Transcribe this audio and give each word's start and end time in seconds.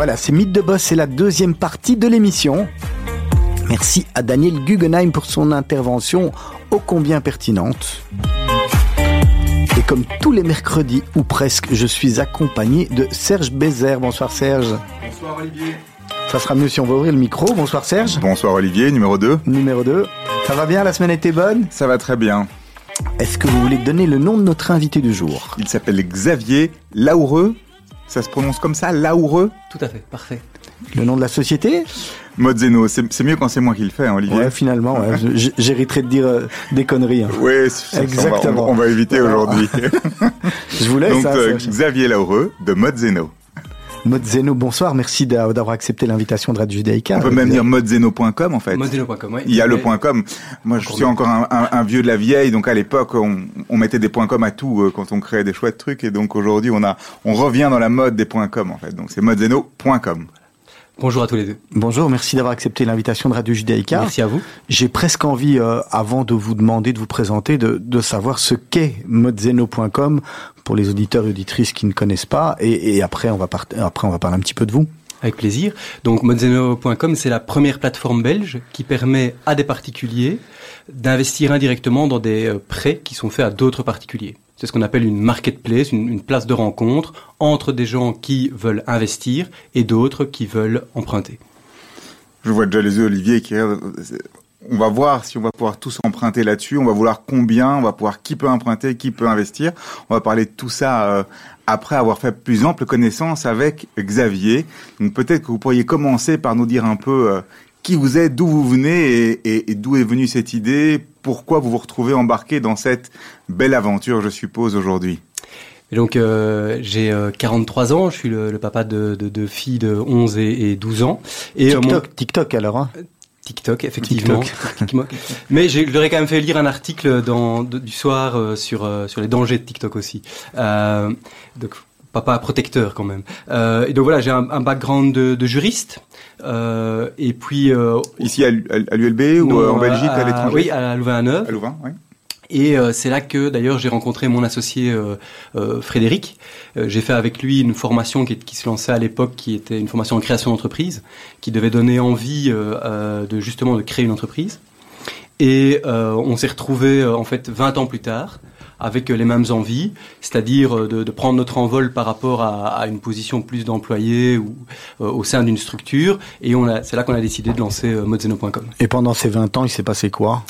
Voilà, 0.00 0.16
c'est 0.16 0.32
Mythe 0.32 0.50
de 0.50 0.62
Boss, 0.62 0.82
c'est 0.82 0.94
la 0.94 1.06
deuxième 1.06 1.54
partie 1.54 1.94
de 1.94 2.08
l'émission. 2.08 2.66
Merci 3.68 4.06
à 4.14 4.22
Daniel 4.22 4.64
Guggenheim 4.64 5.10
pour 5.10 5.26
son 5.26 5.52
intervention 5.52 6.32
ô 6.70 6.78
combien 6.78 7.20
pertinente. 7.20 8.00
Et 9.76 9.82
comme 9.86 10.04
tous 10.22 10.32
les 10.32 10.42
mercredis, 10.42 11.02
ou 11.16 11.22
presque, 11.22 11.74
je 11.74 11.86
suis 11.86 12.18
accompagné 12.18 12.86
de 12.86 13.08
Serge 13.10 13.52
Bézère. 13.52 14.00
Bonsoir 14.00 14.32
Serge. 14.32 14.74
Bonsoir 15.04 15.36
Olivier. 15.36 15.74
Ça 16.32 16.38
sera 16.38 16.54
mieux 16.54 16.70
si 16.70 16.80
on 16.80 16.86
va 16.86 16.94
ouvrir 16.94 17.12
le 17.12 17.18
micro. 17.18 17.52
Bonsoir 17.52 17.84
Serge. 17.84 18.18
Bonsoir 18.20 18.54
Olivier, 18.54 18.90
numéro 18.90 19.18
2. 19.18 19.40
Numéro 19.44 19.84
2. 19.84 20.06
Ça 20.46 20.54
va 20.54 20.64
bien, 20.64 20.82
la 20.82 20.94
semaine 20.94 21.10
était 21.10 21.30
bonne? 21.30 21.66
Ça 21.68 21.86
va 21.86 21.98
très 21.98 22.16
bien. 22.16 22.48
Est-ce 23.18 23.36
que 23.36 23.48
vous 23.48 23.60
voulez 23.60 23.76
donner 23.76 24.06
le 24.06 24.16
nom 24.16 24.38
de 24.38 24.42
notre 24.44 24.70
invité 24.70 25.02
du 25.02 25.12
jour? 25.12 25.56
Il 25.58 25.68
s'appelle 25.68 26.02
Xavier 26.08 26.72
Laoureux. 26.94 27.54
Ça 28.10 28.22
se 28.22 28.28
prononce 28.28 28.58
comme 28.58 28.74
ça, 28.74 28.90
Laoureux 28.90 29.52
Tout 29.70 29.78
à 29.80 29.88
fait, 29.88 30.02
parfait. 30.10 30.40
Le 30.96 31.04
nom 31.04 31.14
de 31.14 31.20
la 31.20 31.28
société 31.28 31.84
Modzeno, 32.38 32.88
c'est 32.88 33.22
mieux 33.22 33.36
quand 33.36 33.48
c'est 33.48 33.60
moi 33.60 33.72
qui 33.72 33.84
le 33.84 33.90
fais, 33.90 34.08
hein, 34.08 34.14
Olivier. 34.14 34.36
Ouais, 34.36 34.50
finalement, 34.50 34.98
ouais. 34.98 35.16
j'hériterai 35.56 36.02
de 36.02 36.08
dire 36.08 36.26
euh, 36.26 36.48
des 36.72 36.84
conneries. 36.84 37.22
Hein. 37.22 37.28
Oui, 37.38 37.52
exactement. 37.52 38.68
On 38.68 38.74
va, 38.74 38.88
éviter 38.88 39.20
aujourd'hui. 39.20 39.68
Je 40.80 40.88
vous 40.88 40.98
laisse. 40.98 41.22
Donc, 41.22 41.26
euh, 41.26 41.56
Xavier 41.56 42.08
Laureux 42.08 42.52
de 42.66 42.72
Modzeno. 42.74 43.30
Modzeno, 44.06 44.54
bonsoir, 44.54 44.94
merci 44.94 45.26
d'avoir 45.26 45.70
accepté 45.70 46.06
l'invitation 46.06 46.52
de 46.52 46.58
Radio 46.58 46.78
Judaïka. 46.78 47.18
On 47.18 47.20
peut 47.20 47.30
même 47.30 47.50
dire 47.50 47.64
modzeno.com 47.64 48.54
en 48.54 48.60
fait. 48.60 48.76
Modzeno.com, 48.76 49.34
oui. 49.34 49.42
Il 49.46 49.54
y 49.54 49.60
a 49.60 49.66
le 49.66 49.78
point 49.78 49.98
.com. 49.98 50.24
Moi, 50.64 50.78
je 50.78 50.88
suis 50.88 51.04
encore 51.04 51.28
un, 51.28 51.82
vieux 51.84 52.02
de 52.02 52.06
la 52.06 52.16
vieille, 52.16 52.50
donc 52.50 52.66
à 52.66 52.74
l'époque, 52.74 53.14
on, 53.14 53.76
mettait 53.76 53.98
des 53.98 54.08
points 54.08 54.26
.com 54.26 54.42
à 54.42 54.50
tout 54.50 54.82
euh, 54.82 54.90
quand 54.90 55.12
on 55.12 55.20
créait 55.20 55.44
des 55.44 55.52
chouettes 55.52 55.78
trucs, 55.78 56.04
et 56.04 56.10
donc 56.10 56.34
aujourd'hui, 56.34 56.70
on 56.70 56.82
a, 56.82 56.96
on 57.24 57.34
revient 57.34 57.68
dans 57.70 57.78
la 57.78 57.88
mode 57.88 58.16
des 58.16 58.24
points 58.24 58.48
.com 58.48 58.70
en 58.70 58.78
fait. 58.78 58.94
Donc 58.94 59.10
c'est 59.10 59.20
modzeno.com. 59.20 60.26
Bonjour 61.00 61.22
à 61.22 61.26
tous 61.26 61.36
les 61.36 61.44
deux. 61.46 61.56
Bonjour, 61.70 62.10
merci 62.10 62.36
d'avoir 62.36 62.52
accepté 62.52 62.84
l'invitation 62.84 63.30
de 63.30 63.34
Radio 63.34 63.54
Judaïka. 63.54 64.00
Merci 64.00 64.20
à 64.20 64.26
vous. 64.26 64.42
J'ai 64.68 64.88
presque 64.88 65.24
envie, 65.24 65.58
euh, 65.58 65.80
avant 65.90 66.24
de 66.24 66.34
vous 66.34 66.54
demander 66.54 66.92
de 66.92 66.98
vous 66.98 67.06
présenter, 67.06 67.56
de, 67.56 67.78
de 67.82 68.00
savoir 68.02 68.38
ce 68.38 68.54
qu'est 68.54 68.96
modzeno.com 69.06 70.20
pour 70.62 70.76
les 70.76 70.90
auditeurs 70.90 71.24
et 71.24 71.30
auditrices 71.30 71.72
qui 71.72 71.86
ne 71.86 71.92
connaissent 71.92 72.26
pas, 72.26 72.54
et, 72.60 72.96
et 72.96 73.02
après, 73.02 73.30
on 73.30 73.38
va 73.38 73.48
après 73.78 74.06
on 74.06 74.10
va 74.10 74.18
parler 74.18 74.36
un 74.36 74.40
petit 74.40 74.52
peu 74.52 74.66
de 74.66 74.72
vous. 74.72 74.86
Avec 75.22 75.38
plaisir. 75.38 75.72
Donc 76.04 76.22
modzeno.com, 76.22 77.14
c'est 77.14 77.30
la 77.30 77.40
première 77.40 77.78
plateforme 77.78 78.22
belge 78.22 78.60
qui 78.74 78.84
permet 78.84 79.34
à 79.46 79.54
des 79.54 79.64
particuliers 79.64 80.38
d'investir 80.92 81.52
indirectement 81.52 82.08
dans 82.08 82.18
des 82.18 82.46
euh, 82.46 82.58
prêts 82.58 83.00
qui 83.02 83.14
sont 83.14 83.30
faits 83.30 83.46
à 83.46 83.50
d'autres 83.50 83.82
particuliers. 83.82 84.36
C'est 84.60 84.66
ce 84.66 84.72
qu'on 84.72 84.82
appelle 84.82 85.04
une 85.04 85.22
marketplace, 85.22 85.90
une, 85.90 86.20
place 86.20 86.46
de 86.46 86.52
rencontre 86.52 87.14
entre 87.38 87.72
des 87.72 87.86
gens 87.86 88.12
qui 88.12 88.50
veulent 88.50 88.84
investir 88.86 89.48
et 89.74 89.84
d'autres 89.84 90.26
qui 90.26 90.44
veulent 90.44 90.84
emprunter. 90.94 91.38
Je 92.44 92.52
vois 92.52 92.66
déjà 92.66 92.82
les 92.82 92.98
yeux, 92.98 93.06
Olivier, 93.06 93.40
qui 93.40 93.54
on 94.70 94.76
va 94.76 94.90
voir 94.90 95.24
si 95.24 95.38
on 95.38 95.40
va 95.40 95.50
pouvoir 95.50 95.78
tous 95.78 95.98
emprunter 96.04 96.44
là-dessus. 96.44 96.76
On 96.76 96.84
va 96.84 96.92
vouloir 96.92 97.22
combien, 97.24 97.70
on 97.70 97.80
va 97.80 97.94
pouvoir 97.94 98.20
qui 98.20 98.36
peut 98.36 98.50
emprunter, 98.50 98.98
qui 98.98 99.12
peut 99.12 99.26
investir. 99.26 99.72
On 100.10 100.14
va 100.14 100.20
parler 100.20 100.44
de 100.44 100.50
tout 100.50 100.68
ça 100.68 101.04
euh, 101.04 101.22
après 101.66 101.96
avoir 101.96 102.18
fait 102.18 102.32
plus 102.32 102.66
ample 102.66 102.84
connaissance 102.84 103.46
avec 103.46 103.88
Xavier. 103.98 104.66
Donc 105.00 105.14
peut-être 105.14 105.40
que 105.40 105.46
vous 105.46 105.58
pourriez 105.58 105.86
commencer 105.86 106.36
par 106.36 106.54
nous 106.54 106.66
dire 106.66 106.84
un 106.84 106.96
peu 106.96 107.32
euh, 107.32 107.40
qui 107.82 107.94
vous 107.94 108.18
êtes, 108.18 108.34
d'où 108.34 108.46
vous 108.46 108.68
venez 108.68 109.40
et, 109.44 109.74
d'où 109.74 109.96
est 109.96 110.04
venue 110.04 110.26
cette 110.26 110.52
idée, 110.52 111.04
pourquoi 111.22 111.58
vous 111.58 111.70
vous 111.70 111.78
retrouvez 111.78 112.14
embarqué 112.14 112.60
dans 112.60 112.76
cette 112.76 113.10
belle 113.48 113.74
aventure, 113.74 114.20
je 114.20 114.28
suppose, 114.28 114.76
aujourd'hui? 114.76 115.20
donc 115.92 116.14
euh, 116.14 116.78
j'ai 116.82 117.12
43 117.36 117.92
ans, 117.92 118.10
je 118.10 118.16
suis 118.16 118.28
le, 118.28 118.56
papa 118.58 118.84
de, 118.84 119.16
de, 119.16 119.46
filles 119.46 119.80
de 119.80 119.94
11 119.94 120.38
et, 120.38 120.76
12 120.76 121.02
ans. 121.02 121.20
Et 121.56 121.70
TikTok, 121.70 122.14
TikTok 122.14 122.54
alors 122.54 122.76
hein? 122.76 122.90
TikTok, 123.44 123.84
effectivement. 123.84 124.42
Mais 125.50 125.68
je 125.68 125.80
leur 125.80 126.02
ai 126.02 126.10
quand 126.10 126.18
même 126.18 126.28
fait 126.28 126.40
lire 126.40 126.56
un 126.56 126.66
article 126.66 127.22
dans, 127.22 127.64
du 127.64 127.90
soir 127.90 128.36
euh, 128.36 128.54
sur, 128.54 128.84
euh, 128.84 129.08
sur 129.08 129.20
les 129.20 129.28
dangers 129.28 129.58
de 129.58 129.64
TikTok 129.64 129.96
aussi. 129.96 130.22
Euh, 130.56 131.12
donc, 131.56 131.74
papa 132.12 132.38
protecteur 132.38 132.94
quand 132.94 133.04
même. 133.04 133.22
Euh, 133.50 133.86
et 133.86 133.92
donc 133.92 134.04
voilà, 134.04 134.20
j'ai 134.20 134.30
un, 134.30 134.48
un, 134.50 134.60
background 134.60 135.14
de, 135.14 135.34
de 135.34 135.46
juriste. 135.46 136.00
et 136.44 137.32
puis... 137.32 137.72
Ici 138.18 138.44
à, 138.44 138.50
l'ULB 138.50 139.42
ou 139.42 139.62
en 139.62 139.78
Belgique, 139.78 140.10
à, 140.10 140.24
l'étranger? 140.24 140.54
Oui, 140.54 140.70
à 140.70 140.96
Louvain-la-Neuve. 140.96 141.46
À 141.48 141.50
Louvain, 141.50 141.76
oui. 141.84 141.90
Et 142.50 142.76
euh, 142.76 142.92
c'est 142.92 143.10
là 143.10 143.20
que 143.20 143.48
d'ailleurs 143.48 143.78
j'ai 143.78 143.88
rencontré 143.88 144.28
mon 144.28 144.42
associé 144.42 144.90
euh, 144.90 145.16
euh, 145.54 145.80
Frédéric. 145.80 146.36
j'ai 146.76 147.00
fait 147.00 147.12
avec 147.12 147.42
lui 147.42 147.60
une 147.60 147.74
formation 147.74 148.24
qui, 148.24 148.36
qui 148.36 148.56
se 148.56 148.68
lançait 148.68 148.92
à 148.92 148.98
l'époque, 148.98 149.34
qui 149.36 149.54
était 149.54 149.78
une 149.78 149.88
formation 149.88 150.16
en 150.16 150.20
création 150.20 150.50
d'entreprise, 150.50 151.02
qui 151.40 151.52
devait 151.52 151.70
donner 151.70 152.00
envie 152.00 152.50
de 152.50 153.40
justement 153.40 153.76
de 153.76 153.82
créer 153.82 154.04
une 154.04 154.10
entreprise. 154.10 154.60
Et 155.38 155.80
on 155.84 156.36
s'est 156.36 156.48
retrouvé 156.48 157.04
en 157.04 157.24
fait 157.24 157.48
20 157.48 157.78
ans 157.78 157.86
plus 157.86 158.00
tard 158.00 158.40
avec 158.80 159.08
les 159.08 159.24
mêmes 159.24 159.44
envies, 159.50 159.92
c'est-à-dire 160.20 160.88
de, 160.88 161.04
de, 161.04 161.10
prendre 161.10 161.36
notre 161.36 161.58
envol 161.58 161.92
par 161.92 162.06
rapport 162.06 162.42
à, 162.42 162.68
à 162.68 162.86
une 162.86 163.00
position 163.00 163.42
plus 163.42 163.64
d'employé 163.64 164.38
ou 164.38 164.54
au 164.98 165.24
sein 165.24 165.42
d'une 165.42 165.58
structure. 165.58 166.18
Et 166.42 166.54
c'est 166.82 166.96
là 166.96 167.02
qu'on 167.02 167.14
a 167.14 167.20
décidé 167.20 167.52
de 167.52 167.58
lancer 167.58 167.92
Modzeno.com. 167.92 168.64
Et 168.78 168.88
pendant 168.88 169.14
ces 169.14 169.28
20 169.28 169.56
ans, 169.56 169.64
il 169.64 169.70
s'est 169.70 169.82
passé 169.82 170.10
quoi? 170.10 170.42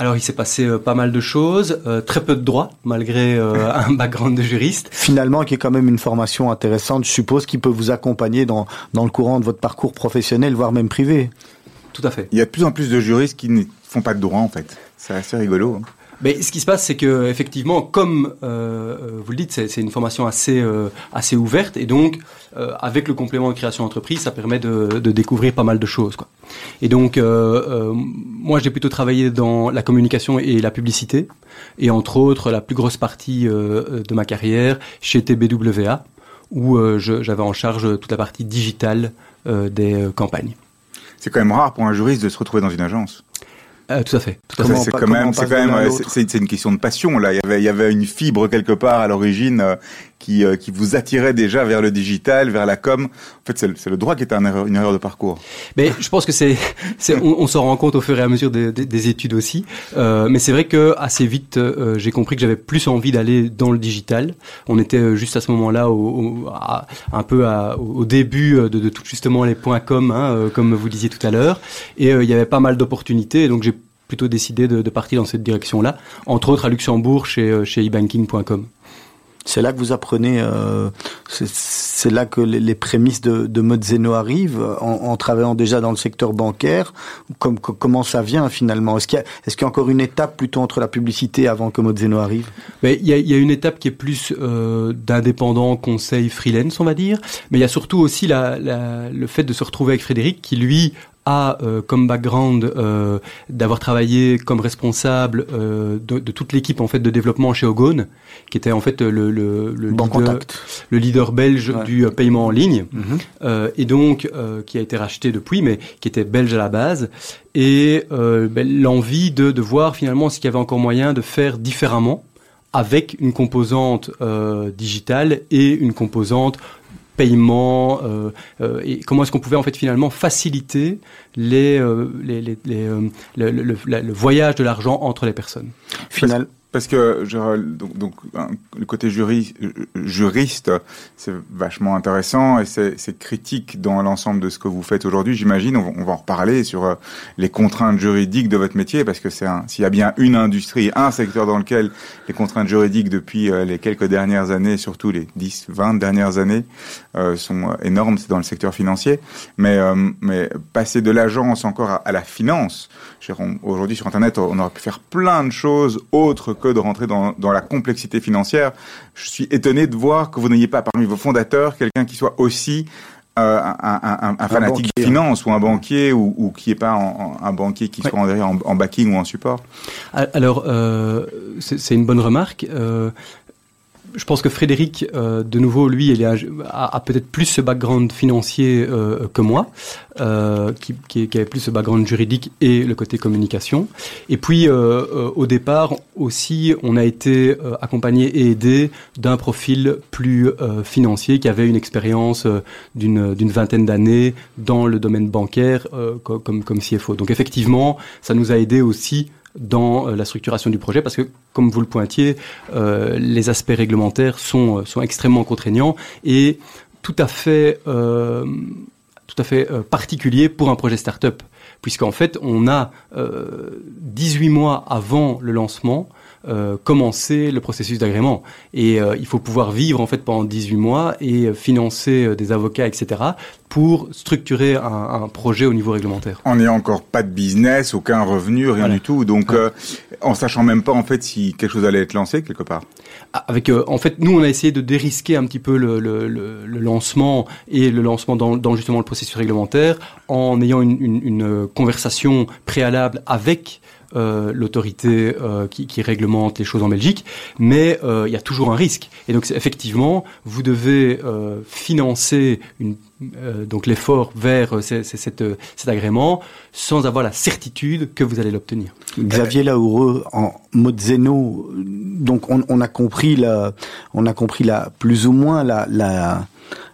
Alors 0.00 0.16
il 0.16 0.20
s'est 0.22 0.32
passé 0.32 0.64
euh, 0.64 0.78
pas 0.78 0.94
mal 0.94 1.12
de 1.12 1.20
choses, 1.20 1.82
euh, 1.86 2.00
très 2.00 2.22
peu 2.24 2.34
de 2.34 2.40
droits 2.40 2.70
malgré 2.84 3.36
euh, 3.36 3.70
un 3.74 3.92
background 3.92 4.34
de 4.34 4.42
juriste. 4.42 4.88
Finalement, 4.92 5.44
qui 5.44 5.52
est 5.52 5.58
quand 5.58 5.70
même 5.70 5.88
une 5.88 5.98
formation 5.98 6.50
intéressante, 6.50 7.04
je 7.04 7.10
suppose, 7.10 7.44
qui 7.44 7.58
peut 7.58 7.68
vous 7.68 7.90
accompagner 7.90 8.46
dans, 8.46 8.66
dans 8.94 9.04
le 9.04 9.10
courant 9.10 9.40
de 9.40 9.44
votre 9.44 9.58
parcours 9.58 9.92
professionnel, 9.92 10.54
voire 10.54 10.72
même 10.72 10.88
privé. 10.88 11.28
Tout 11.92 12.00
à 12.04 12.10
fait. 12.10 12.28
Il 12.32 12.38
y 12.38 12.40
a 12.40 12.46
de 12.46 12.50
plus 12.50 12.64
en 12.64 12.72
plus 12.72 12.88
de 12.88 12.98
juristes 12.98 13.36
qui 13.36 13.50
ne 13.50 13.64
font 13.82 14.00
pas 14.00 14.14
de 14.14 14.20
droit 14.20 14.40
en 14.40 14.48
fait. 14.48 14.78
C'est 14.96 15.12
assez 15.12 15.36
rigolo. 15.36 15.80
Hein. 15.82 15.86
Mais 16.22 16.42
ce 16.42 16.52
qui 16.52 16.60
se 16.60 16.66
passe, 16.66 16.84
c'est 16.84 16.96
que 16.96 17.28
effectivement, 17.28 17.80
comme 17.82 18.34
euh, 18.42 18.96
vous 19.24 19.30
le 19.30 19.36
dites, 19.36 19.52
c'est 19.52 19.80
une 19.80 19.90
formation 19.90 20.26
assez 20.26 20.60
euh, 20.60 20.88
assez 21.12 21.36
ouverte, 21.36 21.76
et 21.76 21.86
donc 21.86 22.18
euh, 22.56 22.74
avec 22.80 23.06
le 23.06 23.14
complément 23.14 23.48
de 23.48 23.54
création 23.54 23.84
d'entreprise, 23.84 24.20
ça 24.20 24.32
permet 24.32 24.58
de, 24.58 24.98
de, 24.98 25.10
découvrir 25.12 25.52
pas 25.52 25.62
mal 25.62 25.78
de 25.78 25.86
choses. 25.86 26.16
Quoi. 26.16 26.26
Et 26.82 26.88
donc, 26.88 27.16
euh, 27.16 27.62
euh, 27.68 27.92
moi, 27.94 28.58
j'ai 28.58 28.70
plutôt 28.70 28.88
travaillé 28.88 29.30
dans 29.30 29.70
la 29.70 29.82
communication 29.82 30.40
et 30.40 30.58
la 30.58 30.72
publicité, 30.72 31.28
et 31.78 31.90
entre 31.90 32.16
autres, 32.16 32.50
la 32.50 32.60
plus 32.60 32.74
grosse 32.74 32.96
partie 32.96 33.44
de 33.44 34.14
ma 34.14 34.24
carrière 34.24 34.80
chez 35.00 35.22
TBWA, 35.22 36.04
où 36.50 36.78
j'avais 36.98 37.42
en 37.42 37.52
charge 37.52 38.00
toute 38.00 38.10
la 38.10 38.16
partie 38.16 38.44
digitale 38.44 39.12
des 39.46 40.08
campagnes. 40.14 40.54
C'est 41.18 41.30
quand 41.30 41.40
même 41.40 41.52
rare 41.52 41.72
pour 41.72 41.84
un 41.84 41.92
juriste 41.92 42.22
de 42.22 42.28
se 42.28 42.38
retrouver 42.38 42.60
dans 42.60 42.70
une 42.70 42.80
agence. 42.80 43.24
Euh, 43.90 44.02
tout 44.04 44.16
à 44.16 44.20
fait. 44.20 44.38
Tout 44.48 44.62
C'est 44.76 44.90
quand 44.92 45.08
même, 45.08 45.32
c'est 45.32 45.48
quand 45.48 45.66
même, 45.66 45.90
c'est 46.08 46.34
une 46.34 46.46
question 46.46 46.70
de 46.70 46.78
passion 46.78 47.18
là. 47.18 47.32
Il 47.32 47.36
y 47.36 47.40
avait, 47.44 47.60
il 47.60 47.64
y 47.64 47.68
avait 47.68 47.90
une 47.90 48.06
fibre 48.06 48.46
quelque 48.46 48.72
part 48.72 49.00
à 49.00 49.08
l'origine 49.08 49.60
euh, 49.60 49.76
qui, 50.20 50.44
euh, 50.44 50.54
qui 50.54 50.70
vous 50.70 50.94
attirait 50.94 51.34
déjà 51.34 51.64
vers 51.64 51.82
le 51.82 51.90
digital, 51.90 52.50
vers 52.50 52.66
la 52.66 52.76
com. 52.76 53.06
En 53.06 53.46
fait, 53.46 53.58
c'est 53.58 53.90
le, 53.90 53.96
droit 53.96 54.14
qui 54.14 54.22
était 54.22 54.36
une 54.36 54.46
erreur, 54.46 54.66
une 54.66 54.76
erreur 54.76 54.92
de 54.92 54.98
parcours. 54.98 55.38
Mais 55.76 55.90
je 55.98 56.08
pense 56.08 56.24
que 56.24 56.30
c'est, 56.30 56.56
on, 57.10 57.36
on 57.38 57.46
s'en 57.48 57.62
rend 57.62 57.76
compte 57.76 57.96
au 57.96 58.00
fur 58.00 58.16
et 58.16 58.22
à 58.22 58.28
mesure 58.28 58.50
des, 58.50 58.70
des, 58.70 59.08
études 59.08 59.34
aussi. 59.34 59.64
Euh, 59.96 60.28
mais 60.28 60.38
c'est 60.38 60.52
vrai 60.52 60.64
que 60.64 60.94
assez 60.98 61.26
vite, 61.26 61.56
euh, 61.56 61.98
j'ai 61.98 62.12
compris 62.12 62.36
que 62.36 62.42
j'avais 62.42 62.56
plus 62.56 62.86
envie 62.86 63.10
d'aller 63.10 63.48
dans 63.48 63.72
le 63.72 63.78
digital. 63.78 64.34
On 64.68 64.78
était 64.78 65.16
juste 65.16 65.36
à 65.36 65.40
ce 65.40 65.50
moment-là, 65.52 65.90
au, 65.90 66.48
un 67.12 67.22
peu 67.22 67.46
à, 67.46 67.78
au 67.78 68.04
début 68.04 68.54
de, 68.54 68.68
de, 68.68 68.88
tout 68.90 69.02
justement 69.04 69.44
les 69.44 69.54
points 69.54 69.80
com, 69.80 70.10
hein, 70.10 70.50
comme 70.54 70.74
vous 70.74 70.88
disiez 70.90 71.08
tout 71.08 71.26
à 71.26 71.30
l'heure. 71.30 71.60
Et 71.96 72.10
il 72.10 72.24
y 72.24 72.34
avait 72.34 72.44
pas 72.44 72.60
mal 72.60 72.76
d'opportunités. 72.76 73.48
Donc 73.48 73.62
j'ai 73.62 73.72
plutôt 74.06 74.28
décidé 74.28 74.68
de, 74.68 74.82
de, 74.82 74.90
partir 74.90 75.22
dans 75.22 75.26
cette 75.26 75.42
direction-là, 75.42 75.96
entre 76.26 76.50
autres 76.50 76.66
à 76.66 76.68
Luxembourg 76.68 77.26
chez, 77.26 77.64
chez 77.64 77.84
ebanking.com. 77.84 78.66
C'est 79.46 79.62
là 79.62 79.72
que 79.72 79.78
vous 79.78 79.92
apprenez, 79.92 80.40
euh, 80.40 80.90
c'est 81.28 82.10
là 82.10 82.26
que 82.26 82.40
les, 82.40 82.74
prémices 82.74 83.20
de, 83.20 83.46
de 83.46 83.60
Modzeno 83.60 84.12
arrivent, 84.12 84.62
en, 84.80 85.16
travaillant 85.16 85.54
déjà 85.54 85.80
dans 85.80 85.90
le 85.90 85.96
secteur 85.96 86.32
bancaire. 86.32 86.92
Comme, 87.38 87.58
comment 87.58 88.02
ça 88.02 88.22
vient 88.22 88.48
finalement? 88.48 88.98
Est-ce 88.98 89.06
qu'il 89.06 89.18
y, 89.18 89.22
est 89.22 89.60
y, 89.60 89.64
a 89.64 89.66
encore 89.66 89.88
une 89.88 90.00
étape 90.00 90.36
plutôt 90.36 90.60
entre 90.60 90.78
la 90.78 90.88
publicité 90.88 91.48
avant 91.48 91.70
que 91.70 91.80
Modzeno 91.80 92.18
arrive? 92.18 92.50
Mais 92.82 92.98
il, 93.00 93.08
y 93.08 93.12
a, 93.12 93.16
il 93.16 93.28
y 93.28 93.34
a 93.34 93.38
une 93.38 93.50
étape 93.50 93.78
qui 93.78 93.88
est 93.88 93.92
plus 93.92 94.32
euh, 94.38 94.92
d'indépendant 94.92 95.76
conseil 95.76 96.28
freelance, 96.28 96.78
on 96.78 96.84
va 96.84 96.94
dire. 96.94 97.18
Mais 97.50 97.58
il 97.58 97.60
y 97.62 97.64
a 97.64 97.68
surtout 97.68 97.98
aussi 97.98 98.26
la, 98.26 98.58
la, 98.58 99.08
le 99.10 99.26
fait 99.26 99.44
de 99.44 99.52
se 99.52 99.64
retrouver 99.64 99.92
avec 99.92 100.02
Frédéric, 100.02 100.42
qui 100.42 100.56
lui 100.56 100.94
a 101.26 101.58
euh, 101.62 101.82
comme 101.82 102.06
background 102.06 102.64
euh, 102.64 103.18
d'avoir 103.48 103.78
travaillé 103.78 104.38
comme 104.38 104.60
responsable 104.60 105.46
euh, 105.52 105.98
de, 106.02 106.18
de, 106.18 106.32
toute 106.32 106.52
l'équipe 106.52 106.80
en 106.80 106.88
fait 106.88 106.98
de 106.98 107.10
développement 107.10 107.52
chez 107.52 107.66
Ogone, 107.66 108.06
qui 108.50 108.56
était 108.56 108.72
en 108.72 108.80
fait 108.80 109.02
le 109.02 109.30
le, 109.30 109.74
le, 109.74 109.90
leader, 109.90 110.38
le 110.88 110.98
leader, 110.98 111.32
belge 111.32 111.74
du 111.84 112.06
paiement 112.10 112.46
en 112.46 112.50
ligne, 112.50 112.86
mm-hmm. 112.94 113.70
et 113.76 113.84
donc 113.84 114.30
qui 114.66 114.78
a 114.78 114.80
été 114.80 114.96
racheté 114.96 115.30
depuis, 115.30 115.62
mais 115.62 115.78
qui 116.00 116.08
était 116.08 116.24
belge 116.24 116.54
à 116.54 116.58
la 116.58 116.68
base, 116.68 117.10
et 117.54 118.04
ben, 118.10 118.82
l'envie 118.82 119.30
de, 119.30 119.50
de 119.50 119.60
voir 119.60 119.96
finalement 119.96 120.30
ce 120.30 120.36
qu'il 120.36 120.46
y 120.46 120.48
avait 120.48 120.58
encore 120.58 120.78
moyen 120.78 121.12
de 121.12 121.20
faire 121.20 121.58
différemment 121.58 122.24
avec 122.72 123.16
une 123.20 123.32
composante 123.32 124.10
digitale 124.76 125.42
et 125.50 125.70
une 125.70 125.92
composante 125.92 126.58
paiement 127.20 128.00
et 128.84 129.00
comment 129.00 129.22
est-ce 129.22 129.32
qu'on 129.32 129.40
pouvait 129.40 129.56
en 129.56 129.62
fait 129.62 129.76
finalement 129.76 130.10
faciliter 130.10 130.98
les, 131.36 131.78
les, 132.22 132.40
les, 132.40 132.56
le, 132.64 133.10
le, 133.36 133.76
le, 133.84 134.12
voyage 134.12 134.54
de 134.54 134.64
l'argent 134.64 134.98
entre 135.02 135.26
les 135.26 135.32
personnes? 135.32 135.70
Parce 136.72 136.86
que 136.86 137.24
donc, 137.56 137.96
donc 137.96 138.14
le 138.78 138.86
côté 138.86 139.10
juri, 139.10 139.54
juriste, 139.96 140.70
c'est 141.16 141.32
vachement 141.50 141.96
intéressant 141.96 142.60
et 142.60 142.64
c'est 142.64 143.18
critique 143.18 143.80
dans 143.80 144.02
l'ensemble 144.02 144.40
de 144.40 144.48
ce 144.48 144.58
que 144.58 144.68
vous 144.68 144.82
faites 144.82 145.04
aujourd'hui. 145.04 145.34
J'imagine, 145.34 145.76
on, 145.76 145.92
on, 145.96 146.04
va 146.04 146.12
en 146.12 146.16
reparler 146.16 146.62
sur 146.62 146.84
euh, 146.84 146.94
les 147.38 147.48
contraintes 147.48 147.98
juridiques 147.98 148.48
de 148.48 148.56
votre 148.56 148.76
métier, 148.76 149.04
parce 149.04 149.18
que 149.18 149.30
c'est 149.30 149.46
s'il 149.66 149.82
y 149.82 149.86
a 149.86 149.90
bien 149.90 150.12
une 150.16 150.36
industrie, 150.36 150.90
un 150.94 151.10
secteur 151.10 151.46
dans 151.46 151.58
lequel 151.58 151.90
les 152.28 152.34
contraintes 152.34 152.68
juridiques 152.68 153.08
depuis 153.08 153.50
euh, 153.50 153.64
les 153.64 153.78
quelques 153.78 154.04
dernières 154.04 154.50
années, 154.50 154.76
surtout 154.76 155.10
les 155.10 155.26
10, 155.36 155.66
20 155.68 155.94
dernières 155.94 156.38
années, 156.38 156.64
euh, 157.16 157.36
sont 157.36 157.76
énormes, 157.82 158.18
c'est 158.18 158.28
dans 158.28 158.36
le 158.36 158.42
secteur 158.44 158.74
financier. 158.74 159.18
Mais, 159.56 159.78
mais 160.20 160.48
passer 160.72 161.02
de 161.02 161.10
l'agence 161.10 161.64
encore 161.64 161.90
à, 161.90 161.96
à, 161.96 162.12
la 162.12 162.22
finance, 162.22 162.88
aujourd'hui 163.62 163.96
sur 163.96 164.06
Internet, 164.06 164.38
on 164.38 164.58
aurait 164.58 164.70
pu 164.70 164.80
faire 164.80 164.98
plein 164.98 165.44
de 165.44 165.50
choses 165.50 166.00
autres 166.12 166.52
que 166.60 166.68
de 166.68 166.78
rentrer 166.78 167.06
dans, 167.06 167.34
dans 167.38 167.52
la 167.52 167.60
complexité 167.60 168.20
financière. 168.20 168.72
Je 169.14 169.28
suis 169.28 169.48
étonné 169.50 169.86
de 169.86 169.96
voir 169.96 170.30
que 170.30 170.40
vous 170.40 170.48
n'ayez 170.48 170.68
pas 170.68 170.82
parmi 170.82 171.06
vos 171.06 171.16
fondateurs 171.16 171.76
quelqu'un 171.76 172.04
qui 172.04 172.16
soit 172.16 172.34
aussi 172.38 172.86
euh, 173.38 173.60
un, 173.62 174.00
un, 174.02 174.36
un, 174.40 174.48
fanatique 174.48 174.90
de 174.96 175.02
finance 175.04 175.46
ou 175.46 175.52
un 175.52 175.60
banquier 175.60 176.12
ou, 176.12 176.34
ou 176.36 176.50
qui 176.50 176.70
n'est 176.70 176.74
pas 176.74 176.92
un 177.40 177.52
banquier 177.52 177.88
qui 177.88 178.02
soit 178.02 178.18
en, 178.18 178.58
en, 178.64 178.74
backing 178.74 179.14
ou 179.14 179.16
en 179.16 179.24
support 179.24 179.62
Alors, 180.12 180.64
euh, 180.66 181.26
c'est 181.60 181.94
une 181.94 182.06
bonne 182.06 182.18
remarque. 182.18 182.66
Euh, 182.68 183.10
je 184.14 184.24
pense 184.24 184.42
que 184.42 184.48
Frédéric, 184.48 185.06
euh, 185.14 185.42
de 185.42 185.58
nouveau, 185.58 185.88
lui, 185.88 186.08
il 186.08 186.24
a, 186.24 187.02
peut-être 187.04 187.26
plus 187.26 187.46
ce 187.46 187.60
background 187.60 188.12
financier 188.12 188.86
euh, 188.88 189.28
que 189.32 189.40
moi, 189.40 189.70
euh, 190.20 190.72
qui, 190.72 190.94
qui, 191.08 191.28
avait 191.34 191.44
plus 191.44 191.60
ce 191.60 191.70
background 191.70 192.06
juridique 192.06 192.50
et 192.60 192.82
le 192.84 192.94
côté 192.94 193.18
communication. 193.18 193.88
Et 194.28 194.36
puis, 194.36 194.68
au 194.68 195.46
départ 195.46 195.94
aussi, 196.16 196.74
on 196.82 196.96
a 196.96 197.04
été 197.04 197.56
accompagné 197.80 198.26
et 198.26 198.50
aidé 198.50 198.90
d'un 199.16 199.36
profil 199.36 199.96
plus 200.10 200.50
financier 200.84 201.38
qui 201.38 201.48
avait 201.48 201.68
une 201.68 201.76
expérience 201.76 202.46
d'une 202.94 203.34
vingtaine 203.34 203.86
d'années 203.86 204.34
dans 204.58 204.86
le 204.86 204.98
domaine 204.98 205.28
bancaire 205.28 205.86
comme, 206.22 206.64
comme 206.64 206.78
CFO. 206.80 207.14
Donc 207.14 207.30
effectivement, 207.30 207.96
ça 208.22 208.34
nous 208.34 208.52
a 208.52 208.56
aidé 208.56 208.80
aussi 208.82 209.30
dans 209.58 210.08
euh, 210.08 210.16
la 210.16 210.24
structuration 210.24 210.70
du 210.70 210.78
projet 210.78 211.02
parce 211.02 211.16
que, 211.16 211.28
comme 211.52 211.70
vous 211.70 211.80
le 211.80 211.86
pointiez, 211.86 212.36
euh, 212.74 213.18
les 213.18 213.48
aspects 213.48 213.74
réglementaires 213.76 214.38
sont, 214.38 214.78
euh, 214.78 214.84
sont 214.84 215.02
extrêmement 215.02 215.44
contraignants 215.44 215.96
et 216.24 216.58
tout 217.02 217.16
à 217.18 217.26
fait, 217.26 217.80
euh, 217.86 218.44
tout 219.26 219.36
à 219.38 219.44
fait 219.44 219.68
pour 220.48 220.70
un 220.70 220.76
projet 220.76 220.96
start-up, 220.96 221.42
puisqu'en 221.82 222.10
fait, 222.10 222.38
on 222.42 222.68
a 222.68 222.90
18 223.14 224.48
mois 224.50 224.84
avant 224.88 225.38
le 225.40 225.52
lancement 225.52 226.08
euh, 226.48 226.78
commencer 226.82 227.50
le 227.50 227.60
processus 227.60 227.98
d'agrément. 227.98 228.42
Et 228.72 228.98
euh, 228.98 229.14
il 229.18 229.26
faut 229.26 229.38
pouvoir 229.38 229.72
vivre 229.72 230.00
en 230.00 230.06
fait 230.06 230.24
pendant 230.24 230.42
18 230.42 230.76
mois 230.76 231.14
et 231.20 231.52
financer 231.52 232.24
euh, 232.24 232.34
des 232.34 232.50
avocats, 232.50 232.86
etc. 232.86 233.20
pour 233.68 234.08
structurer 234.10 234.74
un, 234.74 235.24
un, 235.24 235.28
projet 235.28 235.66
au 235.66 235.74
niveau 235.74 235.92
réglementaire. 235.92 236.40
On 236.46 236.56
n'est 236.56 236.66
encore 236.66 237.02
pas 237.02 237.22
de 237.22 237.28
business, 237.28 237.92
aucun 237.92 238.22
revenu, 238.22 238.70
rien 238.70 238.88
du 238.88 239.02
tout. 239.02 239.26
Donc, 239.26 239.52
ouais. 239.52 239.68
en 240.22 240.34
sachant 240.34 240.62
même 240.62 240.82
pas 240.82 240.92
en 240.92 241.02
fait 241.02 241.22
si 241.22 241.52
quelque 241.52 241.72
chose 241.72 241.84
allait 241.84 242.00
être 242.00 242.14
lancé 242.14 242.42
quelque 242.42 242.62
part. 242.62 242.84
Ah, 243.34 243.44
avec, 243.46 243.70
en 243.86 243.98
fait, 243.98 244.18
nous, 244.18 244.38
on 244.40 244.42
a 244.42 244.48
essayé 244.48 244.72
de 244.72 244.80
dérisquer 244.80 245.36
un 245.36 245.44
petit 245.44 245.58
peu 245.58 245.76
le, 245.76 246.00
le, 246.00 246.26
le, 246.26 246.64
le 246.64 246.80
lancement 246.80 247.46
et 247.68 247.90
le 247.90 248.00
lancement 248.00 248.34
dans, 248.34 248.56
dans, 248.56 248.76
justement 248.76 248.98
le 248.98 249.04
processus 249.04 249.34
réglementaire 249.34 249.98
en 250.28 250.58
ayant 250.62 250.80
une, 250.80 250.96
une, 251.02 251.20
une 251.22 251.68
conversation 251.68 252.46
préalable 252.64 253.22
avec 253.26 253.82
euh, 254.16 254.52
l'autorité 254.52 255.36
euh, 255.40 255.68
qui, 255.68 256.02
réglemente 256.02 256.58
les 256.58 256.64
choses 256.64 256.82
en 256.82 256.88
Belgique, 256.88 257.24
mais 257.60 258.00
euh, 258.02 258.24
il 258.26 258.32
y 258.32 258.36
a 258.36 258.40
toujours 258.40 258.72
un 258.72 258.74
risque. 258.74 259.08
Et 259.28 259.32
donc 259.32 259.48
effectivement, 259.50 260.24
vous 260.44 260.62
devez 260.62 261.20
financer 261.66 262.60
donc 263.20 263.86
l'effort 263.86 264.32
vers 264.34 264.82
cet, 264.82 265.44
agrément 265.86 266.40
sans 266.72 267.06
avoir 267.06 267.22
la 267.22 267.32
certitude 267.32 268.12
que 268.14 268.24
vous 268.24 268.40
allez 268.40 268.50
l'obtenir. 268.50 268.94
Xavier 269.18 269.62
Laoureux 269.62 270.24
en 270.32 270.54
mode 270.72 271.00
zéno, 271.00 271.70
donc 271.74 272.50
on, 272.50 272.80
a 272.80 272.88
compris 272.88 273.36
la, 273.36 273.74
on 274.14 274.26
a 274.26 274.32
compris 274.32 274.64
la 274.64 274.90
plus 274.98 275.26
ou 275.26 275.32
moins 275.32 275.62
la, 275.62 275.86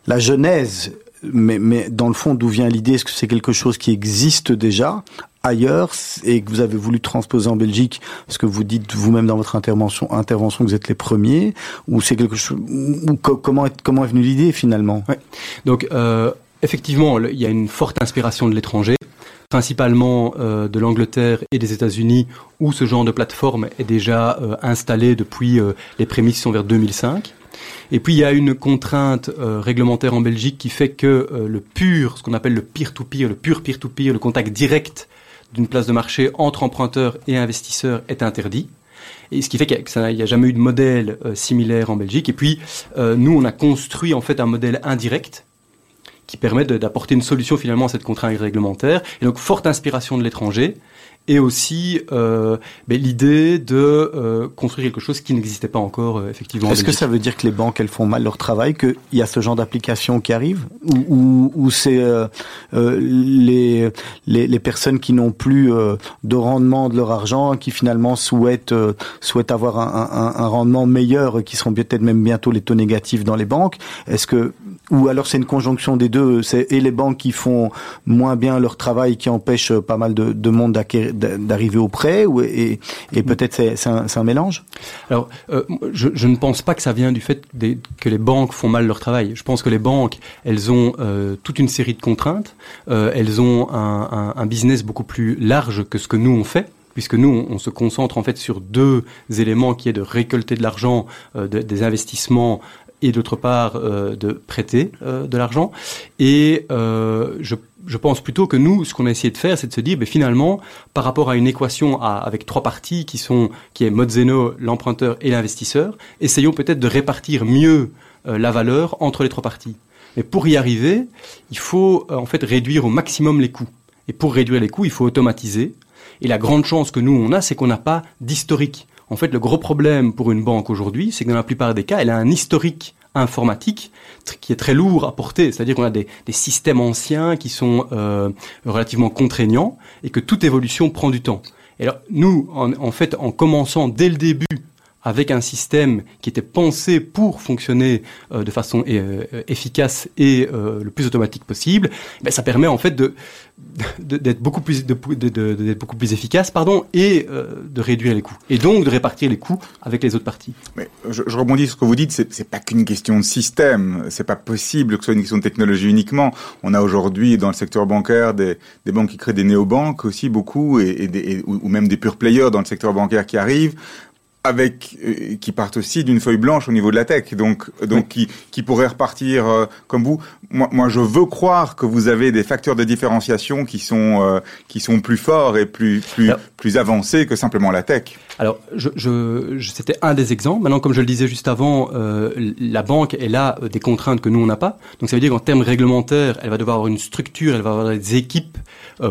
la 0.06 0.18
genèse 0.18 0.92
mais, 1.32 1.58
mais 1.58 1.88
dans 1.90 2.08
le 2.08 2.14
fond, 2.14 2.34
d'où 2.34 2.48
vient 2.48 2.68
l'idée? 2.68 2.94
Est-ce 2.94 3.04
que 3.04 3.10
c'est 3.10 3.28
quelque 3.28 3.52
chose 3.52 3.78
qui 3.78 3.92
existe 3.92 4.52
déjà 4.52 5.02
ailleurs 5.42 5.92
et 6.24 6.42
que 6.42 6.50
vous 6.50 6.60
avez 6.60 6.76
voulu 6.76 7.00
transposer 7.00 7.48
en 7.48 7.56
Belgique? 7.56 8.00
Parce 8.26 8.38
que 8.38 8.46
vous 8.46 8.64
dites 8.64 8.94
vous-même 8.94 9.26
dans 9.26 9.36
votre 9.36 9.56
intervention, 9.56 10.12
intervention 10.12 10.64
que 10.64 10.70
vous 10.70 10.76
êtes 10.76 10.88
les 10.88 10.94
premiers 10.94 11.54
ou 11.88 12.00
c'est 12.00 12.16
quelque 12.16 12.36
chose 12.36 12.58
ou 12.58 13.16
comment 13.16 13.66
est, 13.66 14.06
venue 14.06 14.22
l'idée 14.22 14.52
finalement? 14.52 15.04
Ouais. 15.08 15.18
Donc 15.64 15.86
euh, 15.92 16.32
effectivement, 16.62 17.18
il 17.18 17.38
y 17.38 17.46
a 17.46 17.50
une 17.50 17.68
forte 17.68 18.02
inspiration 18.02 18.48
de 18.48 18.54
l'étranger 18.54 18.96
principalement 19.48 20.34
euh, 20.38 20.68
de 20.68 20.78
l'Angleterre 20.78 21.38
et 21.50 21.58
des 21.58 21.72
États-Unis, 21.72 22.26
où 22.60 22.72
ce 22.72 22.84
genre 22.84 23.04
de 23.04 23.10
plateforme 23.10 23.68
est 23.78 23.84
déjà 23.84 24.38
euh, 24.40 24.56
installé 24.62 25.14
depuis 25.14 25.60
euh, 25.60 25.72
les 25.98 26.06
prémices 26.06 26.40
sont 26.40 26.50
vers 26.50 26.64
2005. 26.64 27.34
Et 27.92 28.00
puis 28.00 28.14
il 28.14 28.18
y 28.18 28.24
a 28.24 28.32
une 28.32 28.54
contrainte 28.54 29.30
euh, 29.38 29.60
réglementaire 29.60 30.14
en 30.14 30.20
Belgique 30.20 30.58
qui 30.58 30.68
fait 30.68 30.90
que 30.90 31.28
euh, 31.32 31.48
le 31.48 31.60
pur, 31.60 32.18
ce 32.18 32.22
qu'on 32.22 32.34
appelle 32.34 32.54
le 32.54 32.62
peer-to-peer, 32.62 33.26
-peer, 33.26 33.28
le 33.28 33.34
pur 33.34 33.62
peer-to-peer, 33.62 34.10
-peer, 34.10 34.12
le 34.12 34.18
contact 34.18 34.50
direct 34.50 35.08
d'une 35.52 35.68
place 35.68 35.86
de 35.86 35.92
marché 35.92 36.30
entre 36.34 36.62
emprunteurs 36.62 37.18
et 37.26 37.36
investisseurs 37.36 38.02
est 38.08 38.22
interdit. 38.22 38.68
Et 39.32 39.42
ce 39.42 39.48
qui 39.48 39.58
fait 39.58 39.66
qu'il 39.66 39.78
n'y 40.14 40.22
a, 40.22 40.26
jamais 40.26 40.48
eu 40.48 40.52
de 40.52 40.58
modèle 40.58 41.18
euh, 41.24 41.34
similaire 41.34 41.90
en 41.90 41.96
Belgique. 41.96 42.28
Et 42.28 42.32
puis, 42.32 42.60
nous, 42.96 43.36
on 43.36 43.44
a 43.44 43.52
construit 43.52 44.14
en 44.14 44.20
fait 44.20 44.40
un 44.40 44.46
modèle 44.46 44.80
indirect 44.82 45.44
qui 46.26 46.36
permet 46.36 46.64
d'apporter 46.64 47.14
une 47.14 47.22
solution 47.22 47.56
finalement 47.56 47.86
à 47.86 47.88
cette 47.88 48.02
contrainte 48.02 48.38
réglementaire. 48.38 49.02
Et 49.20 49.24
donc, 49.24 49.38
forte 49.38 49.66
inspiration 49.66 50.18
de 50.18 50.24
l'étranger 50.24 50.74
et 51.28 51.38
aussi 51.38 52.00
euh, 52.12 52.56
ben, 52.88 53.00
l'idée 53.00 53.58
de 53.58 53.76
euh, 53.76 54.48
construire 54.54 54.88
quelque 54.88 55.00
chose 55.00 55.20
qui 55.20 55.34
n'existait 55.34 55.68
pas 55.68 55.78
encore 55.78 56.18
euh, 56.18 56.30
effectivement. 56.30 56.70
Est-ce 56.70 56.84
que 56.84 56.92
ça 56.92 57.06
veut 57.06 57.18
dire 57.18 57.36
que 57.36 57.46
les 57.46 57.52
banques 57.52 57.80
elles 57.80 57.88
font 57.88 58.06
mal 58.06 58.22
leur 58.22 58.36
travail, 58.36 58.74
qu'il 58.74 58.94
y 59.12 59.22
a 59.22 59.26
ce 59.26 59.40
genre 59.40 59.56
d'application 59.56 60.20
qui 60.20 60.32
arrive, 60.32 60.66
ou, 60.84 61.04
ou, 61.08 61.52
ou 61.54 61.70
c'est 61.70 61.98
euh, 61.98 62.26
euh, 62.74 62.98
les, 63.00 63.90
les, 64.26 64.46
les 64.46 64.58
personnes 64.58 65.00
qui 65.00 65.12
n'ont 65.12 65.32
plus 65.32 65.72
euh, 65.72 65.96
de 66.24 66.36
rendement 66.36 66.88
de 66.88 66.96
leur 66.96 67.10
argent, 67.10 67.56
qui 67.56 67.70
finalement 67.70 68.16
souhaitent 68.16 68.74
souhaitent 69.20 69.50
avoir 69.50 69.78
un, 69.78 70.08
un, 70.12 70.44
un 70.44 70.46
rendement 70.46 70.86
meilleur, 70.86 71.42
qui 71.44 71.56
seront 71.56 71.72
peut-être 71.72 72.02
même 72.02 72.22
bientôt 72.22 72.50
les 72.50 72.60
taux 72.60 72.74
négatifs 72.74 73.24
dans 73.24 73.36
les 73.36 73.44
banques? 73.44 73.76
Est-ce 74.06 74.26
que 74.26 74.52
ou 74.90 75.08
alors 75.08 75.26
c'est 75.26 75.38
une 75.38 75.46
conjonction 75.46 75.96
des 75.96 76.08
deux, 76.08 76.42
c'est 76.42 76.70
et 76.70 76.80
les 76.80 76.92
banques 76.92 77.16
qui 77.16 77.32
font 77.32 77.70
moins 78.06 78.36
bien 78.36 78.60
leur 78.60 78.76
travail, 78.76 79.16
qui 79.16 79.28
empêchent 79.28 79.72
pas 79.72 79.96
mal 79.96 80.14
de, 80.14 80.32
de 80.32 80.50
monde 80.50 80.72
d'arriver 81.16 81.78
au 81.78 81.88
prêt, 81.88 82.26
ou, 82.26 82.40
et, 82.40 82.78
et 83.12 83.22
peut-être 83.22 83.54
c'est 83.54 83.86
un, 83.86 84.06
un, 84.14 84.24
mélange? 84.24 84.64
Alors, 85.10 85.28
euh, 85.50 85.62
je, 85.92 86.08
je, 86.14 86.28
ne 86.28 86.36
pense 86.36 86.62
pas 86.62 86.74
que 86.74 86.82
ça 86.82 86.92
vient 86.92 87.12
du 87.12 87.20
fait 87.20 87.42
des, 87.54 87.78
que 88.00 88.08
les 88.08 88.18
banques 88.18 88.52
font 88.52 88.68
mal 88.68 88.86
leur 88.86 89.00
travail. 89.00 89.32
Je 89.34 89.42
pense 89.42 89.62
que 89.62 89.70
les 89.70 89.78
banques, 89.78 90.18
elles 90.44 90.70
ont 90.70 90.92
euh, 90.98 91.36
toute 91.42 91.58
une 91.58 91.68
série 91.68 91.94
de 91.94 92.02
contraintes, 92.02 92.54
euh, 92.88 93.10
elles 93.14 93.40
ont 93.40 93.70
un, 93.72 94.08
un, 94.10 94.34
un 94.36 94.46
business 94.46 94.82
beaucoup 94.82 95.04
plus 95.04 95.36
large 95.36 95.84
que 95.84 95.98
ce 95.98 96.08
que 96.08 96.16
nous 96.16 96.30
on 96.30 96.44
fait 96.44 96.66
puisque 96.96 97.14
nous, 97.14 97.46
on, 97.50 97.58
se 97.58 97.68
concentre 97.68 98.16
en 98.16 98.22
fait 98.22 98.38
sur 98.38 98.62
deux 98.62 99.04
éléments 99.28 99.74
qui 99.74 99.90
est 99.90 99.92
de 99.92 100.00
récolter 100.00 100.54
de 100.54 100.62
l'argent, 100.62 101.04
euh, 101.36 101.46
de, 101.46 101.58
des 101.60 101.82
investissements 101.82 102.62
et 103.02 103.12
d'autre 103.12 103.36
part 103.36 103.76
euh, 103.76 104.16
de 104.16 104.32
prêter 104.32 104.92
euh, 105.02 105.26
de 105.26 105.36
l'argent. 105.36 105.72
Et 106.18 106.64
je, 106.70 107.54
je, 107.86 107.96
pense 107.96 108.20
plutôt 108.20 108.46
que 108.46 108.56
nous, 108.56 108.84
ce 108.84 108.94
qu'on 108.94 109.06
a 109.06 109.10
essayé 109.10 109.30
de 109.30 109.36
faire, 109.36 109.56
c'est 109.56 109.66
de 109.66 109.72
se 109.72 109.80
dire, 109.80 109.96
ben, 109.98 110.06
finalement, 110.06 110.60
par 110.94 111.04
rapport 111.04 111.30
à 111.30 111.36
une 111.36 111.46
équation 111.46 112.00
avec 112.00 112.46
trois 112.46 112.62
parties 112.62 113.04
qui 113.04 113.18
sont 113.18 113.50
qui 113.74 113.84
est 113.84 113.90
Mozzeno, 113.90 114.54
l'emprunteur 114.58 115.16
et 115.20 115.30
l'investisseur, 115.30 115.96
essayons 116.20 116.52
peut-être 116.52 116.80
de 116.80 116.86
répartir 116.86 117.44
mieux 117.44 117.92
euh, 118.26 118.38
la 118.38 118.50
valeur 118.50 119.00
entre 119.00 119.22
les 119.22 119.28
trois 119.28 119.42
parties. 119.42 119.76
Mais 120.16 120.22
pour 120.22 120.48
y 120.48 120.56
arriver, 120.56 121.06
il 121.50 121.58
faut 121.58 122.06
euh, 122.10 122.16
en 122.16 122.26
fait 122.26 122.42
réduire 122.42 122.84
au 122.84 122.88
maximum 122.88 123.40
les 123.40 123.50
coûts. 123.50 123.68
Et 124.08 124.12
pour 124.12 124.34
réduire 124.34 124.60
les 124.60 124.68
coûts, 124.68 124.84
il 124.84 124.90
faut 124.90 125.04
automatiser. 125.04 125.74
Et 126.20 126.28
la 126.28 126.38
grande 126.38 126.64
chance 126.64 126.90
que 126.90 127.00
nous 127.00 127.12
on 127.12 127.32
a, 127.32 127.40
c'est 127.40 127.54
qu'on 127.54 127.66
n'a 127.66 127.76
pas 127.76 128.02
d'historique. 128.20 128.86
En 129.08 129.16
fait, 129.16 129.32
le 129.32 129.38
gros 129.38 129.58
problème 129.58 130.12
pour 130.12 130.32
une 130.32 130.42
banque 130.42 130.70
aujourd'hui, 130.70 131.12
c'est 131.12 131.24
que 131.24 131.30
dans 131.30 131.36
la 131.36 131.42
plupart 131.42 131.74
des 131.74 131.84
cas, 131.84 131.98
elle 131.98 132.10
a 132.10 132.16
un 132.16 132.28
historique 132.28 132.94
informatique 133.16 133.90
qui 134.40 134.52
est 134.52 134.56
très 134.56 134.74
lourd 134.74 135.04
à 135.04 135.14
porter, 135.14 135.52
c'est-à-dire 135.52 135.74
qu'on 135.74 135.84
a 135.84 135.90
des, 135.90 136.06
systèmes 136.30 136.80
anciens 136.80 137.36
qui 137.36 137.48
sont 137.48 137.86
euh, 137.92 138.30
relativement 138.64 139.10
contraignants 139.10 139.78
et 140.02 140.10
que 140.10 140.20
toute 140.20 140.44
évolution 140.44 140.90
prend 140.90 141.10
du 141.10 141.20
temps. 141.20 141.42
Et 141.78 141.84
alors, 141.84 141.98
nous, 142.10 142.48
en 142.52 142.90
fait, 142.90 143.14
en 143.18 143.32
commençant 143.32 143.88
dès 143.88 144.08
le 144.08 144.16
début 144.16 144.46
avec 145.06 145.30
un 145.30 145.40
système 145.40 146.02
qui 146.20 146.30
était 146.30 146.42
pensé 146.42 146.98
pour 146.98 147.40
fonctionner 147.40 148.02
euh, 148.32 148.42
de 148.42 148.50
façon 148.50 148.82
euh, 148.88 149.22
efficace 149.46 150.08
et 150.18 150.48
euh, 150.52 150.82
le 150.82 150.90
plus 150.90 151.06
automatique 151.06 151.44
possible, 151.44 151.90
ben, 152.22 152.32
ça 152.32 152.42
permet 152.42 152.66
en 152.66 152.76
fait 152.76 153.00
d'être 154.00 154.40
beaucoup 154.42 154.60
plus 154.60 156.12
efficace 156.12 156.50
pardon 156.50 156.84
et 156.92 157.26
de 157.26 157.80
réduire 157.80 158.14
les 158.14 158.20
coûts 158.20 158.36
et 158.50 158.58
donc 158.58 158.84
de 158.84 158.90
répartir 158.90 159.30
les 159.30 159.38
coûts 159.38 159.58
avec 159.80 160.02
les 160.02 160.14
autres 160.14 160.24
parties. 160.24 160.52
Je, 161.08 161.22
rebondis 161.36 161.66
sur 161.66 161.76
ce 161.76 161.80
que 161.80 161.84
vous 161.84 161.96
dites, 161.96 162.10
c'est 162.10 162.50
pas 162.50 162.58
qu'une 162.58 162.84
question 162.84 163.16
de 163.16 163.24
système, 163.24 164.06
c'est 164.10 164.24
pas 164.24 164.36
possible 164.36 164.98
que 164.98 165.04
ce 165.04 165.06
soit 165.06 165.14
une 165.14 165.20
question 165.20 165.38
de 165.38 165.42
technologie 165.42 165.88
uniquement. 165.88 166.34
On 166.64 166.74
a 166.74 166.82
aujourd'hui 166.82 167.38
dans 167.38 167.48
le 167.48 167.54
secteur 167.54 167.86
bancaire 167.86 168.34
des, 168.34 168.58
banques 168.86 169.10
qui 169.10 169.16
créent 169.16 169.32
des 169.32 169.44
néobanques 169.44 170.04
aussi 170.04 170.28
beaucoup 170.28 170.80
et, 170.80 171.42
ou 171.46 171.68
même 171.68 171.88
des 171.88 171.96
pure 171.96 172.16
players 172.16 172.50
dans 172.50 172.60
le 172.60 172.66
secteur 172.66 172.92
bancaire 172.92 173.24
qui 173.24 173.38
arrivent 173.38 173.76
avec 174.46 174.96
euh, 175.04 175.36
qui 175.40 175.52
partent 175.52 175.76
aussi 175.76 176.04
d'une 176.04 176.20
feuille 176.20 176.36
blanche 176.36 176.68
au 176.68 176.72
niveau 176.72 176.90
de 176.90 176.96
la 176.96 177.04
tech, 177.04 177.34
donc 177.34 177.70
donc 177.84 178.08
qui 178.08 178.28
qui 178.50 178.62
pourrait 178.62 178.86
repartir 178.86 179.46
euh, 179.46 179.66
comme 179.86 180.04
vous. 180.04 180.20
Moi, 180.50 180.68
moi, 180.72 180.88
je 180.88 181.00
veux 181.00 181.26
croire 181.26 181.76
que 181.76 181.86
vous 181.86 182.08
avez 182.08 182.32
des 182.32 182.44
facteurs 182.44 182.76
de 182.76 182.84
différenciation 182.84 183.64
qui 183.64 183.78
sont 183.78 184.22
euh, 184.22 184.40
qui 184.68 184.80
sont 184.80 185.00
plus 185.00 185.16
forts 185.16 185.58
et 185.58 185.66
plus 185.66 186.00
plus 186.00 186.30
plus 186.56 186.76
avancés 186.76 187.26
que 187.26 187.36
simplement 187.36 187.70
la 187.70 187.82
tech. 187.82 188.18
Alors, 188.38 188.58
je, 188.74 188.90
je, 188.96 189.58
c'était 189.72 189.96
un 190.02 190.14
des 190.14 190.32
exemples. 190.32 190.62
Maintenant, 190.62 190.80
comme 190.80 190.92
je 190.92 191.00
le 191.00 191.06
disais 191.06 191.26
juste 191.26 191.48
avant, 191.48 191.90
la 191.92 192.82
banque 192.82 193.16
elle 193.18 193.34
a 193.34 193.58
des 193.72 193.80
contraintes 193.80 194.20
que 194.20 194.28
nous 194.28 194.40
on 194.40 194.46
n'a 194.46 194.56
pas. 194.56 194.78
Donc, 195.00 195.08
ça 195.10 195.16
veut 195.16 195.20
dire 195.20 195.30
qu'en 195.30 195.38
termes 195.38 195.62
réglementaires, 195.62 196.38
elle 196.42 196.50
va 196.50 196.58
devoir 196.58 196.76
avoir 196.76 196.88
une 196.88 196.98
structure, 196.98 197.54
elle 197.54 197.62
va 197.62 197.70
avoir 197.70 197.88
des 197.88 198.16
équipes 198.16 198.58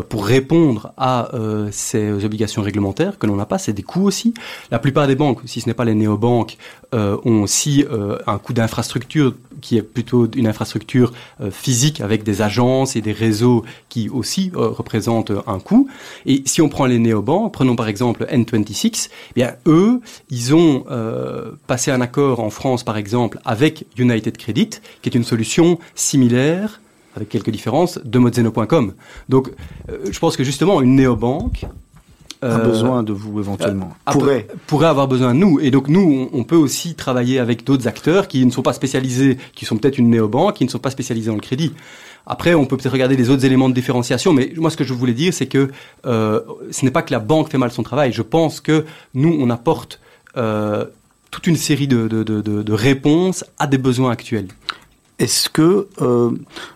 pour 0.08 0.26
répondre 0.26 0.92
à 0.96 1.28
ces 1.72 2.24
obligations 2.24 2.62
réglementaires 2.62 3.18
que 3.18 3.26
l'on 3.26 3.36
n'a 3.36 3.46
pas. 3.46 3.58
C'est 3.58 3.72
des 3.72 3.82
coûts 3.82 4.04
aussi. 4.04 4.32
La 4.70 4.78
plupart 4.78 5.06
des 5.06 5.16
banques 5.16 5.25
si 5.44 5.60
ce 5.60 5.68
n'est 5.68 5.74
pas 5.74 5.84
les 5.84 5.94
néobanques, 5.94 6.58
euh, 6.94 7.16
ont 7.24 7.42
aussi 7.42 7.84
euh, 7.90 8.18
un 8.26 8.38
coût 8.38 8.52
d'infrastructure 8.52 9.34
qui 9.60 9.76
est 9.76 9.82
plutôt 9.82 10.30
une 10.36 10.46
infrastructure 10.46 11.12
euh, 11.40 11.50
physique 11.50 12.00
avec 12.00 12.22
des 12.22 12.42
agences 12.42 12.94
et 12.94 13.00
des 13.00 13.12
réseaux 13.12 13.64
qui 13.88 14.08
aussi 14.08 14.52
représentent 14.54 15.32
un 15.46 15.58
coût. 15.58 15.88
Et 16.26 16.42
si 16.46 16.62
on 16.62 16.68
prend 16.68 16.86
les 16.86 16.98
néobanques, 16.98 17.52
prenons 17.52 17.74
par 17.74 17.88
exemple 17.88 18.26
N26, 18.30 19.08
eh 19.10 19.34
bien 19.34 19.54
eux, 19.66 20.00
ils 20.30 20.54
ont 20.54 20.84
passé 21.66 21.90
un 21.90 22.00
accord 22.00 22.40
en 22.40 22.50
France 22.50 22.84
par 22.84 22.96
exemple 22.96 23.38
avec 23.44 23.86
United 23.98 24.36
Credit, 24.36 24.70
qui 25.02 25.08
est 25.08 25.14
une 25.14 25.24
solution 25.24 25.78
similaire 25.94 26.80
avec 27.16 27.30
quelques 27.30 27.50
différences, 27.50 27.98
de 28.04 28.18
Mozeno.com. 28.18 28.92
Donc, 29.28 29.50
je 29.88 30.18
pense 30.18 30.36
que 30.36 30.44
justement, 30.44 30.82
une 30.82 30.96
néobanque 30.96 31.64
a 32.42 32.46
euh, 32.46 32.58
besoin 32.58 33.02
de 33.02 33.12
vous 33.12 33.40
éventuellement. 33.40 33.90
Euh, 34.08 34.12
pourrait. 34.12 34.46
pourrait 34.66 34.86
avoir 34.86 35.08
besoin 35.08 35.34
de 35.34 35.38
nous. 35.38 35.60
Et 35.60 35.70
donc 35.70 35.88
nous, 35.88 36.28
on, 36.32 36.44
peut 36.44 36.56
aussi 36.56 36.94
travailler 36.94 37.38
avec 37.38 37.64
d'autres 37.64 37.88
acteurs 37.88 38.28
qui 38.28 38.44
ne 38.44 38.50
sont 38.50 38.62
pas 38.62 38.72
spécialisés, 38.72 39.38
qui 39.54 39.64
sont 39.64 39.76
peut-être 39.76 39.98
une 39.98 40.10
néobanque, 40.10 40.56
qui 40.56 40.64
ne 40.64 40.70
sont 40.70 40.78
pas 40.78 40.90
spécialisés 40.90 41.28
dans 41.28 41.36
le 41.36 41.40
crédit. 41.40 41.72
Après, 42.26 42.54
on 42.54 42.66
peut 42.66 42.76
peut-être 42.76 42.92
regarder 42.92 43.16
les 43.16 43.30
autres 43.30 43.44
éléments 43.44 43.68
de 43.68 43.74
différenciation, 43.74 44.32
mais 44.32 44.52
moi, 44.56 44.70
ce 44.70 44.76
que 44.76 44.84
je 44.84 44.92
voulais 44.92 45.14
dire, 45.14 45.32
c'est 45.32 45.46
que 45.46 45.70
euh, 46.06 46.40
ce 46.72 46.84
n'est 46.84 46.90
pas 46.90 47.02
que 47.02 47.12
la 47.12 47.20
banque 47.20 47.50
fait 47.50 47.58
mal 47.58 47.70
son 47.70 47.84
travail. 47.84 48.12
Je 48.12 48.22
pense 48.22 48.60
que 48.60 48.84
nous, 49.14 49.36
on 49.38 49.48
apporte 49.48 50.00
euh, 50.36 50.84
toute 51.30 51.46
une 51.46 51.56
série 51.56 51.86
de, 51.86 52.08
de, 52.08 52.24
de, 52.24 52.40
de 52.40 52.72
réponses 52.72 53.44
à 53.58 53.66
des 53.68 53.78
besoins 53.78 54.10
actuels. 54.10 54.48
Est-ce 55.18 55.48
que 55.48 55.88
euh, 56.02 56.30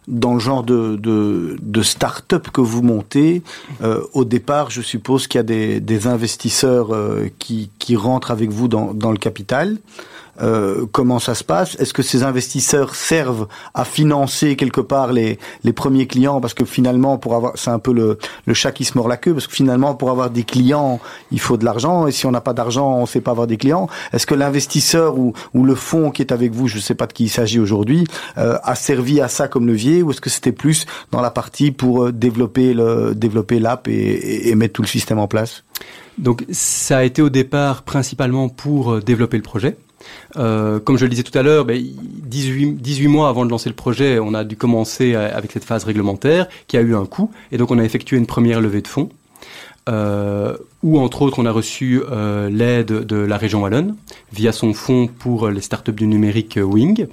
dans 0.09 0.35
le 0.35 0.41
genre 0.41 0.63
de, 0.63 0.97
de, 0.97 1.59
de 1.61 1.83
start-up 1.83 2.49
que 2.51 2.63
vous 2.63 2.83
montez, 2.83 3.43
euh, 3.83 4.03
au 4.15 4.25
départ, 4.25 4.71
je 4.71 4.81
suppose 4.81 5.27
qu'il 5.27 5.39
y 5.39 5.41
a 5.41 5.81
des, 5.81 6.07
investisseurs 6.07 6.95
euh, 6.95 7.29
qui, 7.39 7.71
qui 7.79 7.97
rentrent 7.97 8.31
avec 8.31 8.51
vous 8.51 8.69
dans, 8.69 8.95
dans 8.95 9.11
le 9.11 9.19
capital 9.19 9.77
euh, 10.43 10.87
comment 10.93 11.19
ça 11.19 11.35
se 11.35 11.45
passe? 11.45 11.77
Est-ce 11.81 11.93
que 11.93 12.03
ces 12.03 12.23
investisseurs 12.23 12.95
servent 12.95 13.47
à 13.75 13.85
financer 13.85 14.57
quelque 14.57 14.81
part 14.81 15.13
les, 15.13 15.39
les 15.65 15.73
premiers 15.73 16.07
clients? 16.07 16.41
Parce 16.41 16.55
que 16.55 16.65
finalement, 16.65 17.19
pour 17.19 17.35
avoir, 17.35 17.53
c'est 17.57 17.71
un 17.71 17.79
peu 17.79 17.93
le, 17.93 18.19
le 18.47 18.55
chat 18.55 18.73
qui 18.73 18.85
se 18.85 18.97
mord 18.97 19.09
la 19.09 19.17
queue, 19.17 19.33
parce 19.33 19.47
que 19.47 19.55
finalement, 19.55 19.95
pour 19.95 20.11
avoir 20.11 20.31
des 20.31 20.45
clients, 20.45 21.01
il 21.31 21.41
faut 21.41 21.57
de 21.57 21.65
l'argent, 21.65 22.07
et 22.07 22.13
si 22.13 22.27
on 22.27 22.31
n'a 22.31 22.41
pas 22.41 22.53
d'argent, 22.53 22.97
on 22.97 23.03
ne 23.03 23.07
sait 23.07 23.21
pas 23.21 23.33
avoir 23.33 23.47
des 23.47 23.57
clients. 23.57 23.89
Est-ce 24.13 24.27
que 24.27 24.35
l'investisseur 24.35 25.19
ou, 25.19 25.33
ou 25.55 25.65
le 25.65 25.75
fonds 25.75 26.11
qui 26.11 26.23
est 26.23 26.33
avec 26.33 26.53
vous, 26.53 26.69
je 26.69 26.77
ne 26.77 26.81
sais 26.81 26.95
pas 26.95 27.07
de 27.07 27.13
qui 27.13 27.25
il 27.25 27.29
s'agit 27.29 27.59
aujourd'hui, 27.59 28.05
euh, 28.39 28.59
a 28.63 28.75
servi 28.75 29.21
à 29.21 29.29
ça 29.29 29.49
comme 29.49 29.67
levier, 29.67 30.03
ou 30.03 30.11
est-ce 30.11 30.21
que 30.21 30.31
c'était 30.31 30.53
plus 30.53 30.87
dans 31.11 31.21
la 31.21 31.31
partie 31.31 31.71
pour 31.71 32.05
euh, 32.05 32.13
développer 32.13 32.75
le 32.75 33.15
développer 33.15 33.59
l'app 33.59 33.89
et, 33.89 34.49
et 34.49 34.55
mettre 34.55 34.75
tout 34.75 34.83
le 34.83 34.89
système 34.89 35.19
en 35.19 35.29
place? 35.29 35.65
Donc 36.19 36.45
ça 36.51 36.99
a 36.99 37.05
été 37.05 37.23
au 37.23 37.31
départ 37.31 37.83
principalement 37.83 38.49
pour 38.49 39.01
développer 39.01 39.37
le 39.37 39.43
projet. 39.43 39.77
Euh, 40.37 40.81
comme 40.81 40.97
je 40.97 41.05
le 41.05 41.11
disais 41.11 41.23
tout 41.23 41.37
à 41.39 41.43
l'heure, 41.43 41.65
ben, 41.65 41.81
18, 41.81 42.75
18, 42.77 43.09
mois 43.09 43.29
avant 43.29 43.45
de 43.45 43.51
lancer 43.51 43.69
le 43.69 43.75
projet, 43.75 44.19
on 44.19 44.35
a 44.35 44.45
dû 44.45 44.57
commencer 44.57 45.15
avec 45.15 45.53
cette 45.53 45.65
phase 45.65 45.85
réglementaire 45.85 46.49
qui 46.67 46.77
a 46.77 46.81
eu 46.81 46.95
un 46.95 47.07
coût. 47.07 47.31
Et 47.53 47.59
donc 47.59 47.71
on 47.71 47.79
a 47.79 47.85
effectué 47.85 48.17
une 48.17 48.27
première 48.27 48.61
levée 48.61 48.83
de 48.83 48.89
fonds. 48.89 49.11
Euh, 49.89 50.57
où 50.83 50.99
entre 51.01 51.23
autres 51.23 51.39
on 51.39 51.47
a 51.47 51.51
reçu 51.51 52.03
euh, 52.11 52.51
l'aide 52.51 52.93
de 52.93 53.17
la 53.17 53.39
région 53.39 53.63
Wallonne 53.63 53.97
via 54.31 54.53
son 54.53 54.75
fonds 54.75 55.09
pour 55.09 55.49
les 55.49 55.63
startups 55.63 55.93
du 55.93 56.07
numérique 56.07 56.59
euh, 56.59 56.63
Wing. 56.63 57.07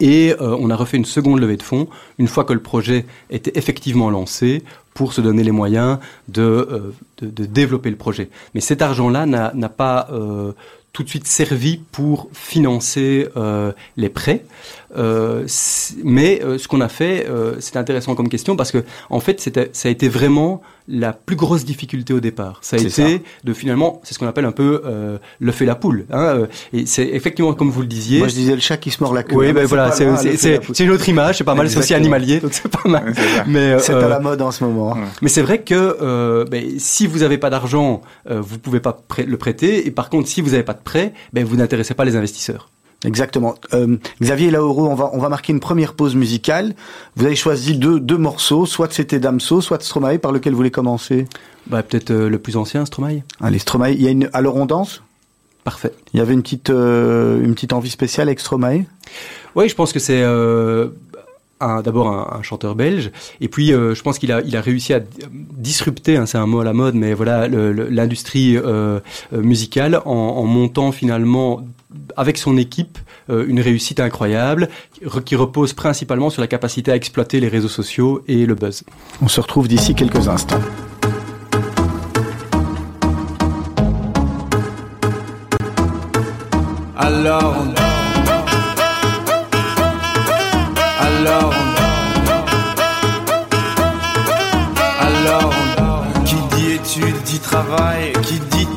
Et 0.00 0.32
on 0.38 0.70
a 0.70 0.76
refait 0.76 0.96
une 0.96 1.04
seconde 1.04 1.40
levée 1.40 1.56
de 1.56 1.62
fonds 1.64 1.88
une 2.18 2.28
fois 2.28 2.44
que 2.44 2.52
le 2.52 2.62
projet 2.62 3.04
était 3.30 3.58
effectivement 3.58 4.10
lancé 4.10 4.62
pour 4.94 5.12
se 5.12 5.20
donner 5.20 5.42
les 5.42 5.50
moyens 5.50 5.98
de 6.28 6.94
développer 7.20 7.90
le 7.90 7.96
projet. 7.96 8.30
Mais 8.54 8.60
cet 8.60 8.80
argent-là 8.80 9.26
n'a 9.26 9.68
pas 9.68 10.08
tout 10.92 11.02
de 11.02 11.08
suite 11.08 11.26
servi 11.26 11.78
pour 11.92 12.28
financer 12.32 13.28
euh, 13.36 13.72
les 13.96 14.08
prêts. 14.08 14.44
Euh, 14.96 15.46
mais 16.02 16.42
euh, 16.42 16.58
ce 16.58 16.68
qu'on 16.68 16.80
a 16.80 16.88
fait, 16.88 17.26
euh, 17.28 17.56
c'est 17.60 17.76
intéressant 17.76 18.14
comme 18.14 18.28
question 18.28 18.56
parce 18.56 18.72
que 18.72 18.84
en 19.10 19.20
fait, 19.20 19.40
ça 19.72 19.88
a 19.88 19.90
été 19.90 20.08
vraiment 20.08 20.62
la 20.90 21.12
plus 21.12 21.36
grosse 21.36 21.66
difficulté 21.66 22.14
au 22.14 22.20
départ. 22.20 22.60
Ça 22.62 22.76
a 22.76 22.80
été 22.80 23.22
de 23.44 23.52
finalement, 23.52 24.00
c'est 24.04 24.14
ce 24.14 24.18
qu'on 24.18 24.26
appelle 24.26 24.46
un 24.46 24.52
peu 24.52 24.82
euh, 24.86 25.18
le 25.38 25.52
fait 25.52 25.66
la 25.66 25.74
poule. 25.74 26.06
Hein, 26.10 26.46
et 26.72 26.86
c'est 26.86 27.06
effectivement 27.06 27.52
comme 27.52 27.70
vous 27.70 27.82
le 27.82 27.86
disiez. 27.86 28.20
Moi, 28.20 28.28
je 28.28 28.34
disais 28.34 28.54
le 28.54 28.60
chat 28.60 28.78
qui 28.78 28.90
se 28.90 29.02
mord 29.02 29.12
la 29.12 29.22
queue. 29.22 29.36
Oui, 29.36 29.52
ben 29.52 29.66
voilà, 29.66 29.92
c'est 29.92 30.04
une 30.04 30.90
autre 30.90 31.08
image. 31.08 31.38
C'est 31.38 31.44
pas 31.44 31.54
mal. 31.54 31.68
C'est 31.68 31.78
aussi 31.78 31.94
animalier, 31.94 32.40
donc 32.40 32.52
c'est 32.54 32.68
pas 32.68 32.88
mal. 32.88 33.12
mais 33.46 33.78
c'est 33.78 33.94
à 33.94 34.08
la 34.08 34.20
mode 34.20 34.40
en 34.40 34.50
ce 34.50 34.64
moment. 34.64 34.96
Mais 35.20 35.28
c'est 35.28 35.42
vrai 35.42 35.62
que 35.62 36.44
ben, 36.50 36.78
si 36.78 37.06
vous 37.06 37.18
n'avez 37.18 37.38
pas 37.38 37.50
d'argent, 37.50 38.02
vous 38.28 38.58
pouvez 38.58 38.80
pas 38.80 38.98
le 39.18 39.36
prêter. 39.36 39.86
Et 39.86 39.90
par 39.90 40.08
contre, 40.08 40.28
si 40.28 40.40
vous 40.40 40.50
n'avez 40.50 40.62
pas 40.62 40.74
de 40.74 40.82
prêt, 40.82 41.12
ben, 41.32 41.44
vous 41.44 41.56
n'intéressez 41.56 41.94
pas 41.94 42.04
les 42.04 42.16
investisseurs. 42.16 42.70
Exactement. 43.04 43.54
Euh, 43.74 43.96
Xavier 44.20 44.50
Lauro, 44.50 44.88
on 44.88 44.94
va 44.94 45.10
on 45.12 45.18
va 45.18 45.28
marquer 45.28 45.52
une 45.52 45.60
première 45.60 45.94
pause 45.94 46.16
musicale. 46.16 46.74
Vous 47.16 47.26
avez 47.26 47.36
choisi 47.36 47.76
deux 47.76 48.00
deux 48.00 48.18
morceaux, 48.18 48.66
soit 48.66 48.92
c'était 48.92 49.20
Damso, 49.20 49.60
soit 49.60 49.82
Stromae, 49.82 50.18
par 50.18 50.32
lequel 50.32 50.52
vous 50.52 50.56
voulez 50.56 50.72
commencer? 50.72 51.26
Bah 51.68 51.82
peut-être 51.84 52.10
euh, 52.10 52.28
le 52.28 52.38
plus 52.38 52.56
ancien, 52.56 52.84
Stromae. 52.86 53.22
Allez, 53.40 53.60
Stromae. 53.60 53.92
Il 53.92 54.02
y 54.02 54.08
a 54.08 54.10
une 54.10 54.28
alors 54.32 54.56
on 54.56 54.66
danse? 54.66 55.02
Parfait. 55.62 55.92
Il 56.12 56.18
y 56.18 56.20
avait 56.20 56.34
une 56.34 56.42
petite 56.42 56.70
euh, 56.70 57.40
une 57.44 57.54
petite 57.54 57.72
envie 57.72 57.90
spéciale 57.90 58.28
avec 58.28 58.40
Stromae? 58.40 58.84
Oui, 59.54 59.68
je 59.68 59.74
pense 59.76 59.92
que 59.92 60.00
c'est 60.00 60.22
d'abord 61.60 62.08
un, 62.08 62.38
un, 62.38 62.42
chanteur 62.42 62.74
belge, 62.74 63.10
et 63.40 63.48
puis 63.48 63.72
euh, 63.72 63.94
je 63.94 64.02
pense 64.02 64.18
qu'il 64.18 64.32
a, 64.32 64.40
il 64.42 64.56
a 64.56 64.60
réussi 64.60 64.94
à 64.94 65.00
disrupter, 65.32 66.16
hein, 66.16 66.26
c'est 66.26 66.38
un 66.38 66.46
mot 66.46 66.60
à 66.60 66.64
la 66.64 66.72
mode, 66.72 66.94
mais 66.94 67.14
voilà, 67.14 67.48
l'industrie 67.48 68.56
euh, 68.56 69.00
musicale 69.32 70.00
en, 70.04 70.12
en, 70.12 70.44
montant 70.44 70.92
finalement 70.92 71.66
avec 72.16 72.38
son 72.38 72.56
équipe 72.56 72.98
euh, 73.30 73.46
une 73.46 73.60
réussite 73.60 74.00
incroyable 74.00 74.68
qui 75.24 75.36
repose 75.36 75.72
principalement 75.72 76.30
sur 76.30 76.40
la 76.40 76.48
capacité 76.48 76.92
à 76.92 76.96
exploiter 76.96 77.40
les 77.40 77.48
réseaux 77.48 77.68
sociaux 77.68 78.22
et 78.26 78.46
le 78.46 78.54
buzz. 78.54 78.82
On 79.22 79.28
se 79.28 79.40
retrouve 79.40 79.68
d'ici 79.68 79.94
quelques 79.94 80.28
instants. 80.28 80.60
Alors 86.96 87.56
on 87.60 87.74
Alors 91.00 91.54
Alors 95.00 95.54
Qui 96.24 96.36
dit 96.56 96.72
études 96.72 97.22
dit 97.24 97.38
travail 97.38 98.12
Qui 98.22 98.40
dit 98.40 98.57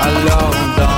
alors 0.00 0.97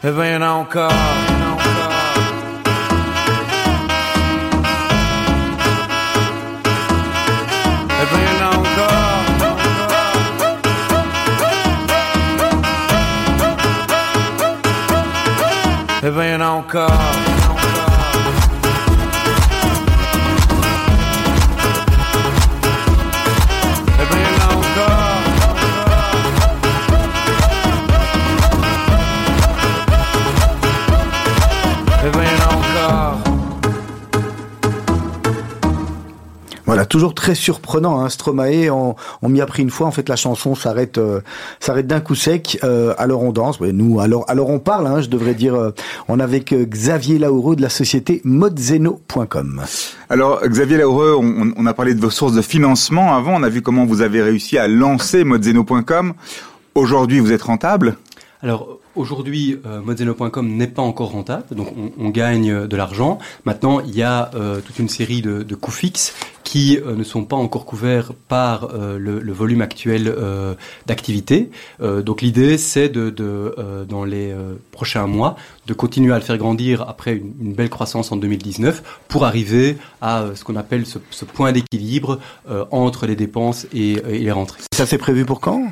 Eh 0.00 0.12
ben 0.12 0.32
y'en 0.32 0.42
a 0.42 0.50
encore. 0.52 0.92
y'en 0.92 0.96
a 1.20 1.70
encore. 1.72 1.92
Eh 8.00 8.06
ben 8.12 8.20
y'en 8.24 8.40
a 8.44 8.48
encore. 8.58 9.18
Eh 16.04 16.10
ben 16.10 16.26
y'en 16.30 16.40
a 16.40 16.48
encore. 16.50 17.27
Toujours 36.88 37.14
très 37.14 37.34
surprenant, 37.34 38.00
hein, 38.00 38.08
Stromae. 38.08 38.70
On, 38.70 38.96
on 39.22 39.28
m'y 39.28 39.40
a 39.40 39.46
pris 39.46 39.62
une 39.62 39.70
fois. 39.70 39.86
En 39.86 39.90
fait, 39.92 40.08
la 40.08 40.16
chanson 40.16 40.54
s'arrête, 40.54 40.98
euh, 40.98 41.20
s'arrête 41.60 41.86
d'un 41.86 42.00
coup 42.00 42.14
sec. 42.14 42.58
Euh, 42.64 42.94
alors 42.98 43.22
on 43.22 43.32
danse. 43.32 43.60
Ouais, 43.60 43.72
nous, 43.72 44.00
alors, 44.00 44.24
alors 44.28 44.50
on 44.50 44.58
parle. 44.58 44.86
Hein, 44.86 45.00
je 45.00 45.08
devrais 45.08 45.34
dire. 45.34 45.54
euh, 45.54 45.74
on 46.08 46.18
est 46.18 46.22
avec 46.22 46.52
Xavier 46.52 47.18
Laoureux 47.18 47.54
de 47.56 47.62
la 47.62 47.68
société 47.68 48.20
modzeno.com. 48.24 49.62
Alors, 50.10 50.40
Xavier 50.46 50.78
Laureux, 50.78 51.14
on, 51.20 51.52
on 51.56 51.66
a 51.66 51.74
parlé 51.74 51.94
de 51.94 52.00
vos 52.00 52.10
sources 52.10 52.32
de 52.32 52.42
financement. 52.42 53.14
Avant, 53.14 53.34
on 53.36 53.42
a 53.42 53.48
vu 53.48 53.62
comment 53.62 53.84
vous 53.84 54.02
avez 54.02 54.22
réussi 54.22 54.58
à 54.58 54.68
lancer 54.68 55.24
modzeno.com. 55.24 56.14
Aujourd'hui, 56.74 57.20
vous 57.20 57.32
êtes 57.32 57.42
rentable? 57.42 57.96
Alors 58.42 58.78
aujourd'hui, 58.98 59.58
euh, 59.66 59.80
n'est 60.42 60.66
pas 60.66 60.82
encore 60.82 61.10
rentable, 61.10 61.44
donc 61.52 61.68
on, 61.98 62.08
gagne 62.10 62.66
de 62.66 62.76
l'argent. 62.76 63.18
Maintenant, 63.44 63.80
il 63.80 63.94
y 63.94 64.02
a 64.02 64.30
euh, 64.34 64.60
toute 64.60 64.78
une 64.78 64.88
série 64.88 65.22
de, 65.22 65.54
coûts 65.54 65.70
fixes 65.70 66.14
qui 66.44 66.78
euh, 66.78 66.96
ne 66.96 67.04
sont 67.04 67.24
pas 67.24 67.36
encore 67.36 67.66
couverts 67.66 68.12
par 68.28 68.70
euh, 68.72 68.98
le, 68.98 69.32
volume 69.32 69.60
actuel 69.60 70.08
euh, 70.08 70.54
d'activité. 70.86 71.50
Euh, 71.82 72.00
donc 72.00 72.22
l'idée, 72.22 72.56
c'est 72.56 72.88
de, 72.88 73.14
euh, 73.20 73.84
dans 73.84 74.04
les 74.04 74.32
euh, 74.32 74.54
prochains 74.72 75.06
mois, 75.06 75.36
de 75.66 75.74
continuer 75.74 76.12
à 76.14 76.18
le 76.18 76.24
faire 76.24 76.38
grandir 76.38 76.88
après 76.88 77.14
une, 77.14 77.52
belle 77.52 77.68
croissance 77.68 78.12
en 78.12 78.16
2019 78.16 78.82
pour 79.08 79.24
arriver 79.26 79.76
à 80.00 80.22
euh, 80.22 80.34
ce 80.34 80.44
qu'on 80.44 80.56
appelle 80.56 80.86
ce, 80.86 81.24
point 81.24 81.52
d'équilibre 81.52 82.18
euh, 82.48 82.64
entre 82.70 83.06
les 83.06 83.16
dépenses 83.16 83.66
et, 83.74 83.92
et 84.08 84.20
les 84.20 84.32
rentrées. 84.32 84.62
Ça 84.72 84.86
c'est 84.86 84.98
prévu 84.98 85.26
pour 85.26 85.40
quand? 85.40 85.70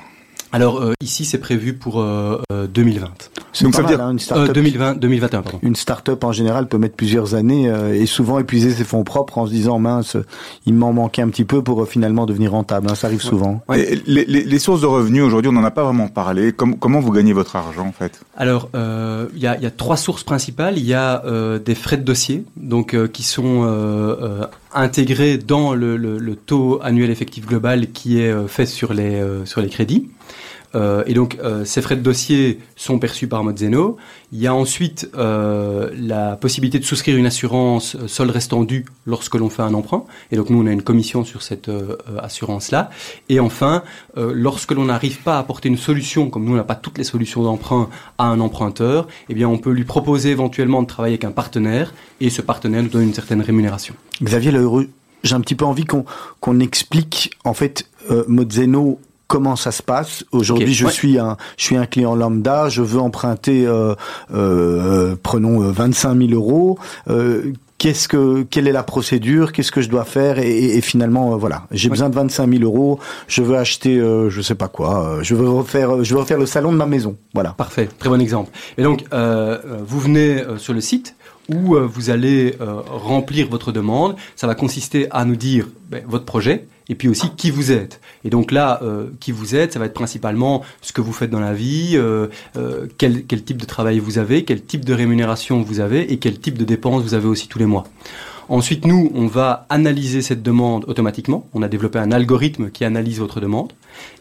Alors 0.56 0.80
euh, 0.82 0.94
ici, 1.02 1.26
c'est 1.26 1.36
prévu 1.38 1.74
pour 1.74 2.00
euh, 2.00 2.40
euh, 2.50 2.66
2020. 2.66 3.08
C'est 3.52 3.64
Donc, 3.64 3.72
pas 3.72 3.76
ça 3.76 3.82
veut 3.82 3.88
mal, 3.88 3.96
dire- 3.96 4.04
hein, 4.06 4.10
une 4.12 4.16
Euh, 4.16 4.20
start-up. 4.20 4.54
2020, 4.54 4.94
2021, 4.98 5.42
pardon. 5.42 5.58
Une 5.62 5.76
start-up 5.76 6.24
en 6.24 6.32
général 6.32 6.66
peut 6.66 6.78
mettre 6.78 6.96
plusieurs 6.96 7.34
années 7.34 7.68
euh, 7.68 7.92
et 7.94 8.06
souvent 8.06 8.38
épuiser 8.38 8.70
ses 8.70 8.84
fonds 8.84 9.04
propres 9.04 9.36
en 9.36 9.46
se 9.46 9.50
disant 9.50 9.78
mince, 9.78 10.16
il 10.64 10.72
m'en 10.72 10.94
manquait 10.94 11.20
un 11.20 11.28
petit 11.28 11.44
peu 11.44 11.62
pour 11.62 11.82
euh, 11.82 11.84
finalement 11.84 12.24
devenir 12.24 12.52
rentable. 12.52 12.88
hein, 12.90 12.94
ça 12.94 13.06
arrive 13.08 13.20
souvent. 13.20 13.60
Et 13.74 13.96
les, 14.06 14.24
les- 14.24 14.44
les 14.44 14.58
sources 14.58 14.80
de 14.80 14.86
revenus, 14.86 15.22
aujourd'hui, 15.22 15.50
on 15.50 15.52
n'en 15.52 15.64
a 15.64 15.70
pas 15.70 15.84
vraiment 15.84 16.08
parlé. 16.08 16.52
Com- 16.52 16.76
comment 16.78 17.00
vous 17.00 17.12
gagnez 17.12 17.34
votre 17.34 17.54
argent, 17.56 17.86
en 17.86 17.92
fait? 17.92 18.20
Alors, 18.36 18.70
euh, 18.74 19.26
il 19.34 19.42
y, 19.42 19.46
a, 19.46 19.56
il 19.58 19.62
y 19.62 19.66
a 19.66 19.70
trois 19.70 19.98
sources 19.98 20.22
principales. 20.24 20.78
Il 20.78 20.86
y 20.86 20.94
a 20.94 21.22
euh, 21.26 21.58
des 21.58 21.74
frais 21.74 21.98
de 21.98 22.02
dossier, 22.04 22.44
donc 22.56 22.94
euh, 22.94 23.08
qui 23.08 23.24
sont 23.24 23.64
euh, 23.64 24.16
euh, 24.22 24.46
intégrés 24.74 25.36
dans 25.36 25.74
le, 25.74 25.96
le- 25.98 26.18
le 26.18 26.36
taux 26.36 26.80
annuel 26.82 27.10
effectif 27.10 27.46
global 27.46 27.90
qui 27.92 28.20
est 28.20 28.30
euh, 28.30 28.46
fait 28.46 28.66
sur 28.66 28.94
les 28.94 29.14
euh, 29.16 29.44
sur 29.44 29.60
les 29.60 29.68
crédits. 29.68 30.08
Euh, 30.76 31.02
et 31.06 31.14
donc, 31.14 31.38
euh, 31.42 31.64
ces 31.64 31.80
frais 31.80 31.96
de 31.96 32.02
dossier 32.02 32.60
sont 32.76 32.98
perçus 32.98 33.28
par 33.28 33.42
Modzeno. 33.42 33.96
Il 34.32 34.38
y 34.38 34.46
a 34.46 34.54
ensuite 34.54 35.10
euh, 35.16 35.90
la 35.96 36.36
possibilité 36.36 36.78
de 36.78 36.84
souscrire 36.84 37.16
une 37.16 37.26
assurance 37.26 37.96
solde 38.06 38.30
restant 38.30 38.62
dû 38.62 38.84
lorsque 39.06 39.34
l'on 39.34 39.48
fait 39.48 39.62
un 39.62 39.74
emprunt. 39.74 40.04
Et 40.30 40.36
donc, 40.36 40.50
nous, 40.50 40.62
on 40.62 40.66
a 40.66 40.72
une 40.72 40.82
commission 40.82 41.24
sur 41.24 41.42
cette 41.42 41.70
assurance-là. 42.18 42.90
Et 43.28 43.40
enfin, 43.40 43.82
lorsque 44.16 44.72
l'on 44.72 44.86
n'arrive 44.86 45.22
pas 45.22 45.36
à 45.36 45.38
apporter 45.38 45.68
une 45.68 45.78
solution, 45.78 46.28
comme 46.28 46.44
nous, 46.44 46.52
on 46.52 46.56
n'a 46.56 46.64
pas 46.64 46.74
toutes 46.74 46.98
les 46.98 47.04
solutions 47.04 47.42
d'emprunt 47.42 47.88
à 48.18 48.26
un 48.26 48.40
emprunteur, 48.40 49.08
eh 49.28 49.34
bien, 49.34 49.48
on 49.48 49.58
peut 49.58 49.70
lui 49.70 49.84
proposer 49.84 50.30
éventuellement 50.30 50.82
de 50.82 50.86
travailler 50.86 51.14
avec 51.14 51.24
un 51.24 51.30
partenaire. 51.30 51.94
Et 52.20 52.30
ce 52.30 52.42
partenaire 52.42 52.82
nous 52.82 52.88
donne 52.88 53.04
une 53.04 53.14
certaine 53.14 53.40
rémunération. 53.40 53.94
Xavier 54.22 54.50
Leheureux, 54.50 54.88
j'ai 55.22 55.34
un 55.34 55.40
petit 55.40 55.54
peu 55.54 55.64
envie 55.64 55.84
qu'on 55.84 56.60
explique 56.60 57.32
en 57.44 57.54
fait 57.54 57.88
euh, 58.10 58.24
comment 59.26 59.56
ça 59.56 59.72
se 59.72 59.82
passe. 59.82 60.24
Aujourd'hui, 60.32 60.72
je 60.74 60.86
ouais. 60.86 60.92
suis 60.92 61.18
un 61.18 61.36
je 61.56 61.64
suis 61.64 61.76
un 61.76 61.86
client 61.86 62.14
lambda, 62.14 62.68
je 62.68 62.82
veux 62.82 63.00
emprunter 63.00 63.66
euh, 63.66 63.94
euh, 64.34 65.16
prenons 65.22 65.62
euh, 65.62 65.70
25 65.72 66.16
000 66.16 66.30
euros. 66.32 66.78
Euh, 67.08 67.52
Qu'est-ce 67.78 68.08
que 68.08 68.42
quelle 68.44 68.68
est 68.68 68.72
la 68.72 68.82
procédure? 68.82 69.52
Qu'est-ce 69.52 69.70
que 69.70 69.82
je 69.82 69.90
dois 69.90 70.04
faire? 70.06 70.38
Et, 70.38 70.48
et- 70.50 70.78
et 70.78 70.80
finalement 70.80 71.34
euh, 71.34 71.36
voilà, 71.36 71.64
j'ai 71.70 71.88
Ouais. 71.88 71.90
besoin 71.90 72.08
de 72.08 72.14
25 72.14 72.50
000 72.50 72.64
euros. 72.64 72.98
Je 73.28 73.42
veux 73.42 73.54
acheter, 73.58 73.98
euh, 73.98 74.30
je 74.30 74.40
sais 74.40 74.54
pas 74.54 74.68
quoi. 74.68 75.06
euh, 75.18 75.22
je 75.22 75.34
veux 75.34 75.46
refaire, 75.50 76.02
je 76.02 76.14
veux 76.14 76.20
refaire 76.20 76.38
le 76.38 76.46
salon 76.46 76.72
de 76.72 76.78
ma 76.78 76.86
maison. 76.86 77.16
Voilà. 77.34 77.50
Parfait, 77.50 77.86
très 77.98 78.08
bon 78.08 78.18
exemple. 78.18 78.50
Et 78.78 78.82
donc, 78.82 79.04
euh, 79.12 79.58
euh, 79.66 79.78
vous 79.86 80.00
venez 80.00 80.40
euh, 80.40 80.56
sur 80.56 80.72
le 80.72 80.80
site, 80.80 81.16
où 81.48 81.76
euh, 81.76 81.86
vous 81.86 82.10
allez 82.10 82.54
euh, 82.60 82.80
remplir 82.86 83.48
votre 83.48 83.72
demande. 83.72 84.16
Ça 84.34 84.46
va 84.46 84.54
consister 84.54 85.06
à 85.10 85.24
nous 85.24 85.36
dire 85.36 85.68
ben, 85.90 86.02
votre 86.06 86.24
projet 86.24 86.66
et 86.88 86.94
puis 86.94 87.08
aussi 87.08 87.30
qui 87.36 87.50
vous 87.50 87.72
êtes. 87.72 88.00
Et 88.24 88.30
donc 88.30 88.52
là, 88.52 88.80
euh, 88.82 89.08
qui 89.20 89.32
vous 89.32 89.54
êtes, 89.54 89.72
ça 89.72 89.78
va 89.78 89.86
être 89.86 89.94
principalement 89.94 90.62
ce 90.82 90.92
que 90.92 91.00
vous 91.00 91.12
faites 91.12 91.30
dans 91.30 91.40
la 91.40 91.52
vie, 91.52 91.98
quel, 92.98 93.24
quel 93.26 93.42
type 93.42 93.56
de 93.56 93.66
travail 93.66 93.98
vous 93.98 94.18
avez, 94.18 94.44
quel 94.44 94.62
type 94.62 94.84
de 94.84 94.94
rémunération 94.94 95.62
vous 95.62 95.80
avez 95.80 96.12
et 96.12 96.18
quel 96.18 96.38
type 96.38 96.58
de 96.58 96.64
dépenses 96.64 97.02
vous 97.02 97.14
avez 97.14 97.26
aussi 97.26 97.48
tous 97.48 97.58
les 97.58 97.66
mois. 97.66 97.84
Ensuite, 98.48 98.84
nous, 98.84 99.10
on 99.14 99.26
va 99.26 99.66
analyser 99.70 100.22
cette 100.22 100.42
demande 100.42 100.84
automatiquement. 100.86 101.48
On 101.52 101.62
a 101.62 101.68
développé 101.68 101.98
un 101.98 102.12
algorithme 102.12 102.70
qui 102.70 102.84
analyse 102.84 103.18
votre 103.18 103.40
demande 103.40 103.72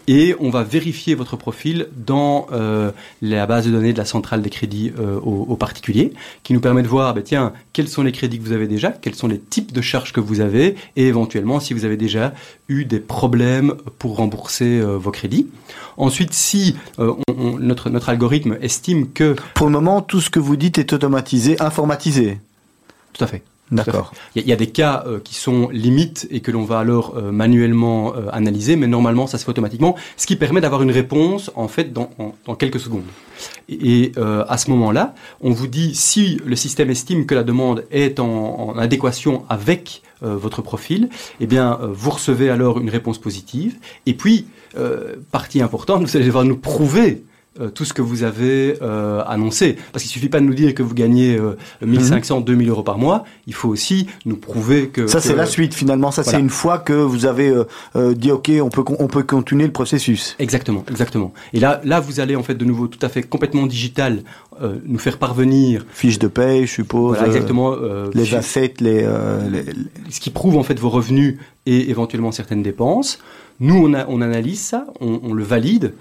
et 0.08 0.36
on 0.40 0.50
va 0.50 0.64
vérifier 0.64 1.14
votre 1.14 1.36
profil 1.36 1.88
dans 1.96 2.48
euh, 2.52 2.92
la 3.22 3.46
base 3.46 3.68
de 3.68 3.72
données 3.72 3.94
de 3.94 3.98
la 3.98 4.06
centrale 4.06 4.42
des 4.42 4.50
crédits 4.50 4.92
euh, 5.00 5.20
aux, 5.20 5.56
particuliers, 5.56 6.14
qui 6.44 6.54
nous 6.54 6.60
permet 6.60 6.82
de 6.82 6.88
voir, 6.88 7.14
bah, 7.14 7.22
tiens, 7.24 7.54
quels 7.74 7.88
sont 7.88 8.02
les 8.02 8.12
crédits 8.12 8.40
que 8.40 8.44
vous 8.44 8.52
avez 8.52 8.68
déjà, 8.68 8.92
quels 8.92 9.16
sont 9.16 9.28
les 9.28 9.40
types 9.40 9.72
de 9.72 9.82
charges 9.82 10.12
que 10.12 10.20
vous 10.20 10.42
avez, 10.42 10.76
et 10.96 11.08
éventuellement 11.08 11.60
si 11.60 11.74
vous 11.74 11.86
avez 11.86 11.98
déjà 11.98 12.34
eu 12.68 12.86
des 12.86 13.00
problèmes 13.00 13.76
pour 14.00 14.16
rembourser 14.18 14.80
euh, 14.80 14.98
vos 14.98 15.12
crédits. 15.12 15.48
Ensuite, 15.98 16.34
si 16.34 16.76
notre, 17.60 17.90
notre 17.90 18.10
algorithme 18.10 18.58
estime 18.62 19.12
que... 19.12 19.36
Pour 19.54 19.68
le 19.68 19.72
moment, 19.72 20.02
tout 20.02 20.20
ce 20.20 20.30
que 20.30 20.40
vous 20.40 20.58
dites 20.58 20.78
est 20.78 20.92
automatisé, 20.94 21.62
informatisé. 21.62 22.38
Tout 23.14 23.24
à 23.24 23.28
fait. 23.28 23.44
D'accord. 23.72 24.14
Il 24.36 24.48
y, 24.48 24.54
a 24.54 24.56
des 24.56 24.68
cas 24.68 25.04
euh, 25.08 25.20
qui 25.20 25.34
sont 25.34 25.70
limites 25.70 26.28
et 26.30 26.42
que 26.42 26.52
l'on 26.52 26.66
va 26.66 26.78
alors 26.78 27.16
euh, 27.18 27.32
manuellement 27.32 28.16
euh, 28.16 28.28
analyser, 28.32 28.76
mais 28.76 28.86
normalement 28.86 29.26
ça 29.26 29.40
se 29.40 29.44
fait 29.44 29.50
automatiquement, 29.50 29.96
ce 30.18 30.28
qui 30.28 30.36
permet 30.36 30.62
d'avoir 30.62 30.84
une 30.84 30.92
réponse 30.92 31.50
en 31.56 31.68
fait 31.68 31.92
dans, 31.92 32.12
dans 32.46 32.56
quelques 32.56 32.80
secondes. 32.80 33.06
Et, 33.68 34.12
à 34.18 34.58
ce 34.58 34.70
moment-là, 34.70 35.16
on 35.42 35.50
vous 35.50 35.68
dit 35.68 35.96
si 35.96 36.40
le 36.46 36.56
système 36.56 36.90
estime 36.90 37.26
que 37.26 37.34
la 37.36 37.44
demande 37.44 37.86
est 37.92 38.20
en, 38.20 38.70
en 38.70 38.78
adéquation 38.78 39.44
avec 39.50 40.04
votre 40.22 40.62
profil, 40.62 41.10
eh 41.40 41.48
bien 41.48 41.78
vous 41.82 42.12
recevez 42.12 42.50
alors 42.50 42.80
une 42.80 42.90
réponse 42.90 43.18
positive. 43.18 43.76
Et 44.06 44.14
puis 44.14 44.46
partie 45.32 45.62
importante, 45.62 46.04
vous 46.04 46.16
allez 46.16 46.26
devoir 46.26 46.46
nous 46.46 46.56
prouver 46.56 47.24
euh, 47.60 47.70
tout 47.70 47.86
ce 47.86 47.94
que 47.94 48.02
vous 48.02 48.24
avez 48.24 48.78
euh, 48.82 49.24
annoncé. 49.28 49.78
Parce 49.94 50.04
qu'il 50.04 50.12
suffit 50.12 50.28
pas 50.28 50.40
de 50.40 50.46
nous 50.46 50.54
dire 50.54 50.74
que 50.74 50.84
vous 50.84 50.94
gagnez 50.94 51.38
euh, 51.38 51.56
1500, 51.82 52.42
2000 52.42 52.66
mhm. 52.66 52.72
euros 52.72 52.84
par 52.84 52.98
mois. 52.98 53.24
Il 53.48 53.54
faut 53.54 53.70
aussi 53.70 54.08
nous 54.26 54.36
prouver 54.36 54.90
que... 54.90 55.08
Ça, 55.08 55.22
c'est 55.22 55.36
la 55.36 55.46
suite, 55.46 55.74
finalement. 55.74 56.12
Ça, 56.12 56.24
c'est 56.24 56.40
une 56.40 56.50
fois 56.50 56.80
que 56.80 56.94
vous 56.94 57.26
avez 57.26 57.50
euh, 57.50 57.64
euh, 57.96 58.14
dit, 58.14 58.32
OK, 58.32 58.52
on 58.62 58.70
peut, 58.70 58.84
on 59.00 59.08
peut 59.08 59.24
continuer 59.24 59.66
le 59.66 59.72
processus. 59.72 60.36
Exactement, 60.40 60.84
exactement. 60.90 61.34
Et 61.54 61.60
là, 61.60 61.80
là, 61.84 62.00
vous 62.00 62.20
allez, 62.20 62.36
en 62.36 62.44
fait, 62.44 62.56
de 62.56 62.66
nouveau, 62.66 62.88
tout 62.88 63.04
à 63.06 63.10
fait 63.10 63.24
complètement 63.24 63.68
digital, 63.68 64.24
nous 64.86 65.00
faire 65.00 65.18
parvenir... 65.18 65.86
Fiche 65.92 66.18
de 66.18 66.28
paye, 66.28 66.66
je 66.66 66.72
suppose. 66.72 67.18
Voilà, 67.18 67.28
exactement. 67.28 67.76
les 68.14 68.36
assets, 68.36 68.76
les, 68.80 69.06
les, 69.52 69.66
Ce 70.10 70.20
qui 70.20 70.30
prouve, 70.30 70.58
en 70.58 70.64
fait, 70.64 70.80
vos 70.80 70.90
revenus 70.90 71.38
et 71.66 71.90
éventuellement 71.90 72.32
certaines 72.32 72.64
dépenses. 72.64 73.20
Nous, 73.60 73.76
on, 73.76 73.94
a, 73.94 74.06
on 74.08 74.22
analyse 74.22 74.62
ça, 74.62 74.88
on, 75.00 75.20
on 75.24 75.34
le 75.34 75.44
valide, 75.44 75.94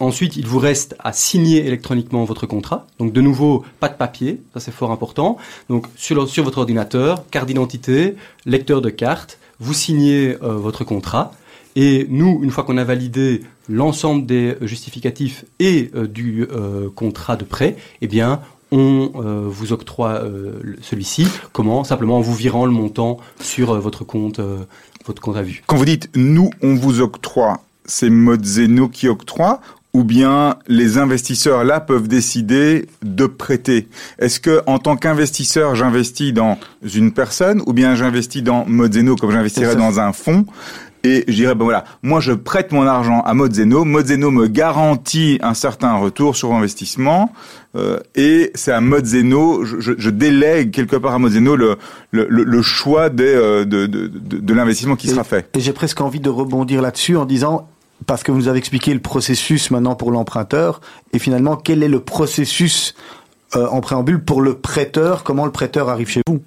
Ensuite, 0.00 0.36
il 0.36 0.46
vous 0.46 0.58
reste 0.58 0.96
à 0.98 1.12
signer 1.12 1.66
électroniquement 1.66 2.24
votre 2.24 2.46
contrat. 2.46 2.86
Donc, 2.98 3.12
de 3.12 3.20
nouveau, 3.20 3.64
pas 3.78 3.88
de 3.88 3.94
papier, 3.94 4.40
ça 4.52 4.60
c'est 4.60 4.72
fort 4.72 4.90
important. 4.90 5.36
Donc, 5.68 5.86
sur, 5.96 6.16
votre 6.42 6.58
ordinateur, 6.58 7.28
carte 7.30 7.46
d'identité, 7.46 8.16
lecteur 8.44 8.82
de 8.82 8.90
carte, 8.90 9.38
vous 9.60 9.72
signez 9.72 10.36
euh, 10.42 10.54
votre 10.56 10.82
contrat. 10.84 11.32
Et 11.76 12.06
nous, 12.08 12.40
une 12.42 12.50
fois 12.50 12.64
qu'on 12.64 12.76
a 12.76 12.84
validé 12.84 13.42
l'ensemble 13.68 14.26
des 14.26 14.56
justificatifs 14.62 15.44
et 15.60 15.90
euh, 15.94 16.08
du 16.08 16.46
euh, 16.50 16.88
contrat 16.90 17.36
de 17.36 17.44
prêt, 17.44 17.76
eh 18.00 18.08
bien, 18.08 18.40
on 18.72 19.12
vous 19.46 19.72
octroie 19.72 20.22
celui-ci. 20.82 21.28
Comment? 21.52 21.84
Simplement 21.84 22.16
en 22.16 22.20
vous 22.20 22.34
virant 22.34 22.66
le 22.66 22.72
montant 22.72 23.18
sur 23.38 23.78
votre 23.78 24.02
compte, 24.02 24.40
votre 25.06 25.22
compte 25.22 25.36
à 25.36 25.42
vue. 25.42 25.62
Quand 25.66 25.76
vous 25.76 25.84
dites 25.84 26.10
nous, 26.16 26.50
on 26.60 26.74
vous 26.74 27.00
octroie, 27.00 27.60
c'est 27.84 28.10
Modzeno 28.10 28.88
qui 28.88 29.06
octroie 29.06 29.60
ou 29.94 30.02
bien 30.02 30.56
les 30.66 30.98
investisseurs 30.98 31.64
là 31.64 31.80
peuvent 31.80 32.08
décider 32.08 32.86
de 33.02 33.26
prêter. 33.26 33.88
Est-ce 34.18 34.40
que 34.40 34.60
en 34.66 34.78
tant 34.78 34.96
qu'investisseur, 34.96 35.76
j'investis 35.76 36.34
dans 36.34 36.58
une 36.82 37.12
personne 37.12 37.62
ou 37.66 37.72
bien 37.72 37.94
j'investis 37.94 38.42
dans 38.42 38.66
Modzeno 38.66 39.14
comme 39.14 39.30
j'investirais 39.30 39.76
dans 39.76 40.00
un 40.00 40.12
fonds 40.12 40.44
et 41.04 41.24
je 41.28 41.34
dirais 41.34 41.54
ben 41.54 41.64
voilà, 41.64 41.84
moi 42.02 42.20
je 42.20 42.32
prête 42.32 42.72
mon 42.72 42.86
argent 42.86 43.20
à 43.20 43.34
Modzeno, 43.34 43.84
Modzeno 43.84 44.30
me 44.30 44.46
garantit 44.46 45.38
un 45.42 45.52
certain 45.52 45.96
retour 45.96 46.34
sur 46.34 46.52
investissement 46.54 47.30
euh, 47.76 47.98
et 48.14 48.50
c'est 48.54 48.72
à 48.72 48.80
Modzeno, 48.80 49.64
je, 49.64 49.92
je, 49.98 50.10
délègue 50.10 50.70
quelque 50.70 50.96
part 50.96 51.12
à 51.12 51.18
Modzeno 51.18 51.56
le, 51.56 51.76
le, 52.10 52.26
le 52.28 52.62
choix 52.62 53.10
des, 53.10 53.24
euh, 53.24 53.66
de, 53.66 53.86
de, 53.86 54.06
de, 54.06 54.38
de 54.38 54.54
l'investissement 54.54 54.96
qui 54.96 55.08
sera 55.08 55.24
fait. 55.24 55.50
Et 55.54 55.60
j'ai 55.60 55.72
presque 55.72 56.00
envie 56.00 56.20
de 56.20 56.30
rebondir 56.30 56.80
là-dessus 56.80 57.16
en 57.16 57.26
disant 57.26 57.68
parce 58.06 58.22
que 58.22 58.32
vous 58.32 58.38
nous 58.38 58.48
avez 58.48 58.58
expliqué 58.58 58.92
le 58.94 59.00
processus 59.00 59.70
maintenant 59.70 59.94
pour 59.94 60.10
l'emprunteur, 60.10 60.80
et 61.12 61.18
finalement, 61.18 61.56
quel 61.56 61.82
est 61.82 61.88
le 61.88 62.00
processus 62.00 62.94
euh, 63.56 63.66
en 63.68 63.80
préambule 63.80 64.24
pour 64.24 64.42
le 64.42 64.54
prêteur? 64.54 65.22
Comment 65.24 65.44
le 65.44 65.52
prêteur 65.52 65.88
arrive 65.88 66.08
chez 66.08 66.22
vous? 66.28 66.42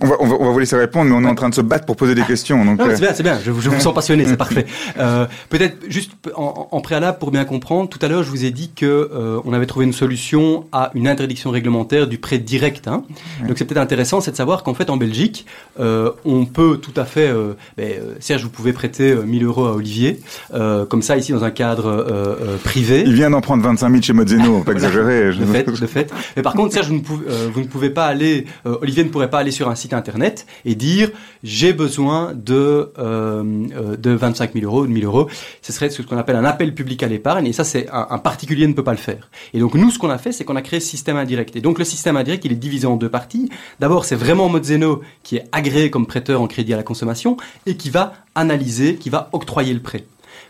On 0.00 0.06
va, 0.06 0.16
on, 0.20 0.26
va, 0.26 0.36
on 0.40 0.44
va, 0.44 0.50
vous 0.50 0.58
laisser 0.58 0.76
répondre, 0.76 1.10
mais 1.10 1.16
on 1.16 1.26
est 1.26 1.30
en 1.30 1.34
train 1.34 1.48
de 1.48 1.54
se 1.54 1.60
battre 1.60 1.86
pour 1.86 1.96
poser 1.96 2.14
des 2.14 2.22
questions. 2.22 2.64
Donc 2.64 2.80
c'est 2.82 2.92
euh. 2.92 2.98
bien, 2.98 3.14
c'est 3.14 3.22
bien. 3.22 3.38
Je, 3.38 3.46
je, 3.46 3.70
vous 3.70 3.80
sens 3.80 3.94
passionné, 3.94 4.24
c'est 4.26 4.36
parfait. 4.46 4.66
Euh, 4.98 5.26
Peut-être 5.48 5.76
juste 5.88 6.12
en, 6.34 6.68
en, 6.70 6.80
préalable 6.80 7.18
pour 7.18 7.30
bien 7.30 7.44
comprendre. 7.44 7.88
Tout 7.88 7.98
à 8.02 8.08
l'heure, 8.08 8.22
je 8.22 8.30
vous 8.30 8.44
ai 8.44 8.50
dit 8.50 8.70
que 8.74 8.84
euh, 8.86 9.40
on 9.44 9.52
avait 9.52 9.66
trouvé 9.66 9.86
une 9.86 9.92
solution 9.92 10.66
à 10.72 10.90
une 10.94 11.08
interdiction 11.08 11.50
réglementaire 11.50 12.06
du 12.06 12.18
prêt 12.18 12.38
direct. 12.38 12.88
Hein. 12.88 13.04
Donc 13.46 13.56
c'est 13.56 13.64
peut-être 13.64 13.80
intéressant, 13.80 14.20
c'est 14.20 14.32
de 14.32 14.36
savoir 14.36 14.62
qu'en 14.62 14.74
fait 14.74 14.90
en 14.90 14.96
Belgique, 14.96 15.46
euh, 15.80 16.10
on 16.24 16.44
peut 16.44 16.78
tout 16.78 16.92
à 16.96 17.04
fait. 17.04 17.32
Ben, 17.76 17.92
Serge, 18.20 18.42
vous 18.42 18.50
pouvez 18.50 18.72
prêter 18.72 19.14
1000 19.14 19.44
euros 19.44 19.66
à 19.66 19.72
Olivier, 19.72 20.20
comme 20.88 21.02
ça 21.02 21.16
ici 21.16 21.32
dans 21.32 21.44
un 21.44 21.50
cadre 21.50 22.36
privé. 22.64 23.04
Il 23.06 23.14
vient 23.14 23.30
d'en 23.30 23.40
prendre 23.40 23.62
25 23.62 23.90
000 23.90 24.02
chez 24.02 24.12
Mozzeno, 24.12 24.60
pas 24.64 24.72
exagérer. 24.72 25.26
De 25.26 25.44
fait, 25.44 25.64
de 25.64 25.86
fait. 25.86 26.12
Mais 26.36 26.42
par 26.42 26.54
contre, 26.54 26.74
Serge, 26.74 26.88
vous 26.88 26.94
ne 26.94 27.00
pouvez, 27.00 27.24
vous 27.52 27.60
ne 27.60 27.66
pouvez 27.66 27.90
pas 27.90 28.06
aller. 28.06 28.46
Olivier 28.64 29.04
ne 29.04 29.08
pourrait 29.08 29.30
pas 29.30 29.38
aller 29.38 29.50
sur 29.50 29.68
un 29.68 29.74
site 29.74 29.85
internet 29.92 30.46
et 30.64 30.74
dire 30.74 31.10
j'ai 31.42 31.72
besoin 31.72 32.32
de 32.34 32.92
euh, 32.98 33.66
euh 33.74 33.96
de 33.96 34.10
25 34.10 34.52
000 34.54 34.64
euros, 34.64 34.86
de 34.86 34.92
1000 34.92 35.04
euros. 35.04 35.28
Ce 35.62 35.72
serait 35.72 35.90
ce 35.90 36.02
qu'on 36.02 36.18
appelle 36.18 36.36
un 36.36 36.44
appel 36.44 36.74
public 36.74 37.02
à 37.02 37.08
l'épargne 37.08 37.46
et 37.46 37.52
ça 37.52 37.64
c'est 37.64 37.88
un, 37.90 38.18
particulier 38.18 38.66
ne 38.66 38.72
peut 38.72 38.84
pas 38.84 38.92
le 38.92 38.98
faire. 38.98 39.30
Et 39.54 39.58
donc 39.58 39.74
nous 39.74 39.90
ce 39.90 39.98
qu'on 39.98 40.10
a 40.10 40.18
fait 40.18 40.32
c'est 40.32 40.44
qu'on 40.44 40.56
a 40.56 40.62
créé 40.62 40.80
ce 40.80 40.88
système 40.88 41.16
indirect. 41.16 41.56
Et 41.56 41.60
donc 41.60 41.78
le 41.78 41.84
système 41.84 42.16
indirect 42.16 42.44
il 42.44 42.52
est 42.52 42.56
divisé 42.56 42.86
en 42.86 42.96
deux 42.96 43.10
parties. 43.10 43.50
D'abord 43.80 44.04
c'est 44.04 44.16
vraiment 44.16 44.48
Modzeno 44.48 45.02
qui 45.22 45.36
est 45.36 45.44
agréé 45.52 45.90
comme 45.90 46.06
prêteur 46.06 46.40
en 46.40 46.46
crédit 46.46 46.74
à 46.74 46.76
la 46.76 46.82
consommation 46.82 47.36
et 47.66 47.76
qui 47.76 47.90
va 47.90 48.14
analyser, 48.34 48.96
qui 48.96 49.10
va 49.10 49.28
octroyer 49.32 49.72
le 49.72 49.80
prêt. 49.80 50.04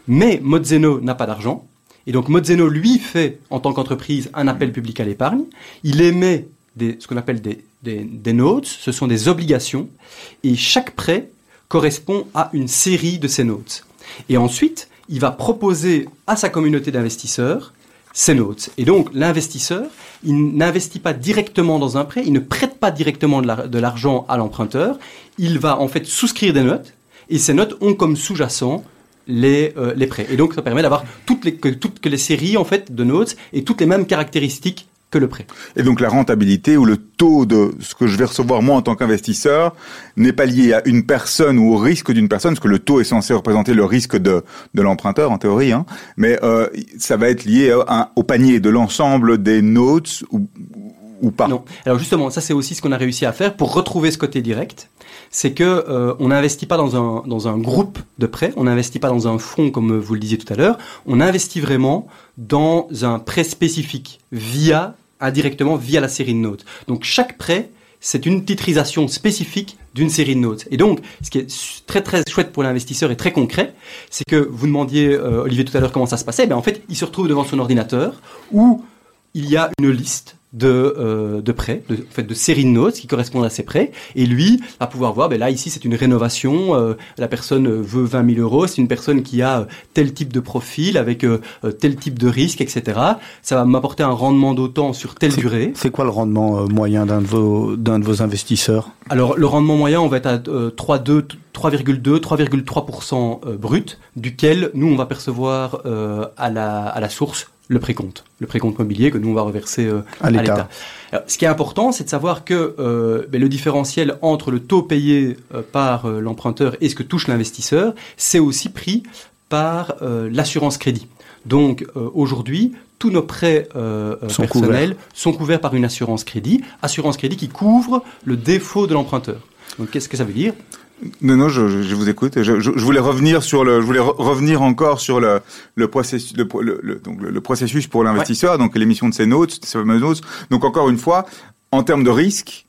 Mais 0.08 0.40
Modzeno 0.42 1.00
n'a 1.00 1.14
pas 1.14 1.26
d'argent. 1.26 1.66
Et 2.06 2.12
donc 2.12 2.28
Modzeno, 2.28 2.68
lui, 2.68 2.98
fait, 2.98 3.40
en 3.50 3.58
tant 3.58 3.72
qu'entreprise, 3.72 4.30
un 4.34 4.46
appel 4.46 4.72
public 4.72 5.00
à 5.00 5.04
l'épargne. 5.04 5.42
Il 5.82 6.00
émet 6.00 6.46
ce 6.78 7.06
qu'on 7.06 7.16
appelle 7.16 7.40
des, 7.40 8.32
notes, 8.32 8.66
ce 8.66 8.92
sont 8.92 9.06
des 9.06 9.28
obligations, 9.28 9.88
et 10.42 10.54
chaque 10.54 10.92
prêt 10.92 11.30
correspond 11.68 12.26
à 12.34 12.50
une 12.52 12.68
série 12.68 13.18
de 13.18 13.28
ces 13.28 13.44
notes. 13.44 13.86
Et 14.28 14.36
ensuite, 14.36 14.88
il 15.08 15.20
va 15.20 15.30
proposer 15.30 16.08
à 16.26 16.36
sa 16.36 16.48
communauté 16.48 16.90
d'investisseurs 16.90 17.72
ces 18.12 18.34
notes. 18.34 18.70
Et 18.78 18.84
donc, 18.84 19.08
l'investisseur, 19.12 19.84
il 20.24 20.56
n'investit 20.56 21.00
pas 21.00 21.12
directement 21.12 21.78
dans 21.78 21.98
un 21.98 22.04
prêt, 22.04 22.22
il 22.24 22.32
ne 22.32 22.40
prête 22.40 22.78
pas 22.78 22.90
directement 22.90 23.42
de 23.42 23.78
l'argent 23.78 24.24
à 24.28 24.36
l'emprunteur, 24.36 24.98
il 25.38 25.58
va 25.58 25.78
en 25.78 25.88
fait 25.88 26.06
souscrire 26.06 26.52
des 26.52 26.62
notes, 26.62 26.94
et 27.28 27.38
ces 27.38 27.54
notes 27.54 27.76
ont 27.80 27.94
comme 27.94 28.16
sous-jacent 28.16 28.82
les, 29.26 29.74
euh, 29.76 30.06
prêts. 30.06 30.26
Et 30.30 30.36
donc, 30.36 30.54
ça 30.54 30.62
permet 30.62 30.82
d'avoir 30.82 31.04
toutes 31.26 31.44
les, 31.44 31.56
toutes 31.56 32.04
les 32.06 32.16
séries 32.16 32.56
en 32.56 32.64
fait 32.64 32.94
de 32.94 33.04
notes 33.04 33.36
et 33.52 33.64
toutes 33.64 33.80
les 33.80 33.86
mêmes 33.86 34.06
caractéristiques 34.06 34.88
que 35.10 35.18
le 35.18 35.28
prêt. 35.28 35.46
Et 35.76 35.82
donc 35.82 36.00
la 36.00 36.08
rentabilité 36.08 36.76
ou 36.76 36.84
le 36.84 36.96
taux 36.96 37.46
de 37.46 37.72
ce 37.80 37.94
que 37.94 38.06
je 38.06 38.16
vais 38.16 38.24
recevoir 38.24 38.62
moi 38.62 38.76
en 38.76 38.82
tant 38.82 38.96
qu'investisseur 38.96 39.74
n'est 40.16 40.32
pas 40.32 40.46
lié 40.46 40.72
à 40.72 40.82
une 40.86 41.06
personne 41.06 41.58
ou 41.58 41.74
au 41.74 41.76
risque 41.76 42.10
d'une 42.12 42.28
personne, 42.28 42.52
parce 42.54 42.62
que 42.62 42.68
le 42.68 42.80
taux 42.80 43.00
est 43.00 43.04
censé 43.04 43.32
représenter 43.32 43.72
le 43.74 43.84
risque 43.84 44.16
de, 44.16 44.42
de 44.74 44.82
l'emprunteur 44.82 45.30
en 45.30 45.38
théorie, 45.38 45.72
hein, 45.72 45.86
mais 46.16 46.38
euh, 46.42 46.68
ça 46.98 47.16
va 47.16 47.28
être 47.28 47.44
lié 47.44 47.72
au 48.16 48.22
panier 48.22 48.58
de 48.60 48.68
l'ensemble 48.68 49.42
des 49.42 49.62
notes 49.62 50.24
ou, 50.32 50.48
ou 51.22 51.30
pas. 51.30 51.48
Non. 51.48 51.64
Alors 51.84 51.98
justement, 51.98 52.30
ça 52.30 52.40
c'est 52.40 52.52
aussi 52.52 52.74
ce 52.74 52.82
qu'on 52.82 52.92
a 52.92 52.96
réussi 52.96 53.26
à 53.26 53.32
faire 53.32 53.56
pour 53.56 53.72
retrouver 53.72 54.10
ce 54.10 54.18
côté 54.18 54.42
direct. 54.42 54.90
C'est 55.36 55.52
que 55.52 55.64
euh, 55.64 56.14
on 56.18 56.28
n'investit 56.28 56.64
pas 56.64 56.78
dans 56.78 57.46
un 57.46 57.58
groupe 57.58 57.98
de 58.16 58.26
prêts, 58.26 58.54
on 58.56 58.64
n'investit 58.64 58.98
pas 58.98 59.10
dans 59.10 59.28
un 59.28 59.36
fonds 59.38 59.70
comme 59.70 59.98
vous 59.98 60.14
le 60.14 60.20
disiez 60.20 60.38
tout 60.38 60.50
à 60.50 60.56
l'heure. 60.56 60.78
On 61.04 61.20
investit 61.20 61.60
vraiment 61.60 62.06
dans 62.38 62.88
un 63.02 63.18
prêt 63.18 63.44
spécifique 63.44 64.20
via 64.32 64.94
indirectement 65.20 65.76
via 65.76 66.00
la 66.00 66.08
série 66.08 66.32
de 66.32 66.38
notes. 66.38 66.64
Donc 66.88 67.04
chaque 67.04 67.36
prêt 67.36 67.68
c'est 68.00 68.24
une 68.24 68.46
titrisation 68.46 69.08
spécifique 69.08 69.76
d'une 69.94 70.08
série 70.08 70.36
de 70.36 70.40
notes. 70.40 70.68
Et 70.70 70.78
donc, 70.78 71.00
ce 71.22 71.28
qui 71.28 71.38
est 71.38 71.86
très 71.86 72.02
très 72.02 72.22
chouette 72.26 72.50
pour 72.50 72.62
l'investisseur 72.62 73.10
et 73.10 73.16
très 73.16 73.32
concret, 73.32 73.74
c'est 74.10 74.24
que 74.24 74.36
vous 74.36 74.66
demandiez, 74.66 75.12
euh, 75.12 75.42
Olivier, 75.42 75.66
tout 75.66 75.76
à 75.76 75.80
l'heure 75.80 75.92
comment 75.92 76.06
ça 76.06 76.16
se 76.16 76.24
passait. 76.24 76.46
Ben, 76.46 76.56
en 76.56 76.62
fait, 76.62 76.82
il 76.88 76.96
se 76.96 77.04
retrouve 77.04 77.28
devant 77.28 77.44
son 77.44 77.58
ordinateur 77.58 78.22
où 78.52 78.82
il 79.34 79.50
y 79.50 79.56
a 79.58 79.70
une 79.80 79.90
liste 79.90 80.35
de, 80.52 80.94
euh, 80.98 81.42
de 81.42 81.52
prêts, 81.52 81.82
de, 81.88 81.96
en 81.96 82.10
fait, 82.14 82.22
de 82.22 82.34
séries 82.34 82.64
de 82.64 82.70
notes 82.70 82.94
qui 82.94 83.06
correspondent 83.06 83.44
à 83.44 83.50
ces 83.50 83.62
prêts. 83.62 83.92
Et 84.14 84.26
lui 84.26 84.60
va 84.80 84.86
pouvoir 84.86 85.12
voir, 85.12 85.28
ben 85.28 85.38
là, 85.38 85.50
ici, 85.50 85.70
c'est 85.70 85.84
une 85.84 85.94
rénovation. 85.94 86.74
euh, 86.74 86.94
la 87.18 87.28
personne 87.28 87.68
veut 87.68 88.04
20 88.04 88.34
000 88.34 88.40
euros. 88.40 88.66
C'est 88.66 88.78
une 88.78 88.88
personne 88.88 89.22
qui 89.22 89.42
a 89.42 89.60
euh, 89.60 89.64
tel 89.94 90.12
type 90.14 90.32
de 90.32 90.40
profil 90.40 90.96
avec 90.98 91.24
euh, 91.24 91.40
tel 91.80 91.96
type 91.96 92.18
de 92.18 92.28
risque, 92.28 92.60
etc. 92.60 92.82
Ça 93.42 93.56
va 93.56 93.64
m'apporter 93.64 94.02
un 94.02 94.10
rendement 94.10 94.54
d'autant 94.54 94.92
sur 94.92 95.14
telle 95.14 95.34
durée. 95.34 95.72
C'est 95.74 95.90
quoi 95.90 96.04
le 96.04 96.10
rendement 96.10 96.66
moyen 96.68 97.06
d'un 97.06 97.20
de 97.20 97.26
vos 97.26 97.76
d'un 97.76 97.98
de 97.98 98.04
vos 98.04 98.22
investisseurs? 98.22 98.90
Alors, 99.10 99.36
le 99.36 99.46
rendement 99.46 99.76
moyen, 99.76 100.00
on 100.00 100.08
va 100.08 100.16
être 100.16 100.26
à 100.26 100.40
euh, 100.48 100.70
3,2, 100.70 101.22
3,2, 101.54 102.18
3,3% 102.18 103.40
euh, 103.46 103.56
brut, 103.56 103.98
duquel 104.16 104.70
nous, 104.74 104.88
on 104.88 104.96
va 104.96 105.06
percevoir 105.06 105.82
à, 106.36 106.50
la, 106.50 106.86
à 106.86 107.00
la 107.00 107.08
source 107.08 107.50
le 107.68 107.78
précompte, 107.80 108.24
le 108.38 108.46
précompte 108.46 108.78
mobilier 108.78 109.10
que 109.10 109.18
nous, 109.18 109.30
on 109.30 109.34
va 109.34 109.42
reverser 109.42 109.86
euh, 109.86 110.02
à 110.20 110.30
l'État 110.30 110.68
ce 111.26 111.38
qui 111.38 111.44
est 111.44 111.48
important, 111.48 111.92
c'est 111.92 112.04
de 112.04 112.08
savoir 112.08 112.44
que 112.44 112.74
euh, 112.78 113.26
ben, 113.30 113.40
le 113.40 113.48
différentiel 113.48 114.18
entre 114.22 114.50
le 114.50 114.60
taux 114.60 114.82
payé 114.82 115.36
euh, 115.54 115.62
par 115.62 116.08
l'emprunteur 116.08 116.76
et 116.80 116.88
ce 116.88 116.94
que 116.94 117.02
touche 117.02 117.28
l'investisseur, 117.28 117.94
c'est 118.16 118.38
aussi 118.38 118.68
pris 118.68 119.02
par 119.48 119.94
l'assurance 120.00 120.76
crédit. 120.76 121.06
Donc 121.44 121.86
aujourd'hui, 121.94 122.72
tous 122.98 123.10
nos 123.10 123.22
prêts 123.22 123.68
euh, 123.76 124.16
Sont 124.28 124.42
personnels 124.42 124.96
sont 125.14 125.32
couverts 125.32 125.60
par 125.60 125.74
une 125.74 125.84
assurance 125.84 126.24
crédit, 126.24 126.62
assurance 126.82 127.16
crédit 127.16 127.36
qui 127.36 127.48
couvre 127.48 128.02
le 128.24 128.36
défaut 128.36 128.86
de 128.86 128.94
l'emprunteur. 128.94 129.40
Donc 129.78 129.90
qu'est-ce 129.90 130.08
que 130.08 130.16
ça 130.16 130.24
veut 130.24 130.32
dire? 130.32 130.54
Non, 131.20 131.36
non, 131.36 131.48
je, 131.50 131.60
vous 131.94 132.08
écoute. 132.08 132.42
Je, 132.42 132.58
je- 132.60 132.70
je 132.74 132.84
voulais 132.84 133.00
revenir 133.00 133.42
sur 133.42 133.64
le, 133.64 133.80
je 133.82 133.86
voulais 133.86 134.00
re- 134.00 134.16
revenir 134.16 134.62
encore 134.62 134.98
sur 135.00 135.20
le, 135.20 135.40
le 135.74 135.88
processus, 135.88 136.34
le, 136.36 136.48
le- 136.82 136.94
donc 136.96 137.20
le, 137.20 137.30
le 137.30 137.40
processus 137.40 137.86
pour 137.86 138.02
l'investisseur, 138.02 138.56
donc 138.56 138.74
l'émission 138.76 139.08
de 139.08 139.14
ces 139.14 139.26
notes, 139.26 139.58
ces 139.62 139.78
fameuses 139.78 140.00
notes. 140.00 140.22
Donc 140.50 140.64
encore 140.64 140.88
une 140.88 140.96
fois, 140.98 141.26
en 141.70 141.82
termes 141.82 142.02
de 142.02 142.10
risque, 142.10 142.64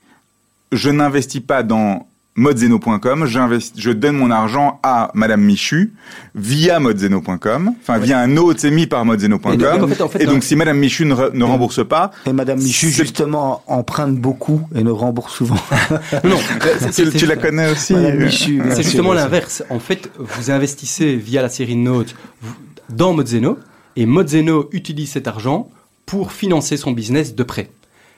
je 0.73 0.89
n'investis 0.89 1.39
pas 1.41 1.63
dans 1.63 2.05
modezeno.com, 2.37 3.25
j'investis, 3.25 3.81
je 3.81 3.91
donne 3.91 4.15
mon 4.15 4.31
argent 4.31 4.79
à 4.83 5.11
Madame 5.13 5.41
Michu 5.41 5.93
via 6.35 6.79
modezeno.com, 6.79 7.73
enfin 7.81 7.97
via 7.97 8.19
un 8.19 8.37
autre 8.37 8.63
émis 8.63 8.87
par 8.87 9.01
Et 9.01 9.05
donc, 9.05 9.11
modezeno.com. 9.11 9.83
en 9.83 9.87
fait- 9.87 10.01
en 10.03 10.07
fait, 10.07 10.23
Et 10.23 10.25
donc 10.25 10.43
si 10.43 10.55
Madame 10.55 10.77
Michu 10.77 11.05
ne, 11.05 11.13
re- 11.15 11.33
ne 11.33 11.43
rembourse 11.43 11.85
pas, 11.85 12.11
Et 12.25 12.33
Madame 12.33 12.59
Michu, 12.59 12.89
justement, 12.89 13.63
emprunte 13.67 14.15
beaucoup 14.15 14.61
et 14.75 14.83
ne 14.83 14.91
rembourse 14.91 15.35
souvent. 15.35 15.57
Non, 16.23 16.37
c'est- 16.91 17.11
tu, 17.17 17.25
la 17.25 17.35
connais 17.35 17.71
aussi. 17.71 17.93
Euh, 17.95 18.29
C'est 18.29 18.83
justement 18.83 19.13
l'inverse. 19.13 19.63
En 19.69 19.79
fait, 19.79 20.09
vous 20.19 20.51
investissez 20.51 21.15
via 21.15 21.41
la 21.41 21.49
série 21.49 21.73
de 21.75 21.79
notes 21.81 22.15
vous- 22.41 22.53
dans 22.89 23.13
Modzeno 23.13 23.57
et 23.95 24.05
Modzeno 24.05 24.69
utilise 24.71 25.09
cet 25.11 25.27
argent 25.27 25.69
pour 26.05 26.31
financer 26.31 26.77
son 26.77 26.91
business 26.91 27.35
de 27.35 27.43
prêt. 27.43 27.69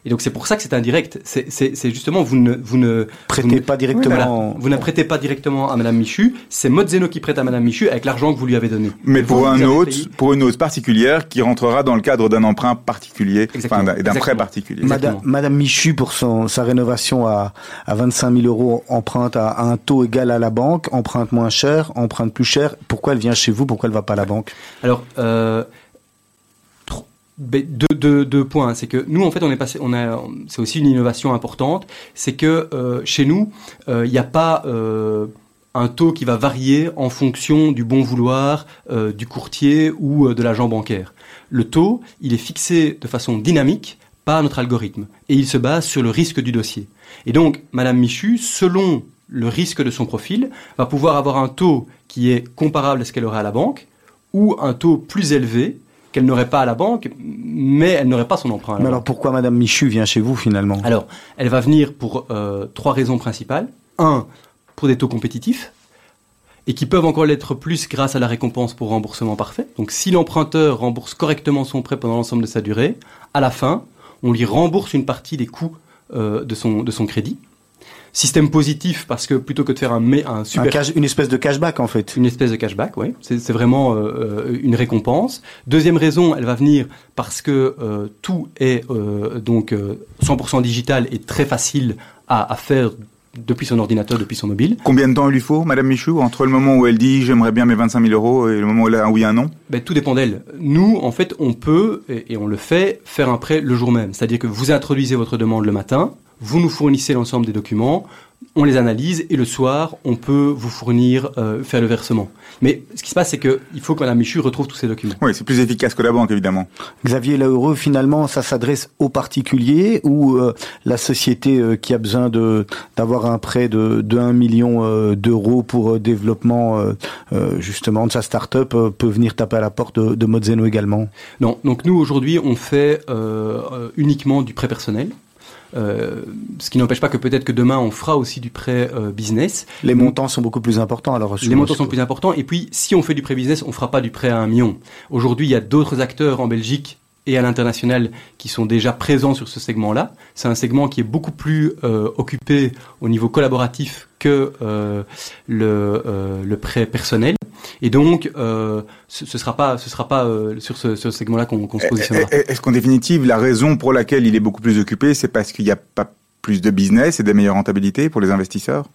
Et 0.06 0.10
donc 0.10 0.22
c'est 0.22 0.30
pour 0.30 0.48
ça 0.48 0.56
que 0.56 0.62
c'est 0.62 0.74
indirect. 0.74 1.20
C'est- 1.24 1.50
justement 1.90 2.24
vous 2.24 2.36
ne 2.38 2.54
vous 2.56 2.78
ne 2.78 3.08
Prêtez 3.28 3.48
vous 3.48 3.56
ne- 3.56 3.60
pas 3.60 3.78
directement. 3.78 4.16
voilà, 4.16 4.54
vous 4.58 4.70
ne 4.70 4.78
prêtez 4.78 5.04
pas 5.04 5.18
directement 5.18 5.72
à 5.72 5.76
Madame 5.78 5.98
Michu. 5.98 6.36
C'est 6.50 6.70
Modzeno 6.70 7.08
qui 7.08 7.20
prête 7.20 7.38
à 7.38 7.44
Madame 7.44 7.64
Michu 7.64 7.90
avec 7.90 8.06
l'argent 8.06 8.34
que 8.34 8.40
vous 8.40 8.46
lui 8.46 8.56
avez 8.56 8.70
donné. 8.70 8.92
Mais 9.04 9.22
Vous, 9.22 9.28
pour 9.36 9.48
un 9.48 9.62
autre, 9.64 9.92
payé- 9.92 10.08
pour 10.18 10.34
une 10.34 10.44
autre 10.44 10.58
particulière 10.58 11.28
qui 11.28 11.42
rentrera 11.42 11.84
dans 11.84 11.96
le 11.96 12.02
cadre 12.02 12.30
d'un 12.30 12.44
emprunt 12.44 12.76
particulier, 12.76 13.44
Exactement. 13.54 13.76
enfin 13.82 13.84
d'un- 13.84 13.96
et 13.96 14.04
d'un 14.04 14.14
prêt 14.14 14.36
particulier. 14.36 14.84
Madame, 14.86 15.20
Madame 15.24 15.54
Michu, 15.56 15.94
pour 15.94 16.14
son, 16.14 16.48
sa 16.48 16.64
rénovation 16.64 17.28
à, 17.28 17.54
à 17.86 17.96
25 17.96 18.32
000 18.36 18.48
euros, 18.48 18.84
emprunte 18.88 19.36
à, 19.36 19.50
à 19.50 19.64
un 19.64 19.78
taux 19.78 20.04
égal 20.06 20.32
à 20.32 20.40
la 20.40 20.50
banque, 20.50 20.88
emprunte 20.94 21.32
moins 21.32 21.50
cher, 21.50 21.92
emprunte 21.96 22.34
plus 22.34 22.46
cher. 22.46 22.76
Pourquoi 22.88 23.14
elle 23.14 23.20
vient 23.20 23.34
chez 23.34 23.52
vous? 23.52 23.66
Pourquoi 23.66 23.88
elle 23.88 23.94
va 23.94 24.02
pas 24.02 24.14
à 24.14 24.18
la 24.18 24.26
banque? 24.26 24.54
Alors, 24.84 25.04
euh, 25.18 25.64
deux, 27.39 28.25
deux, 28.25 28.45
points. 28.45 28.73
C'est 28.75 28.88
que 28.88 29.04
nous, 29.08 29.23
en 29.23 29.32
fait, 29.32 29.41
on 29.43 29.52
est 29.52 29.58
passé, 29.58 29.80
c'est 30.47 30.62
aussi 30.62 30.80
une 30.80 30.88
innovation 30.88 31.34
importante. 31.34 31.88
C'est 32.13 32.34
que 32.34 32.69
euh, 32.73 33.02
chez 33.06 33.25
nous, 33.25 33.52
euh, 33.88 34.06
il 34.06 34.12
n'y 34.12 34.17
a 34.17 34.23
pas 34.23 34.63
euh, 34.65 35.28
un 35.73 35.88
taux 35.88 36.12
qui 36.12 36.25
va 36.25 36.36
varier 36.36 36.89
en 36.95 37.10
fonction 37.10 37.71
du 37.71 37.84
bon 37.84 38.02
vouloir 38.02 38.65
euh, 38.89 39.12
du 39.13 39.28
courtier 39.28 39.91
ou 39.97 40.28
euh, 40.28 40.36
de 40.36 40.43
l'agent 40.43 40.67
bancaire. 40.67 41.13
Le 41.49 41.63
taux, 41.63 42.02
il 42.21 42.34
est 42.34 42.38
fixé 42.38 42.97
de 42.99 43.08
façon 43.08 43.38
dynamique 43.38 43.97
par 44.25 44.43
notre 44.43 44.60
algorithme 44.60 45.08
et 45.30 45.36
il 45.36 45.47
se 45.47 45.58
base 45.58 45.86
sur 45.86 46.02
le 46.02 46.10
risque 46.10 46.39
du 46.39 46.52
dossier. 46.52 46.88
Et 47.25 47.34
donc, 47.34 47.62
Madame 47.71 47.97
Michu, 47.97 48.38
selon 48.38 49.04
le 49.28 49.47
risque 49.47 49.84
de 49.84 49.91
son 49.91 50.06
profil, 50.06 50.49
va 50.78 50.86
pouvoir 50.86 51.15
avoir 51.15 51.38
un 51.38 51.47
taux 51.47 51.88
qui 52.08 52.32
est 52.32 52.47
comparable 52.56 53.02
à 53.02 53.06
ce 53.06 53.13
qu'elle 53.13 53.25
aurait 53.25 53.39
à 53.39 53.43
la 53.43 53.52
banque 53.52 53.88
ou 54.34 54.56
un 54.60 54.73
taux 54.73 54.97
plus 54.97 55.34
élevé 55.34 55.78
qu'elle 56.12 56.26
n'aurait 56.26 56.50
pas 56.50 56.62
à 56.62 56.65
la 56.65 56.76
banque, 56.76 57.10
mais 57.19 57.89
elle 57.89 58.08
n'aurait 58.08 58.28
pas 58.28 58.38
son 58.38 58.50
emprunt. 58.52 58.74
à 58.74 58.78
la 58.78 58.80
Mais 58.80 58.84
banque. 58.86 58.93
alors 58.93 59.04
pourquoi 59.04 59.32
Madame 59.32 59.56
Michu 59.56 59.88
vient 59.88 60.06
chez 60.06 60.22
vous 60.22 60.36
finalement? 60.36 60.80
Alors, 60.84 61.06
elle 61.38 61.50
va 61.50 61.60
venir 61.60 61.93
pour 61.93 62.26
euh, 62.32 62.65
trois 62.74 62.93
raisons 62.93 63.17
principales. 63.17 63.67
Un, 63.98 64.26
pour 64.76 64.88
des 64.88 64.98
taux 64.98 65.08
compétitifs, 65.08 65.72
et 66.67 66.74
qui 66.74 66.86
peuvent 66.86 67.06
encore 67.06 67.26
l'être 67.26 67.54
plus 67.54 67.88
grâce 67.89 68.15
à 68.15 68.19
la 68.19 68.28
récompense 68.28 68.74
pour 68.74 68.89
remboursement 68.89 69.36
parfait. 69.36 69.67
Donc, 69.78 69.91
si 69.91 70.10
l'emprunteur 70.12 70.80
rembourse 70.80 71.13
correctement 71.13 71.63
son 71.63 71.82
prêt 71.82 71.98
pendant 71.98 72.15
l'ensemble 72.15 72.41
de 72.43 72.48
sa 72.48 72.62
durée, 72.62 72.98
à 73.34 73.41
la 73.41 73.52
fin, 73.52 73.84
on 74.24 74.32
lui 74.32 74.45
rembourse 74.45 74.93
une 74.93 75.06
partie 75.06 75.36
des 75.38 75.48
coûts 75.48 75.76
euh, 76.13 76.43
de, 76.43 76.56
son, 76.56 76.84
de 76.84 76.91
son 76.91 77.06
crédit. 77.06 77.38
Système 78.13 78.50
positif, 78.50 79.06
parce 79.08 79.28
que 79.28 79.36
plutôt 79.36 79.63
que 79.63 79.72
de 79.72 79.80
faire 79.80 79.93
un, 79.93 80.00
mais- 80.00 80.26
un 80.26 80.38
Un 80.39 80.43
super 80.43 80.72
cash- 80.72 80.91
Une 80.95 81.04
espèce 81.04 81.30
de 81.30 81.38
cashback 81.38 81.80
en 81.80 81.88
fait. 81.88 82.15
une 82.17 82.26
espèce 82.26 82.52
de 82.52 82.56
cashback, 82.56 82.98
oui. 82.98 83.13
C'est 83.22 83.52
vraiment 83.52 83.93
euh, 83.93 83.98
euh, 84.48 84.60
une 84.63 84.76
récompense. 84.76 85.41
Deuxième 85.67 85.98
raison, 85.98 86.36
elle 86.36 86.45
va 86.45 86.56
venir 86.56 86.88
parce 87.15 87.41
que 87.41 87.76
euh, 87.82 88.08
tout 88.22 88.48
est 88.60 88.84
euh, 88.89 89.39
donc 89.39 89.74
euh, 89.74 89.95
100% 90.24 90.62
digital 90.62 91.08
et 91.12 91.19
très 91.19 91.45
facile 91.45 91.95
à, 92.28 92.52
à 92.52 92.56
faire 92.56 92.91
depuis 93.45 93.67
son 93.67 93.78
ordinateur, 93.78 94.17
depuis 94.17 94.36
son 94.36 94.48
mobile. 94.48 94.76
Combien 94.84 95.08
de 95.08 95.13
temps 95.13 95.30
il 95.30 95.34
lui 95.34 95.39
faut, 95.39 95.63
Madame 95.63 95.86
Michou, 95.88 96.19
entre 96.19 96.45
le 96.45 96.52
moment 96.52 96.76
où 96.78 96.88
elle 96.88 96.98
dit 96.98 97.22
j'aimerais 97.24 97.52
bien 97.52 97.65
mes 97.65 97.76
25 97.76 98.02
000 98.08 98.13
euros 98.13 98.50
et 98.50 98.60
le 98.60 98.65
moment 98.65 98.84
où 98.84 98.88
elle 98.88 98.95
a 98.95 99.06
un 99.06 99.12
oui, 99.12 99.24
un 99.24 99.34
non? 99.34 99.52
Ben, 99.69 99.82
tout 99.82 99.93
dépend 99.93 100.15
d'elle. 100.15 100.41
Nous, 100.60 100.98
en 101.02 101.12
fait, 101.12 101.36
on 101.39 101.54
peut, 101.54 102.02
et, 102.10 102.34
et 102.34 102.38
on 102.38 102.48
le 102.48 102.58
fait, 102.58 103.02
faire 103.06 103.30
un 103.30 103.38
prêt 103.38 103.62
le 103.62 103.76
jour 103.76 103.91
même. 103.91 104.13
C'est-à-dire 104.15 104.39
que 104.39 104.48
vous 104.48 104.72
introduisez 104.72 105.15
votre 105.15 105.38
demande 105.38 105.63
le 105.65 105.72
matin, 105.72 106.13
vous 106.41 106.60
nous 106.60 106.69
fournissez 106.69 107.13
l'ensemble 107.13 107.45
des 107.45 107.54
documents, 107.54 108.08
on 108.56 108.63
les 108.63 108.78
analyse 108.78 109.25
et 109.30 109.36
le 109.36 109.45
soir, 109.45 109.95
on 110.06 110.15
peut 110.15 110.54
vous 110.56 110.69
fournir, 110.69 111.30
euh, 111.38 111.63
faire 111.63 111.82
le 111.82 111.88
versement. 111.88 112.30
Mais 112.62 112.84
ce 112.95 113.04
qui 113.04 113.10
se 113.10 113.15
passe, 113.15 113.30
c'est 113.30 113.38
qu'il 113.39 113.82
faut 113.82 113.95
que 113.95 114.02
Mme 114.02 114.17
Michu 114.17 114.39
retrouve 114.39 114.67
tous 114.67 114.75
ces 114.75 114.88
documents. 114.88 115.15
Oui, 115.21 115.34
c'est 115.36 115.43
plus 115.43 115.60
efficace 115.60 115.93
que 115.93 116.02
la 116.02 116.12
banque, 116.12 116.32
évidemment. 116.32 116.67
Xavier 117.06 117.38
Laheureux, 117.38 117.75
finalement, 117.75 118.28
ça 118.28 118.41
s'adresse 118.41 118.89
aux 118.99 119.10
particuliers 119.10 120.02
ou 120.04 120.38
euh, 120.38 120.54
la 120.86 120.97
société 120.97 121.60
euh, 121.60 121.75
qui 121.75 121.93
a 121.93 121.97
besoin 121.97 122.30
de 122.30 122.65
d'avoir 122.95 123.25
un 123.25 123.38
prêt 123.38 123.69
de, 123.69 124.02
de 124.02 124.17
1 124.17 124.34
million 124.34 124.84
euh, 124.84 125.15
d'euros 125.15 125.62
pour 125.63 125.95
euh, 125.95 125.99
développement 125.99 126.80
euh, 126.80 126.93
euh, 127.34 127.60
justement 127.60 128.08
de 128.08 128.12
sa 128.12 128.21
start-up 128.21 128.73
euh, 128.73 128.89
peut 128.89 129.08
venir 129.08 129.36
taper 129.36 129.58
à 129.58 129.62
la 129.62 129.69
porte 129.69 129.99
de, 129.99 130.15
de 130.15 130.25
Modzeno 130.25 130.65
également? 130.65 131.08
Non, 131.39 131.60
donc 131.63 131.86
nous 131.86 131.97
aujourd'hui 131.97 132.39
on 132.39 132.56
fait 132.56 133.06
uniquement 133.97 134.41
du 134.41 134.54
prêt 134.54 134.67
personnel. 134.67 135.10
Euh, 135.76 136.24
ce 136.60 136.70
qui 136.70 136.78
n'empêche 136.78 137.00
pas 137.00 137.10
que 137.10 137.18
peut-être 137.18 137.44
que 137.44 137.52
demain 137.52 137.78
on 137.78 137.92
fera 137.92 138.18
aussi 138.18 138.40
du 138.40 138.50
prêt 138.50 138.90
euh, 138.94 139.12
business. 139.12 139.66
Les 139.84 139.94
montants 139.94 140.28
sont 140.28 140.42
beaucoup 140.42 140.62
plus 140.62 140.80
importants 140.80 141.16
alors. 141.16 141.38
Les 141.42 141.56
montants 141.56 141.76
sont 141.76 141.88
plus 141.88 142.00
importants 142.00 142.34
et 142.34 142.44
puis 142.44 142.70
si 142.72 142.96
on 142.96 143.04
fait 143.04 143.14
du 143.14 143.22
prêt 143.22 143.36
business, 143.36 143.64
on 143.66 143.72
fera 143.72 143.92
pas 143.92 144.02
du 144.02 144.12
prêt 144.12 144.30
à 144.30 144.40
un 144.40 144.48
million. 144.48 144.78
Aujourd'hui, 145.10 145.48
il 145.48 145.50
y 145.52 145.56
a 145.56 145.62
d'autres 145.62 146.02
acteurs 146.02 146.40
en 146.42 146.48
Belgique 146.48 146.98
et 147.28 147.38
à 147.38 147.42
l'international 147.42 148.10
qui 148.38 148.48
sont 148.48 148.66
déjà 148.66 148.92
présents 148.92 149.36
sur 149.36 149.48
ce 149.48 149.60
segment-là. 149.60 150.14
C'est 150.34 150.48
un 150.48 150.56
segment 150.56 150.88
qui 150.88 151.02
est 151.02 151.04
beaucoup 151.04 151.32
plus 151.32 151.74
euh, 151.84 152.10
occupé 152.18 152.72
au 153.02 153.10
niveau 153.10 153.30
collaboratif 153.30 154.08
que 154.18 154.54
le, 154.60 155.06
euh, 156.06 156.44
le 156.44 156.58
prêt 156.58 156.86
personnel. 156.86 157.36
Et 157.82 157.89
donc, 157.89 158.32
euh, 158.38 158.82
ce, 159.08 159.26
ce 159.26 159.38
sera 159.38 159.56
pas, 159.56 159.78
ce 159.78 159.89
sera 159.89 160.08
pas 160.08 160.26
euh, 160.26 160.60
sur 160.60 160.78
ce, 160.78 160.95
ce 160.95 161.12
segment-là 161.12 161.45
qu'on 161.45 161.80
se 161.80 161.88
positionnera. 161.88 162.28
Est-ce 162.32 162.62
qu'en 162.62 162.72
définitive, 162.72 163.26
la 163.26 163.38
raison 163.38 163.78
pour 163.78 163.93
laquelle 163.93 164.26
il 164.26 164.36
est 164.36 164.39
beaucoup 164.39 164.62
plus 164.62 164.80
occupé, 164.80 165.13
c'est 165.13 165.28
parce 165.28 165.52
qu'il 165.52 165.65
n'y 165.65 165.72
a 165.72 165.78
pas 165.78 166.12
plus 166.41 166.62
de 166.62 166.72
business 166.72 167.19
et 167.19 167.24
des 167.24 167.34
meilleures 167.34 167.56
rentabilités 167.56 168.10
pour 168.10 168.22
les 168.22 168.32
investisseurs? 168.32 168.86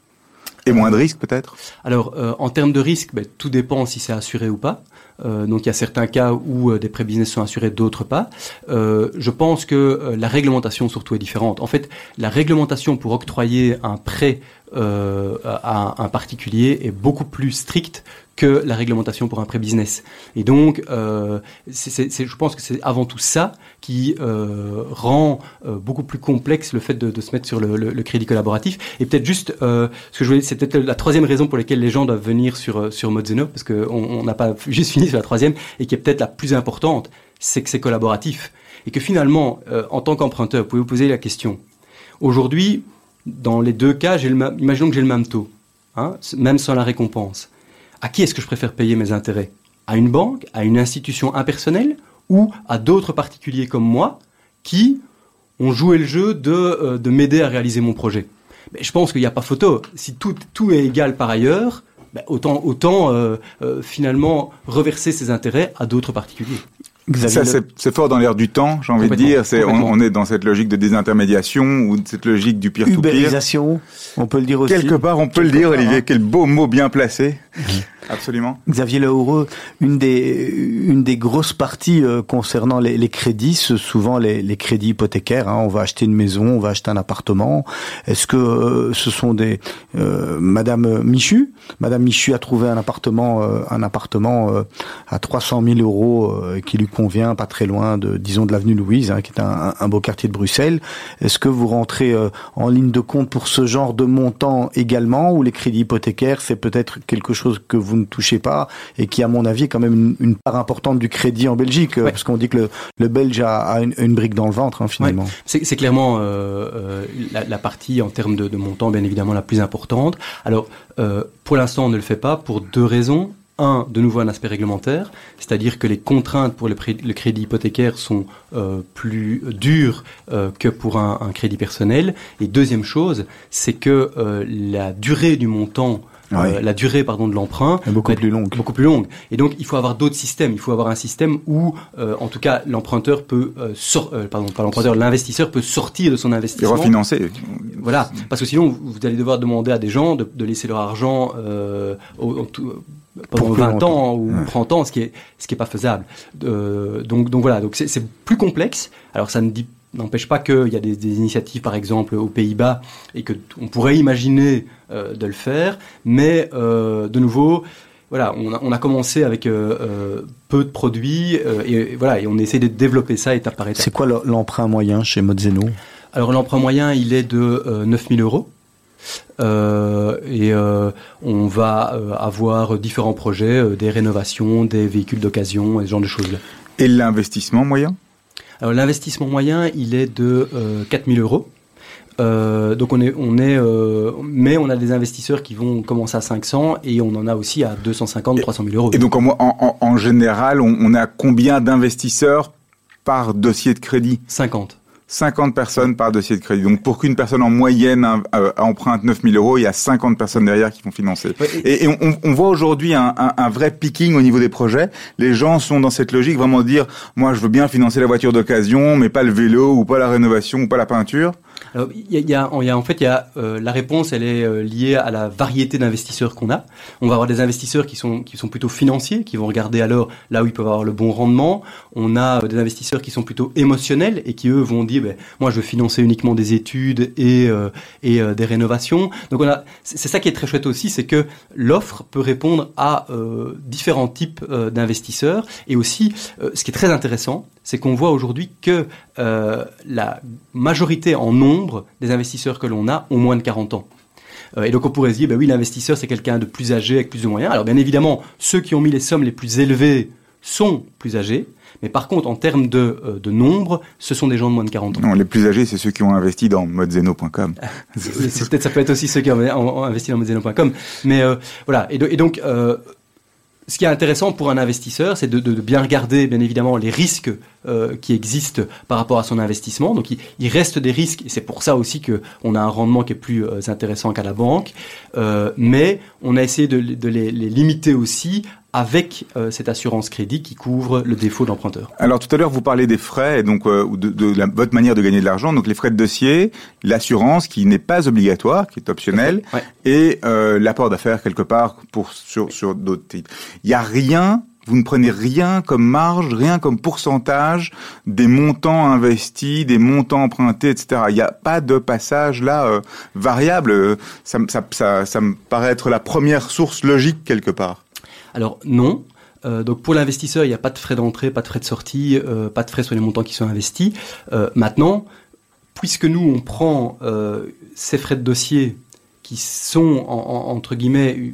Et 0.67 0.73
moins 0.73 0.91
de 0.91 0.97
risques, 0.97 1.19
peut-être? 1.19 1.57
Alors, 1.85 2.15
euh, 2.17 2.33
en 2.39 2.49
termes 2.49 2.73
de 2.73 2.81
risque, 2.81 3.11
ben, 3.13 3.27
tout 3.37 3.51
dépend 3.51 3.85
si 3.85 4.01
c'est 4.01 4.15
assuré 4.15 4.49
ou 4.49 4.57
pas. 4.57 4.83
Euh, 5.23 5.45
donc, 5.47 5.61
il 5.61 5.67
y 5.67 5.69
a 5.69 5.75
certains 5.75 6.07
cas 6.07 6.33
où 6.33 6.71
euh, 6.71 6.79
des 6.79 6.89
prêts 6.89 7.05
business 7.05 7.31
sont 7.31 7.43
assurés, 7.43 7.71
d'autres 7.71 8.03
pas. 8.03 8.31
Euh, 8.71 9.11
je 9.19 9.31
pense 9.31 9.67
que 9.67 10.15
la 10.17 10.27
réglementation 10.27 10.89
surtout 10.89 11.15
est 11.15 11.19
différente. 11.19 11.61
En 11.61 11.67
fait, 11.67 11.91
la 12.17 12.31
réglementation 12.31 12.97
pour 12.97 13.13
octroyer 13.13 13.77
un 13.83 13.99
prêt 13.99 14.41
euh, 14.77 15.39
à 15.45 16.03
un 16.03 16.09
particulier 16.09 16.81
est 16.83 16.91
beaucoup 16.91 17.25
plus 17.25 17.53
stricte 17.53 18.03
que 18.35 18.63
la 18.65 18.75
réglementation 18.75 19.29
pour 19.29 19.39
un 19.39 19.45
prêt 19.45 19.61
business. 19.61 20.03
Et 20.35 20.43
donc, 20.43 20.83
euh, 20.91 21.39
je 21.69 22.37
pense 22.37 22.57
que 22.57 22.63
c'est 22.63 22.83
avant 22.83 23.05
tout 23.05 23.19
ça 23.19 23.53
qui 23.81 24.17
euh, 24.19 24.83
rend 24.91 25.39
beaucoup 25.65 26.03
plus 26.03 26.19
complexe 26.19 26.73
le 26.73 26.81
fait 26.81 26.95
de, 26.95 27.21
se 27.21 27.31
mettre 27.33 27.47
sur 27.47 27.61
le, 27.61 28.03
crédit 28.03 28.27
collaboratif. 28.27 28.79
Et 28.99 29.07
peut-être 29.07 29.25
juste, 29.25 29.55
ce 29.61 29.89
que 30.19 30.25
je 30.25 30.25
voulais, 30.25 30.41
c'est 30.41 30.57
peut-être 30.57 30.77
la 30.77 30.97
troisième 30.97 31.25
raison 31.25 31.47
pour 31.47 31.59
laquelle 31.59 31.81
les 31.81 31.91
gens 31.91 32.05
doivent 32.05 32.25
venir 32.25 32.57
sur 32.57 32.93
sur 32.93 33.13
Modzeno, 33.13 33.47
parce 33.47 33.63
qu'on 33.63 33.85
on 33.89 34.25
n'a 34.25 34.35
pas 34.35 34.55
juste 34.67 34.91
fini 34.91 35.07
sur 35.07 35.17
la 35.17 35.23
troisième, 35.23 35.55
et 35.79 35.87
qui 35.87 35.95
est 35.95 35.99
peut-être 35.99 36.21
la 36.21 36.27
plus 36.27 36.55
importante, 36.55 37.11
c'est 37.39 37.63
que 37.63 37.71
c'est 37.71 37.81
collaboratif. 37.81 38.53
Et 38.87 38.91
que 38.91 39.01
finalement, 39.01 39.61
en 39.91 40.01
tant 40.01 40.17
qu'emprunteur, 40.17 40.65
vous 40.65 40.69
pouvez 40.69 40.81
vous 40.81 40.87
poser 40.87 41.09
la 41.09 41.19
question. 41.19 41.59
Aujourd'hui, 42.21 42.83
dans 43.27 43.61
les 43.61 43.73
deux 43.73 43.95
cas, 43.95 44.19
imaginons 44.19 44.89
que 44.89 44.95
j'ai 44.95 45.01
le 45.01 45.07
même 45.07 45.27
taux, 45.27 45.51
hein, 45.97 46.17
même 46.37 46.59
sans 46.59 46.75
la 46.75 46.85
récompense. 46.85 47.49
À 48.01 48.09
qui 48.09 48.23
est-ce 48.23 48.35
que 48.35 48.43
je 48.43 48.47
préfère 48.47 48.73
payer 48.73 48.97
mes 48.97 49.13
intérêts? 49.13 49.51
À 49.87 49.97
une 49.97 50.11
banque, 50.11 50.47
à 50.53 50.65
une 50.65 50.79
institution 50.79 51.35
impersonnelle 51.35 51.97
ou 52.29 52.53
à 52.69 52.79
d'autres 52.79 53.13
particuliers 53.13 53.67
comme 53.67 53.85
moi 53.85 54.19
qui 54.63 55.01
ont 55.61 55.73
joué 55.73 55.99
le 55.99 56.05
jeu 56.05 56.35
de, 56.35 56.53
euh, 56.53 56.99
de 56.99 57.11
m'aider 57.11 57.43
à 57.43 57.49
réaliser 57.49 57.81
mon 57.81 57.93
projet? 57.95 58.27
Mais 58.73 58.83
je 58.83 58.93
pense 58.93 59.13
qu'il 59.13 59.21
n'y 59.21 59.27
a 59.27 59.31
pas 59.31 59.43
photo. 59.43 59.83
Si 59.95 60.15
tout, 60.15 60.35
tout 60.53 60.73
est 60.73 60.85
égal 60.85 61.17
par 61.17 61.31
ailleurs, 61.31 61.83
ben, 62.13 62.23
autant, 62.27 62.63
autant 62.65 63.13
euh, 63.13 63.37
euh, 63.63 63.83
finalement 63.83 64.53
reverser 64.67 65.13
ses 65.13 65.31
intérêts 65.31 65.73
à 65.77 65.87
d'autres 65.87 66.13
particuliers. 66.13 66.61
Xavier 67.11 67.45
Ça, 67.45 67.59
Le- 67.59 67.67
c'est 67.77 67.95
fort 67.95 68.09
dans 68.09 68.19
l'air 68.19 68.35
du 68.35 68.49
temps, 68.49 68.81
j'ai 68.83 68.93
envie 68.93 69.09
de 69.09 69.15
dire. 69.15 69.45
C'est, 69.45 69.63
on, 69.65 70.01
est 70.01 70.11
dans 70.11 70.25
cette 70.25 70.45
logique 70.45 70.69
de 70.69 70.77
désintermédiation 70.77 71.65
ou 71.89 71.99
de 71.99 72.09
cette 72.09 72.25
logique 72.25 72.59
du 72.59 72.71
peer-to-peer. 72.71 72.99
Ubérisation, 72.99 73.81
on 74.17 74.27
peut 74.27 74.41
le 74.41 74.47
dire 74.47 74.61
aussi. 74.61 74.73
Quelque 74.75 74.95
part, 74.95 75.19
on 75.19 75.29
peut 75.29 75.43
le 75.43 75.51
dire, 75.51 75.69
part, 75.69 75.79
Olivier. 75.79 75.97
hein. 75.99 76.03
Quel 76.05 76.19
beau 76.19 76.47
mot 76.47 76.67
bien 76.67 76.89
placé. 76.89 77.39
Absolument. 78.09 78.59
Xavier 78.69 78.99
Leheureux, 78.99 79.47
une 79.81 79.99
des 79.99 80.53
une 80.55 81.05
des 81.05 81.17
grosses 81.17 81.53
parties 81.53 82.03
euh, 82.03 82.23
concernant 82.23 82.79
les, 82.79 83.09
crédits, 83.09 83.55
c'est 83.55 83.77
souvent 83.77 84.19
les, 84.19 84.57
crédits 84.57 84.89
hypothécaires. 84.89 85.49
hein. 85.49 85.63
On 85.65 85.69
va 85.69 85.83
acheter 85.83 86.05
une 86.05 86.15
maison, 86.15 86.47
on 86.47 86.61
va 86.61 86.71
acheter 86.71 86.91
un 86.91 86.97
appartement. 86.97 87.65
Est-ce 88.07 88.27
que 88.27 88.37
euh, 88.37 88.93
ce 88.93 89.11
sont 89.11 89.33
des 89.35 89.61
euh, 89.97 90.39
Madame 90.39 91.03
Michu 91.03 91.53
Madame 91.81 92.03
Michu 92.03 92.35
a 92.35 92.39
trouvé 92.39 92.69
un 92.69 92.77
appartement 92.77 93.43
un 93.71 93.83
appartement 93.83 94.51
à 95.09 95.19
300 95.19 95.63
000 95.63 95.79
euros 95.81 96.35
qui 96.67 96.77
lui 96.77 96.87
convient, 96.87 97.35
pas 97.35 97.47
très 97.47 97.67
loin 97.67 97.99
de 97.99 98.17
disons 98.17 98.47
de 98.47 98.53
l'avenue 98.53 98.75
Louise, 98.75 99.11
hein, 99.11 99.23
qui 99.23 99.33
est 99.33 99.41
un, 99.41 99.75
un 99.79 99.89
beau 99.89 100.01
quartier 100.01 100.29
de 100.29 100.35
Bruxelles. 100.35 100.81
Est-ce 101.21 101.39
que 101.39 101.49
vous 101.49 101.67
rentrez 101.67 102.15
en 102.57 102.69
ligne 102.69 102.91
de 102.91 103.01
compte 103.01 103.31
pour 103.31 103.49
ce 103.49 103.67
genre 103.67 103.95
de 103.95 104.05
montant 104.05 104.71
également, 104.75 105.33
ou 105.33 105.43
les 105.43 105.53
crédits 105.53 105.81
hypothécaires, 105.81 106.41
c'est 106.41 106.57
peut-être 106.57 106.99
quelque 107.07 107.33
chose 107.33 107.61
que 107.67 107.77
vous 107.77 107.94
ne 107.97 108.05
touchez 108.05 108.39
pas 108.39 108.69
et 108.99 109.07
qui, 109.07 109.23
à 109.23 109.29
mon 109.29 109.45
avis, 109.45 109.65
est 109.65 109.69
quand 109.69 109.81
même 109.81 109.93
une, 109.95 110.17
une 110.21 110.37
part 110.37 110.57
importante 110.57 110.99
du 110.99 111.09
crédit 111.09 111.49
en 111.49 111.57
Belgique, 111.57 111.99
euh, 111.99 112.05
Ouais. 112.05 112.11
parce 112.11 112.25
qu'on 112.25 112.37
dit 112.37 112.49
que 112.49 112.57
le, 112.59 112.71
le 112.99 113.09
Belge 113.09 113.41
a, 113.41 113.59
a 113.61 113.81
une, 113.83 113.95
une 113.99 114.15
brique 114.15 114.35
dans 114.35 114.47
le 114.47 114.53
ventre, 114.53 114.83
hein, 114.83 114.89
finalement. 114.89 115.27
C'est 115.47 115.65
c'est 115.65 115.77
clairement 115.77 116.17
euh, 116.19 116.21
euh, 116.75 117.05
la, 117.33 117.45
la 117.45 117.59
partie 117.59 118.03
en 118.03 118.11
termes 118.11 118.37
de, 118.37 118.49
de 118.49 118.57
montant, 118.57 118.91
bien 118.91 119.05
évidemment, 119.05 119.33
la 119.35 119.43
plus 119.43 119.61
importante. 119.61 120.17
Alors, 120.45 120.67
euh, 120.99 121.25
pour 121.45 121.57
l'instant, 121.57 121.87
on 121.87 121.89
ne 121.89 121.97
le 121.97 122.03
fait 122.03 122.17
pas 122.17 122.37
pour 122.37 122.61
deux 122.61 122.85
raisons. 122.85 123.31
Un, 123.57 123.87
de 123.89 124.01
nouveau 124.01 124.19
un 124.19 124.27
aspect 124.27 124.49
réglementaire, 124.49 125.13
c'est-à-dire 125.39 125.79
que 125.79 125.87
les 125.87 125.97
contraintes 125.99 126.55
pour 126.57 126.69
le, 126.69 126.75
crédit 126.75 127.43
hypothécaire 127.43 127.99
sont 127.99 128.27
euh, 128.53 128.81
plus 128.95 129.43
dures 129.47 130.03
euh, 130.33 130.51
que 130.59 130.67
pour 130.69 130.97
un, 130.99 131.19
un 131.21 131.31
crédit 131.31 131.57
personnel. 131.57 132.17
Et 132.41 132.49
deuxième 132.49 132.83
chose, 132.83 133.27
c'est 133.51 133.75
que 133.75 134.11
euh, 134.17 134.45
la 134.49 134.93
durée 134.93 135.37
du 135.37 135.47
montant, 135.47 136.01
euh, 136.37 136.61
la 136.61 136.73
durée 136.75 137.05
pardon 137.05 137.29
de 137.29 137.35
l'emprunt, 137.35 137.81
C'est 137.85 137.93
beaucoup 137.93 138.15
plus 138.15 138.31
longue. 138.31 138.49
beaucoup 138.57 138.73
plus 138.73 138.85
longue. 138.85 139.07
Et 139.31 139.37
donc, 139.37 139.53
il 139.59 139.65
faut 139.67 139.77
avoir 139.77 139.95
d'autres 139.95 140.15
systèmes. 140.15 140.53
Il 140.53 140.59
faut 140.59 140.73
avoir 140.73 140.89
un 140.89 140.95
système 140.95 141.39
où, 141.47 141.75
euh, 141.99 142.15
en 142.21 142.29
tout 142.29 142.39
cas, 142.41 142.63
l'emprunteur 142.67 143.23
peut, 143.23 143.53
euh, 143.59 143.73
sor- 143.75 144.11
pardon, 144.31 144.49
pas 144.49 144.63
l'emprunteur, 144.63 144.95
l'investisseur 144.95 145.51
peut 145.51 145.63
sortir 145.63 146.11
de 146.11 146.17
son 146.17 146.33
Et 146.33 146.37
investissement. 146.37 146.73
refinancer. 146.73 147.31
Voilà, 147.81 148.11
parce 148.29 148.41
que 148.41 148.47
sinon, 148.47 148.69
vous 148.83 148.99
allez 149.05 149.17
devoir 149.17 149.39
demander 149.39 149.71
à 149.73 149.79
des 149.79 149.89
gens 149.89 150.17
de, 150.17 150.29
de 150.35 150.45
laisser 150.45 150.69
leur 150.69 150.79
argent 150.79 151.33
au- 152.19 152.31
au 152.31 152.45
tout- 152.45 152.73
pendant 153.31 153.45
Pour 153.47 153.55
plus 153.55 153.63
20 153.63 153.71
longtemps. 153.73 154.11
ans 154.11 154.15
ou 154.15 154.31
Ouais. 154.31 154.45
30 154.47 154.73
ans, 154.73 154.85
ce 154.85 154.91
qui 154.91 155.01
est 155.01 155.13
ce 155.39 155.47
qui 155.47 155.55
est 155.55 155.57
pas 155.57 155.67
faisable. 155.67 156.05
Euh, 156.45 157.03
donc 157.03 157.31
donc 157.31 157.43
voilà, 157.43 157.61
donc 157.61 157.77
c'est 157.77 157.87
c'est 157.87 158.05
plus 158.25 158.37
complexe. 158.37 158.91
Alors 159.15 159.31
ça 159.31 159.41
ne 159.41 159.51
dit 159.51 159.67
n'empêche 159.95 160.29
pas 160.29 160.39
qu'il 160.39 160.69
y 160.73 160.77
a 160.77 160.81
des, 160.81 160.97
des 160.97 161.17
initiatives, 161.17 161.63
par 161.63 161.75
exemple, 161.75 162.15
aux 162.17 162.27
Pays-Bas, 162.27 162.81
et 163.15 163.23
que 163.23 163.33
on 163.61 163.69
pourrait 163.69 163.97
imaginer 163.97 164.67
euh, 164.91 165.15
de 165.15 165.27
le 165.27 165.33
faire, 165.33 165.79
mais 166.05 166.51
euh, 166.55 167.09
de 167.09 167.19
nouveau, 167.21 167.65
voilà, 168.11 168.35
on 168.37 168.53
a, 168.55 168.61
on 168.63 168.71
a 168.73 168.79
commencé 168.79 169.25
avec 169.25 169.47
euh, 169.47 170.23
peu 170.49 170.65
de 170.65 170.69
produits, 170.71 171.39
euh, 171.45 171.63
et, 171.67 171.93
et 171.93 171.97
voilà, 171.97 172.21
et 172.21 172.27
on 172.27 172.39
essaie 172.39 172.59
de 172.59 172.69
développer 172.69 173.17
ça 173.17 173.35
étape 173.35 173.57
par 173.57 173.69
étape. 173.69 173.83
C'est 173.83 173.93
quoi 173.93 174.07
le- 174.07 174.21
l'emprunt 174.25 174.69
moyen 174.69 175.03
chez 175.03 175.21
Mozzeno 175.23 175.63
Alors 176.13 176.33
l'emprunt 176.33 176.59
moyen, 176.59 176.93
il 176.93 177.13
est 177.13 177.23
de 177.25 177.63
euh, 177.67 177.85
9000 177.87 178.21
euros. 178.21 178.49
Euh, 179.41 180.19
et 180.31 180.53
euh, 180.53 180.91
on 181.23 181.47
va 181.47 181.95
euh, 181.95 182.13
avoir 182.15 182.79
différents 182.79 183.13
projets, 183.13 183.59
euh, 183.59 183.77
des 183.77 183.91
rénovations, 183.91 184.65
des 184.65 184.87
véhicules 184.87 185.21
d'occasion, 185.21 185.81
et 185.81 185.85
ce 185.87 185.91
genre 185.91 186.01
de 186.01 186.07
choses-là. 186.07 186.39
Et 186.79 186.89
l'investissement 186.89 187.65
moyen? 187.65 187.95
L'investissement 188.63 189.27
moyen, 189.27 189.71
il 189.75 189.95
est 189.95 190.07
de 190.17 190.49
euh, 190.55 190.85
4000 190.91 191.21
euros. 191.21 191.49
Euh, 192.21 192.77
donc 192.77 192.93
on 192.93 193.01
est, 193.01 193.13
on 193.19 193.39
est, 193.39 193.57
euh, 193.57 194.13
mais 194.23 194.57
on 194.57 194.71
a 194.71 194.77
des 194.77 194.93
investisseurs 194.93 195.43
qui 195.43 195.55
vont 195.57 195.83
commencer 195.83 196.17
à 196.17 196.21
500 196.21 196.77
et 196.85 197.01
on 197.01 197.09
en 197.17 197.27
a 197.27 197.35
aussi 197.35 197.65
à 197.65 197.75
250, 197.83 198.41
300 198.41 198.63
000 198.65 198.77
euros. 198.77 198.91
Et 198.93 198.99
donc, 198.99 199.17
en, 199.17 199.25
en- 199.27 199.37
en- 199.41 199.77
en 199.81 199.97
général, 199.97 200.61
on, 200.61 200.77
on 200.79 200.95
a 200.95 201.07
combien 201.09 201.61
d'investisseurs 201.61 202.53
par 203.05 203.35
dossier 203.35 203.75
de 203.75 203.81
crédit? 203.81 204.21
50. 204.29 204.79
50 205.19 205.55
personnes 205.55 205.95
par 205.95 206.11
dossier 206.11 206.37
de 206.37 206.43
crédit. 206.43 206.63
Donc, 206.63 206.83
pour 206.83 206.99
qu'une 206.99 207.15
personne 207.15 207.41
en 207.43 207.49
moyenne 207.51 208.05
hein, 208.05 208.23
euh, 208.35 208.51
emprunte 208.59 209.05
9000 209.05 209.37
euros, 209.37 209.59
il 209.59 209.63
y 209.63 209.67
a 209.67 209.73
50 209.73 210.19
personnes 210.19 210.45
derrière 210.45 210.73
qui 210.73 210.83
vont 210.83 210.91
financer. 210.91 211.29
Ouais, 211.41 211.49
et- 211.63 211.69
Et, 211.75 211.85
et 211.85 211.89
on, 211.89 212.17
on 212.25 212.33
voit 212.35 212.49
aujourd'hui 212.49 212.95
un, 212.95 213.15
un- 213.17 213.33
un 213.37 213.49
vrai 213.49 213.71
picking 213.71 214.15
au 214.17 214.23
niveau 214.23 214.41
des 214.41 214.49
projets. 214.49 214.91
Les 215.19 215.33
gens 215.33 215.61
sont 215.61 215.79
dans 215.79 215.91
cette 215.91 216.11
logique 216.11 216.37
vraiment 216.37 216.63
de 216.63 216.67
dire, 216.67 216.87
moi, 217.15 217.33
je 217.33 217.41
veux 217.41 217.49
bien 217.49 217.69
financer 217.69 218.01
la 218.01 218.07
voiture 218.07 218.33
d'occasion, 218.33 218.97
mais 218.97 219.09
pas 219.09 219.23
le 219.23 219.31
vélo, 219.33 219.73
ou 219.75 219.85
pas 219.85 219.99
la 220.01 220.09
rénovation, 220.09 220.59
ou 220.63 220.67
pas 220.69 220.77
la 220.77 220.87
peinture. 220.87 221.31
Alors, 221.75 221.89
y 221.93 222.17
a, 222.17 222.21
y 222.21 222.35
a- 222.35 222.77
en 222.77 222.83
fait, 222.83 223.01
y 223.01 223.07
a 223.07 223.29
euh, 223.37 223.59
la 223.61 223.73
réponse, 223.73 224.13
elle 224.13 224.23
est 224.23 224.45
euh, 224.45 224.63
liée 224.63 224.95
à 224.95 225.11
la 225.11 225.29
variété 225.29 225.77
d'investisseurs 225.79 226.35
qu'on 226.35 226.51
a. 226.51 226.67
On 227.01 227.09
va 227.09 227.15
avoir 227.15 227.27
des 227.27 227.41
investisseurs 227.41 227.87
qui 227.87 227.97
sont 227.97 228.23
qui 228.23 228.37
sont 228.37 228.49
plutôt 228.49 228.69
financiers, 228.69 229.25
qui 229.25 229.37
vont 229.37 229.47
regarder 229.47 229.81
alors 229.81 230.09
là 230.31 230.43
où 230.43 230.47
ils 230.47 230.53
peuvent 230.53 230.67
avoir 230.67 230.85
le 230.85 230.93
bon 230.93 231.11
rendement. 231.11 231.63
On 231.97 232.17
a 232.17 232.43
euh, 232.45 232.49
des 232.49 232.59
investisseurs 232.59 233.03
qui 233.03 233.11
sont 233.11 233.23
plutôt 233.23 233.53
émotionnels 233.57 234.23
et 234.25 234.35
qui 234.35 234.49
eux 234.49 234.61
vont 234.61 234.85
dire, 234.85 235.03
ben, 235.03 235.17
moi, 235.41 235.51
je 235.51 235.57
veux 235.57 235.63
financer 235.63 236.03
uniquement 236.03 236.35
des 236.35 236.53
études 236.55 237.13
et 237.17 237.49
euh, 237.49 237.71
et 238.03 238.21
euh, 238.21 238.35
des 238.35 238.45
rénovations. 238.45 239.11
Donc 239.31 239.41
on 239.41 239.49
a, 239.49 239.65
c'est 239.83 240.09
ça 240.09 240.21
qui 240.21 240.29
est 240.29 240.33
très 240.33 240.47
chouette 240.47 240.67
aussi, 240.67 240.91
c'est 240.91 241.05
que 241.07 241.27
l'offre 241.55 242.05
peut 242.05 242.21
répondre 242.21 242.71
à 242.77 243.07
différents 243.67 244.09
types 244.09 244.45
d'investisseurs 244.73 245.47
et 245.69 245.77
aussi, 245.77 246.13
ce 246.55 246.65
qui 246.65 246.71
est 246.71 246.75
très 246.75 246.91
intéressant, 246.91 247.47
c'est 247.65 247.79
qu'on 247.79 247.95
voit 247.97 248.13
aujourd'hui 248.13 248.51
que 248.63 248.87
euh, 249.19 249.65
la 249.89 250.21
majorité 250.53 251.15
en 251.17 251.33
nombre 251.33 251.87
des 252.01 252.11
investisseurs 252.13 252.59
que 252.61 252.67
l'on 252.69 252.87
a 252.89 253.07
ont 253.11 253.19
moins 253.19 253.37
de 253.37 253.43
40 253.43 253.75
ans. 253.75 253.89
Euh, 254.57 254.63
et 254.65 254.71
donc 254.71 254.87
on 254.87 254.91
pourrait 254.91 255.13
se 255.13 255.19
dire, 255.19 255.29
ben 255.29 255.37
oui, 255.37 255.47
l'investisseur 255.47 255.97
c'est 255.97 256.07
quelqu'un 256.07 256.39
de 256.39 256.45
plus 256.45 256.73
âgé 256.73 256.95
avec 256.95 257.11
plus 257.11 257.23
de 257.23 257.29
moyens. 257.29 257.53
Alors 257.53 257.65
bien 257.65 257.77
évidemment, 257.77 258.23
ceux 258.39 258.61
qui 258.61 258.75
ont 258.77 258.81
mis 258.81 258.91
les 258.91 259.01
sommes 259.01 259.25
les 259.25 259.33
plus 259.33 259.59
élevées 259.59 260.11
sont 260.43 260.85
plus 260.99 261.17
âgés, 261.17 261.47
mais 261.83 261.89
par 261.89 262.07
contre 262.07 262.29
en 262.29 262.37
termes 262.37 262.69
de, 262.69 263.01
euh, 263.05 263.19
de 263.19 263.31
nombre, 263.31 263.81
ce 263.99 264.15
sont 264.15 264.29
des 264.29 264.37
gens 264.37 264.51
de 264.51 264.55
moins 264.55 264.65
de 264.65 264.71
40 264.71 264.99
ans. 264.99 265.01
Non, 265.01 265.15
les 265.15 265.25
plus 265.25 265.47
âgés, 265.49 265.65
c'est 265.65 265.79
ceux 265.79 265.91
qui 265.91 266.03
ont 266.03 266.15
investi 266.15 266.49
dans 266.51 266.67
c'est 267.97 268.49
peut-être 268.51 268.63
ça 268.63 268.71
peut 268.71 268.81
être 268.81 268.91
aussi 268.91 269.09
ceux 269.09 269.23
qui 269.23 269.31
ont, 269.33 269.83
investi 269.85 270.11
dans 270.11 270.19
Mozzeno.com. 270.19 270.73
Mais 271.05 271.23
euh, 271.23 271.37
voilà. 271.67 271.87
Et, 271.91 271.97
do- 271.99 272.07
et 272.11 272.17
donc, 272.19 272.41
euh, 272.45 272.77
ce 273.67 273.79
qui 273.79 273.87
est 273.87 273.89
intéressant 273.89 274.33
pour 274.33 274.51
un 274.51 274.59
investisseur, 274.59 275.17
c'est 275.17 275.27
de, 275.29 275.41
de- 275.41 275.55
de 275.55 275.61
bien 275.63 275.81
regarder, 275.81 276.27
bien 276.27 276.41
évidemment, 276.41 276.77
les 276.77 276.91
risques 276.91 277.31
euh, 277.67 277.97
qui 277.97 278.13
existent 278.15 278.63
par 278.89 278.99
rapport 278.99 279.19
à 279.19 279.23
son 279.25 279.39
investissement. 279.39 279.95
Donc, 279.95 280.11
il, 280.11 280.19
il 280.39 280.49
reste 280.49 280.79
des 280.79 280.93
risques, 280.93 281.23
et 281.27 281.29
c'est 281.29 281.41
pour 281.41 281.63
ça 281.63 281.77
aussi 281.77 282.01
que 282.01 282.21
on 282.43 282.55
a 282.55 282.61
un 282.61 282.69
rendement 282.69 283.03
qui 283.05 283.13
est 283.13 283.17
plus 283.17 283.45
euh, 283.45 283.61
intéressant 283.69 284.13
qu'à 284.13 284.23
la 284.23 284.33
banque. 284.33 284.73
Euh, 285.17 285.53
mais 285.57 286.01
on 286.23 286.37
a 286.37 286.43
essayé 286.43 286.69
de, 286.69 286.81
de 286.81 287.09
les, 287.09 287.31
les 287.31 287.49
limiter 287.49 287.95
aussi 287.95 288.43
avec 288.77 289.25
euh, 289.37 289.53
cette 289.53 289.69
assurance 289.69 290.11
crédit 290.11 290.43
qui 290.43 290.57
couvre 290.57 291.01
le 291.07 291.15
défaut 291.15 291.45
de 291.45 291.51
l'emprunteur. 291.51 291.93
Alors 291.99 292.19
tout 292.19 292.35
à 292.35 292.39
l'heure, 292.39 292.51
vous 292.51 292.61
parlez 292.61 292.89
des 292.89 292.99
frais, 292.99 293.39
et 293.39 293.43
donc 293.45 293.67
euh, 293.67 293.87
de, 293.97 294.09
de 294.11 294.35
la, 294.37 294.47
votre 294.47 294.75
manière 294.75 294.97
de 294.97 295.03
gagner 295.03 295.21
de 295.21 295.25
l'argent, 295.25 295.53
donc 295.53 295.69
les 295.69 295.75
frais 295.75 295.93
de 295.93 295.97
dossier, 295.97 296.51
l'assurance 296.83 297.47
qui 297.47 297.67
n'est 297.67 297.79
pas 297.79 298.09
obligatoire, 298.09 298.67
qui 298.67 298.81
est 298.81 298.89
optionnelle, 298.89 299.43
Ouais. 299.53 299.63
et 299.85 300.19
euh, 300.25 300.59
l'apport 300.59 300.91
d'affaires 300.91 301.23
quelque 301.23 301.43
part 301.43 301.77
pour 301.93 302.13
sur 302.13 302.51
sur 302.53 302.75
d'autres 302.75 303.07
types. 303.07 303.29
Il 303.63 303.71
y 303.71 303.75
a 303.75 303.81
rien. 303.83 304.43
Vous 304.67 304.77
ne 304.77 304.83
prenez 304.83 305.11
rien 305.11 305.61
comme 305.63 305.85
marge, 305.85 306.33
rien 306.33 306.59
comme 306.59 306.79
pourcentage 306.79 307.71
des 308.07 308.27
montants 308.27 308.87
investis, 308.87 309.67
des 309.67 309.79
montants 309.79 310.23
empruntés, 310.23 310.71
etc. 310.71 311.03
Il 311.11 311.15
n'y 311.15 311.21
a 311.21 311.33
pas 311.33 311.61
de 311.61 311.77
passage 311.79 312.41
là 312.43 312.65
euh, 312.67 312.81
variable. 313.15 313.71
Euh, 313.73 313.97
Ça, 314.25 314.39
me- 314.39 315.35
paraît 315.49 315.69
être 315.71 315.91
la 315.91 316.01
première 316.01 316.51
source 316.51 316.83
logique 316.85 317.25
quelque 317.25 317.51
part. 317.51 317.85
Alors 318.33 318.59
non. 318.65 319.05
Euh, 319.45 319.63
donc 319.63 319.83
pour 319.83 319.93
l'investisseur, 319.95 320.45
il 320.45 320.49
n'y 320.49 320.55
a 320.55 320.59
pas 320.59 320.71
de 320.71 320.79
frais 320.79 320.97
d'entrée, 320.97 321.31
pas 321.31 321.43
de 321.43 321.47
frais 321.49 321.61
de 321.61 321.65
sortie, 321.67 322.19
pas 322.55 322.63
de 322.63 322.71
frais 322.71 322.83
sur 322.83 322.95
les 322.95 323.01
montants 323.03 323.23
qui 323.23 323.35
sont 323.35 323.47
investis. 323.47 323.93
Maintenant, 324.55 325.05
puisque 325.75 326.07
nous 326.07 326.21
on 326.35 326.41
prend 326.41 326.99
ces 327.75 327.99
frais 327.99 328.17
de 328.17 328.23
dossier 328.23 328.79
qui 329.23 329.37
sont 329.37 330.05
en- 330.09 330.15
en- 330.15 330.51
entre 330.57 330.75
guillemets 330.75 331.33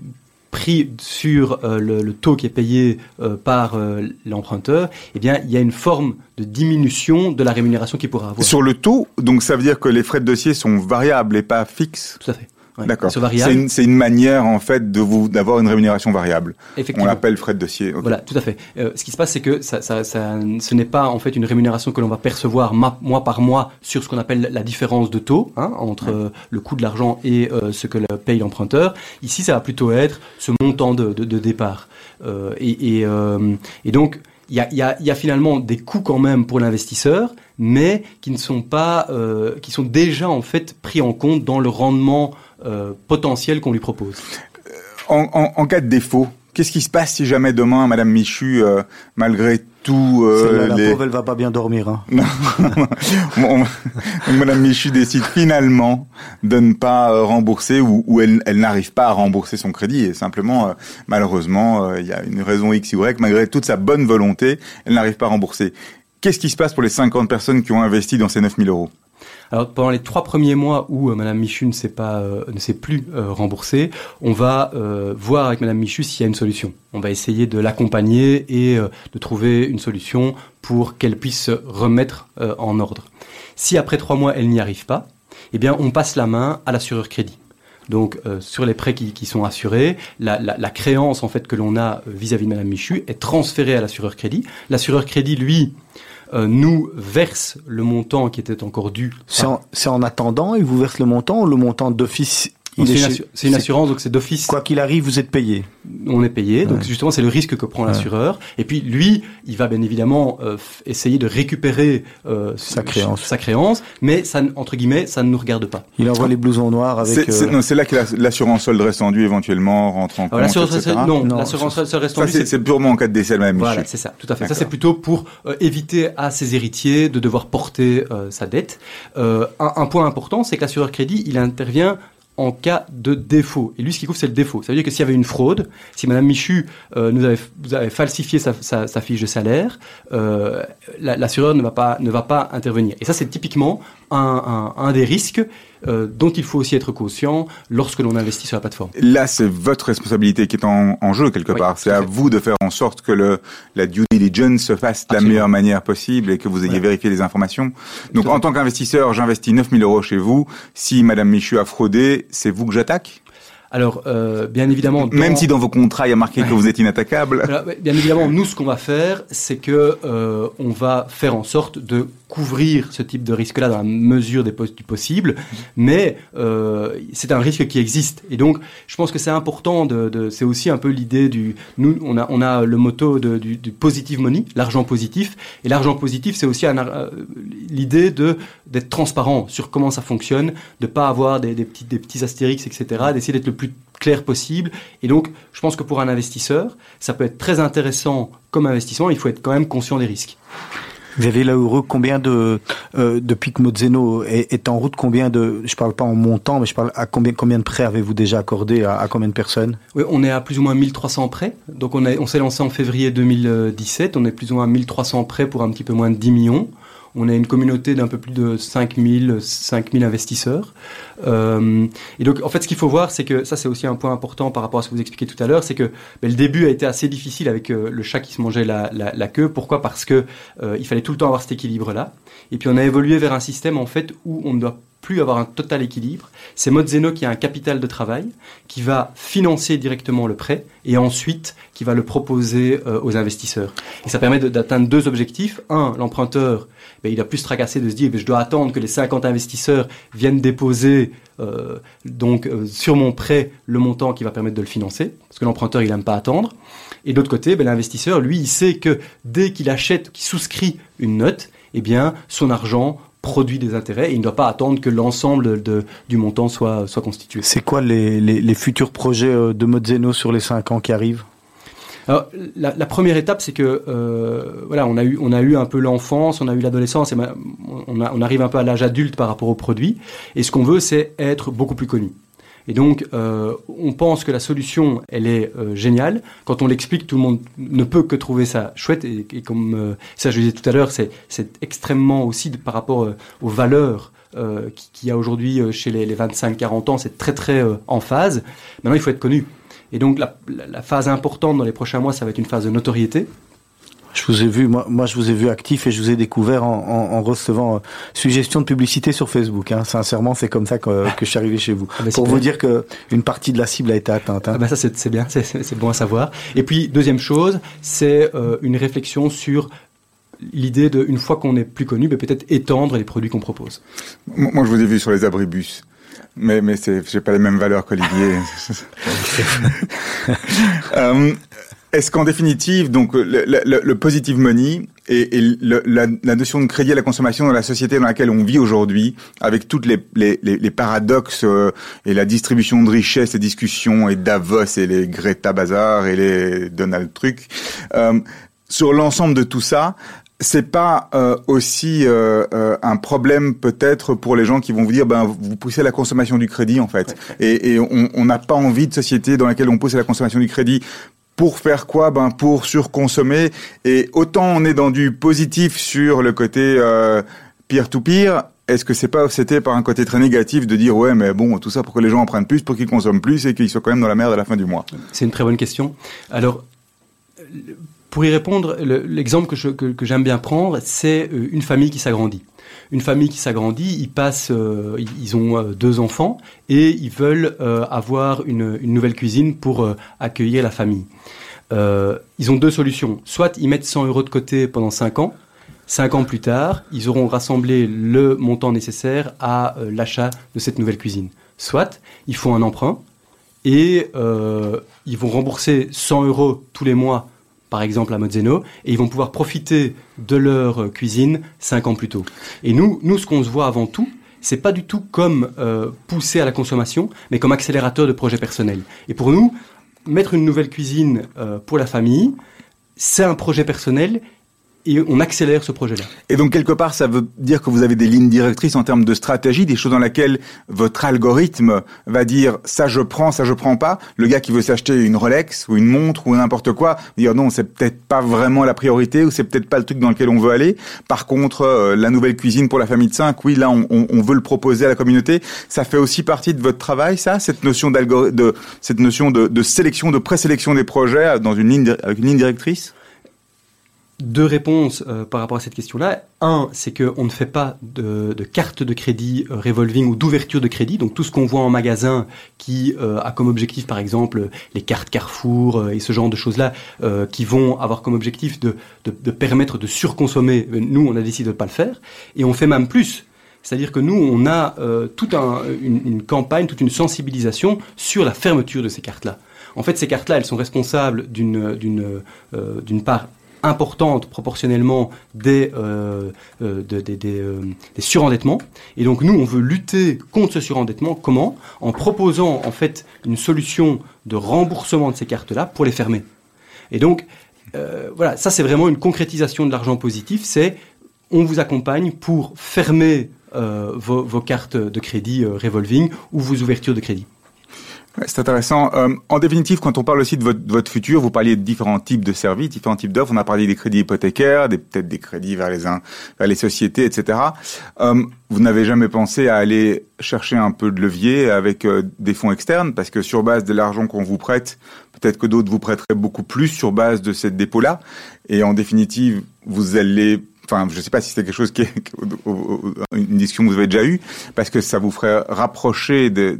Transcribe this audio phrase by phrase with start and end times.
[0.50, 5.40] pris sur euh, le, le, taux qui est payé euh, par euh, l'emprunteur, eh bien,
[5.44, 8.46] il y a une forme de diminution de la rémunération qu'il pourra avoir.
[8.46, 11.42] Sur le taux, donc ça veut dire que les frais de dossier sont variables et
[11.42, 12.18] pas fixes?
[12.20, 12.48] Tout à fait.
[12.80, 12.86] Ouais.
[12.86, 13.10] D'accord.
[13.12, 16.54] C'est une, manière en fait de vous d'avoir une rémunération variable.
[16.76, 17.06] On Effectivement.
[17.06, 17.92] l'appelle frais de dossier.
[17.92, 18.56] Voilà, tout à fait.
[18.78, 21.36] Euh, ce qui se passe, c'est que ça, ça, ça, ce n'est pas en fait
[21.36, 24.62] une rémunération que l'on va percevoir ma- mois par mois sur ce qu'on appelle la
[24.62, 28.06] différence de taux hein, entre euh, le coût de l'argent et euh, ce que le
[28.24, 28.94] paye l'emprunteur.
[29.22, 31.88] Ici, ça va plutôt être ce montant de, de, de départ.
[32.58, 33.06] Et, et,
[33.84, 34.20] et donc,
[34.50, 38.02] il y a, y, a, y a finalement des coûts quand même pour l'investisseur, mais
[38.20, 39.06] qui ne sont pas,
[39.62, 42.32] qui sont déjà en fait pris en compte dans le rendement
[42.64, 44.16] euh, potentiel qu'on lui propose.
[45.08, 48.62] En, en- en cas de défaut, qu'est-ce qui se passe si jamais demain, Madame Michu,
[48.62, 48.82] euh,
[49.16, 51.88] malgré tout, euh, la les- pauvre, elle va pas bien dormir.
[51.88, 52.04] Hein.
[53.36, 53.64] Bon,
[54.34, 56.06] Madame Michu décide finalement
[56.42, 60.04] de ne pas euh, rembourser ou, ou elle, elle n'arrive pas à rembourser son crédit
[60.04, 60.72] et simplement, euh,
[61.06, 64.94] malheureusement, euh, il y a une raison X, Y, malgré toute sa bonne volonté, elle
[64.94, 65.72] n'arrive pas à rembourser.
[66.20, 68.90] Qu'est-ce qui se passe pour les 50 personnes qui ont investi dans ces 9000 euros?
[69.52, 72.58] Alors pendant les trois premiers mois où euh, Madame Michu ne s'est pas, euh, ne
[72.58, 73.90] s'est plus euh, remboursée,
[74.20, 74.72] on va
[75.16, 76.72] voir avec Madame Michu s'il y a une solution.
[76.92, 82.28] On va essayer de l'accompagner et de trouver une solution pour qu'elle puisse se remettre
[82.58, 83.04] en ordre.
[83.56, 85.08] Si après trois mois elle n'y arrive pas,
[85.52, 87.38] eh bien on passe la main à l'assureur crédit.
[87.88, 91.46] Donc euh, sur les prêts qui, qui sont assurés, la, la, la créance en fait
[91.46, 94.44] que l'on a vis-à-vis de Madame Michu est transférée à l'assureur crédit.
[94.70, 95.72] L'assureur crédit lui
[96.32, 99.12] euh, nous verse le montant qui était encore dû.
[99.26, 102.96] C'est en, en attendant, il vous verse le montant le montant d'office C'est est
[103.48, 104.46] une, assu- assurance, donc c'est d'office.
[104.46, 105.64] Quoi qu'il arrive, vous êtes payé.
[106.06, 106.84] On est payé, donc Ouais.
[106.86, 108.38] justement c'est le risque que prend l'assureur.
[108.58, 110.56] Et puis lui, il va bien évidemment euh,
[110.86, 113.22] essayer de récupérer euh, Sa créance.
[113.22, 115.84] sa créance, mais ça, entre guillemets, ça ne nous regarde pas.
[115.98, 117.30] Il envoie les blousons noirs avec.
[117.32, 121.24] C'est euh, là que la- l'assurance solde restant-dû éventuellement rentre en compte, Alors, l'assurance non,
[121.24, 123.38] Non, l'assurance ça- reste reste en Ça, vie, c'est purement en cas de décès de
[123.40, 124.46] Madame Voilà, c'est ça, tout à fait.
[124.48, 128.78] Ça, c'est plutôt pour euh, éviter à ses héritiers de devoir porter euh, sa dette.
[129.16, 131.98] Euh, un, un point important, c'est que l'assureur crédit, il intervient
[132.36, 133.74] en cas de défaut.
[133.76, 134.62] Et lui, ce qu'il couvre, c'est le défaut.
[134.62, 136.66] Ça veut dire que s'il y avait une fraude, si Madame Michu
[136.96, 139.78] euh, nous avait, falsifié sa, fiche de salaire,
[140.12, 140.62] euh,
[140.98, 142.94] la- l'assureur ne va pas ne va pas intervenir.
[143.00, 145.44] Et ça, c'est typiquement un, un- un des risques
[145.88, 148.90] euh, dont il faut aussi être conscient lorsque l'on investit sur la plateforme.
[149.00, 151.78] Là, c'est votre responsabilité qui est en, en jeu quelque Oui, part.
[151.78, 152.06] C'est à fait.
[152.06, 153.38] vous de faire en sorte que le,
[153.76, 157.08] la due diligence se fasse de la meilleure manière possible et que vous ayez vérifié
[157.08, 157.72] les informations.
[158.12, 160.46] Donc, Tout en tant qu'investisseur, j'investis 9000 euros chez vous.
[160.74, 163.22] Si Madame Michu a fraudé, c'est vous que j'attaque?
[163.72, 166.52] Alors, euh, bien évidemment, dans- Même si dans vos contrats, il y a marqué que
[166.52, 167.42] vous êtes inattaquable.
[167.42, 171.44] Alors, bien évidemment, nous, ce qu'on va faire, c'est que euh, on va faire en
[171.44, 175.34] sorte de couvrir ce type de risque-là dans la mesure des du possible,
[175.76, 178.22] mais euh, c'est un risque qui existe.
[178.30, 179.84] Et donc, je pense que c'est important.
[179.86, 181.54] De, de- c'est aussi un peu l'idée du.
[181.78, 185.36] Nous, on a, on a le motto de, du, du positive money, l'argent positif.
[185.64, 186.66] Et l'argent positif, c'est aussi
[187.70, 191.98] l'idée de d'être transparent sur comment ça fonctionne, de pas avoir des, des petits des
[191.98, 192.86] petits astérix, etc.
[193.12, 193.52] D'essayer d'être le
[194.00, 194.72] clair possible.
[195.02, 199.10] Et donc, je pense que pour un investisseur, ça peut être très intéressant comme investissement.
[199.10, 200.36] Il faut être quand même conscient des risques.
[201.18, 202.60] Vous avez là heureux combien de
[202.96, 206.60] euh, depuis que Mozeno est, est en route combien de je parle pas en montant
[206.60, 209.32] mais je parle à combien combien de prêts avez-vous déjà accordé à, à combien de
[209.32, 209.76] personnes?
[209.96, 211.56] Oui, on est à plus ou moins 1300 prêts.
[211.68, 214.16] Donc on, a- on s'est lancé en février 2017.
[214.16, 216.30] On est plus ou moins à 1300 prêts pour un petit peu moins de 10
[216.30, 216.68] millions.
[217.14, 220.74] On a une communauté d'un peu plus de 5000, 5000 investisseurs.
[221.26, 221.86] Euh,
[222.18, 224.12] et donc, en fait, ce qu'il faut voir, c'est que ça, c'est aussi un point
[224.12, 225.90] important par rapport à ce que vous expliquez tout à l'heure, c'est que
[226.22, 229.28] ben, le début a été assez difficile avec euh, le chat qui se mangeait la,
[229.28, 229.48] queue.
[229.48, 229.82] Pourquoi?
[229.82, 230.24] Parce que
[230.62, 232.14] euh, il fallait tout le temps avoir cet équilibre-là.
[232.52, 235.20] Et puis, on a évolué vers un système en fait où on ne doit plus
[235.20, 236.28] avoir un total équilibre.
[236.54, 238.26] C'est Mozeno qui a un capital de travail,
[238.68, 243.72] qui va financer directement le prêt et ensuite qui va le proposer euh, aux investisseurs.
[244.04, 245.60] Et ça permet d'atteindre deux objectifs.
[245.70, 246.68] Un, l'emprunteur,
[247.02, 249.24] ben, il a plus se tracasser de se dire je dois attendre que les 50
[249.24, 254.60] investisseurs viennent déposer euh, donc euh, sur mon prêt le montant qui va permettre de
[254.60, 256.52] le financer, parce que l'emprunteur il n'aime pas attendre.
[257.06, 261.16] Et d'autre côté, ben, l'investisseur, lui, il sait que dès qu'il achète, qu'il souscrit une
[261.16, 264.88] note, eh bien, son argent produit des intérêts et il ne doit pas attendre que
[264.90, 267.40] l'ensemble de- du montant soit, soit constitué.
[267.42, 270.92] C'est quoi les, les, les futurs projets euh, de Mozeno sur les 5 ans qui
[270.92, 271.24] arrivent?
[272.08, 275.56] Alors, la, la première étape, c'est que euh, voilà, on a eu, on a eu
[275.56, 277.16] un peu l'enfance, on a eu l'adolescence, et
[277.86, 279.98] on, a- on arrive un peu à l'âge adulte par rapport au produit.
[280.34, 282.10] Et ce qu'on veut, c'est être beaucoup plus connu.
[282.70, 286.22] Et donc, euh, on pense que la solution, elle est euh, géniale.
[286.44, 289.04] Quand on l'explique, tout le monde ne peut que trouver ça chouette.
[289.04, 291.10] Et, comme euh, ça, je disais tout à l'heure, c'est
[291.62, 293.08] extrêmement aussi par rapport
[293.42, 297.34] aux valeurs euh, qui- qu'il y a aujourd'hui chez les, les 25-40 ans, c'est très
[297.34, 298.44] très en phase.
[298.84, 299.46] Maintenant, il faut être connu.
[299.92, 302.64] Et donc la, la, phase importante dans les prochains mois, ça va être une phase
[302.66, 303.26] de notoriété.
[304.12, 306.16] Je vous ai vu, moi, moi, je vous ai vu actif et je vous ai
[306.16, 307.78] découvert en, en, en recevant euh,
[308.14, 309.72] suggestions de publicité sur Facebook.
[309.72, 309.84] Hein.
[309.84, 311.86] Sincèrement, c'est comme ça que, que, je suis arrivé chez vous.
[311.98, 314.48] Ah bah, Pour vous dire que une partie de la cible a été atteinte.
[314.48, 314.52] Hein.
[314.54, 316.30] Ah bah ça, c'est bien, c'est bon à savoir.
[316.56, 319.68] Et puis, deuxième chose, c'est euh, une réflexion sur
[320.52, 323.82] l'idée de, une fois qu'on est plus connu, peut-être étendre les produits qu'on propose.
[324.26, 325.82] Moi, je vous ai vu sur les abribus.
[326.36, 328.38] Mais, mais j'ai pas les mêmes valeurs qu'Olivier.
[331.92, 336.60] est-ce qu'en définitive, donc le, le, le, positive money et, et le, la, la, notion
[336.60, 339.86] de crédit à la consommation dans la société dans laquelle on vit aujourd'hui, avec toutes
[339.86, 341.72] les, les, les paradoxes euh,
[342.06, 346.70] et la distribution de richesses, les discussions et Davos et les Greta Bazar et les
[346.70, 347.48] Donald Truc,
[347.94, 348.20] euh,
[348.68, 349.96] sur l'ensemble de tout ça,
[350.40, 354.92] c'est pas euh, aussi euh, euh, un problème peut-être pour les gens qui vont vous
[354.92, 357.14] dire ben vous poussez à la consommation du crédit en fait.
[357.38, 360.40] Et, et on n'a pas envie de société dans laquelle on pousse à la consommation
[360.40, 360.82] du crédit
[361.40, 362.10] pour faire quoi?
[362.10, 363.50] Ben pour surconsommer.
[363.86, 367.22] Et autant on est dans du positif sur le côté euh,
[367.66, 371.32] pire, est-ce que c'est pas c'était par un côté très négatif de dire ouais mais
[371.32, 373.54] bon tout ça pour que les gens en prennent plus, pour qu'ils consomment plus et
[373.54, 374.84] qu'ils soient quand même dans la merde à la fin du mois?
[375.12, 375.94] C'est une très bonne question.
[376.30, 376.62] Alors
[378.10, 382.42] pour y répondre, l'exemple que, j'aime bien prendre, c'est euh, une famille qui s'agrandit.
[382.92, 386.38] Une famille qui s'agrandit, ils passent, euh, ils ont deux enfants
[386.68, 387.56] et ils veulent
[387.90, 389.88] avoir une, nouvelle cuisine pour
[390.18, 391.04] accueillir la famille.
[391.72, 393.20] Euh, ils ont deux solutions.
[393.24, 395.34] Soit ils mettent 100 euros de côté pendant 5 ans.
[395.86, 400.78] 5 ans plus tard, ils auront rassemblé le montant nécessaire à euh, l'achat de cette
[400.78, 401.30] nouvelle cuisine.
[401.58, 403.00] Soit ils font un emprunt
[403.64, 407.28] et euh, ils vont rembourser 100 euros tous les mois,
[407.70, 412.08] par exemple à Mozzeno, et ils vont pouvoir profiter de leur cuisine 5 ans plus
[412.08, 412.24] tôt.
[412.62, 414.08] Et nous, nous ce qu'on se voit avant tout,
[414.42, 415.50] c'est pas du tout comme
[416.06, 418.82] pousser à la consommation, mais comme accélérateur de projets personnels.
[419.08, 419.54] Et pour nous,
[420.06, 422.34] mettre une nouvelle cuisine euh, pour la famille,
[422.96, 424.20] c'est un projet personnel
[424.86, 426.04] et on accélère ce projet-là.
[426.28, 429.04] Et donc quelque part, ça veut dire que vous avez des lignes directrices en termes
[429.04, 433.52] de stratégie, des choses dans lesquelles votre algorithme va dire ça je prends, ça je
[433.52, 433.98] prends pas.
[434.16, 437.50] Le gars qui veut s'acheter une Rolex ou une montre ou n'importe quoi, dire non,
[437.50, 440.38] c'est peut-être pas vraiment la priorité ou c'est peut-être pas le truc dans lequel on
[440.38, 440.76] veut aller.
[441.08, 444.22] Par contre, euh, la nouvelle cuisine pour la famille de 5, oui, là on, on,
[444.22, 445.40] veut le proposer à la communauté.
[445.68, 449.46] Ça fait aussi partie de votre travail, ça, cette notion d'algorithme, de cette notion de,
[449.46, 452.94] de sélection, de présélection des projets dans une ligne avec une ligne directrice?
[454.20, 456.24] Deux réponses euh, par rapport à cette question-là.
[456.40, 460.60] Un, c'est qu'on ne fait pas de, de carte de crédit euh, revolving ou d'ouverture
[460.60, 460.98] de crédit.
[460.98, 462.26] Donc tout ce qu'on voit en magasin
[462.58, 466.72] qui euh, a comme objectif, par exemple, les cartes Carrefour et ce genre de choses-là,
[467.32, 468.76] qui vont avoir comme objectif de,
[469.30, 472.00] permettre de surconsommer, nous, on a décidé de ne pas le faire.
[472.36, 473.24] Et on fait même plus.
[473.62, 474.76] C'est-à-dire que nous, on a
[475.16, 479.38] toute un, une, campagne, toute une sensibilisation sur la fermeture de ces cartes-là.
[479.74, 483.26] En fait, ces cartes-là, elles sont responsables d'une d'une part
[483.62, 486.30] importante proportionnellement des, euh,
[486.62, 487.62] euh, euh,
[487.94, 488.58] des, surendettements.
[488.96, 491.14] Et donc nous, on veut lutter contre ce surendettement.
[491.14, 491.56] Comment?
[491.80, 496.22] En proposant en fait une solution de remboursement de ces cartes-là pour les fermer.
[496.90, 497.26] Et donc
[498.16, 500.42] voilà, ça c'est vraiment une concrétisation de l'argent positif.
[500.44, 500.76] C'est
[501.30, 507.00] on vous accompagne pour fermer vos, vos, cartes de crédit revolving ou vos ouvertures de
[507.00, 507.26] crédit
[508.26, 508.90] c'est intéressant.
[508.94, 512.00] Euh, en définitive, quand on parle aussi de votre, votre, futur, vous parliez de différents
[512.00, 513.32] types de services, différents types d'offres.
[513.32, 517.04] On a parlé des crédits hypothécaires, des, peut-être des crédits vers les, vers les sociétés,
[517.04, 517.38] etc.
[518.00, 522.34] Euh, vous n'avez jamais pensé à aller chercher un peu de levier avec euh, des
[522.34, 522.94] fonds externes?
[522.94, 524.78] Parce que sur base de l'argent qu'on vous prête,
[525.12, 528.00] peut-être que d'autres vous prêteraient beaucoup plus sur base de cette dépôt-là.
[528.48, 531.82] Et en définitive, vous allez enfin, je ne sais pas si c'est quelque chose qui
[531.82, 531.92] est
[533.14, 534.20] une discussion que vous avez déjà eue,
[534.54, 536.58] parce que ça vous ferait rapprocher des,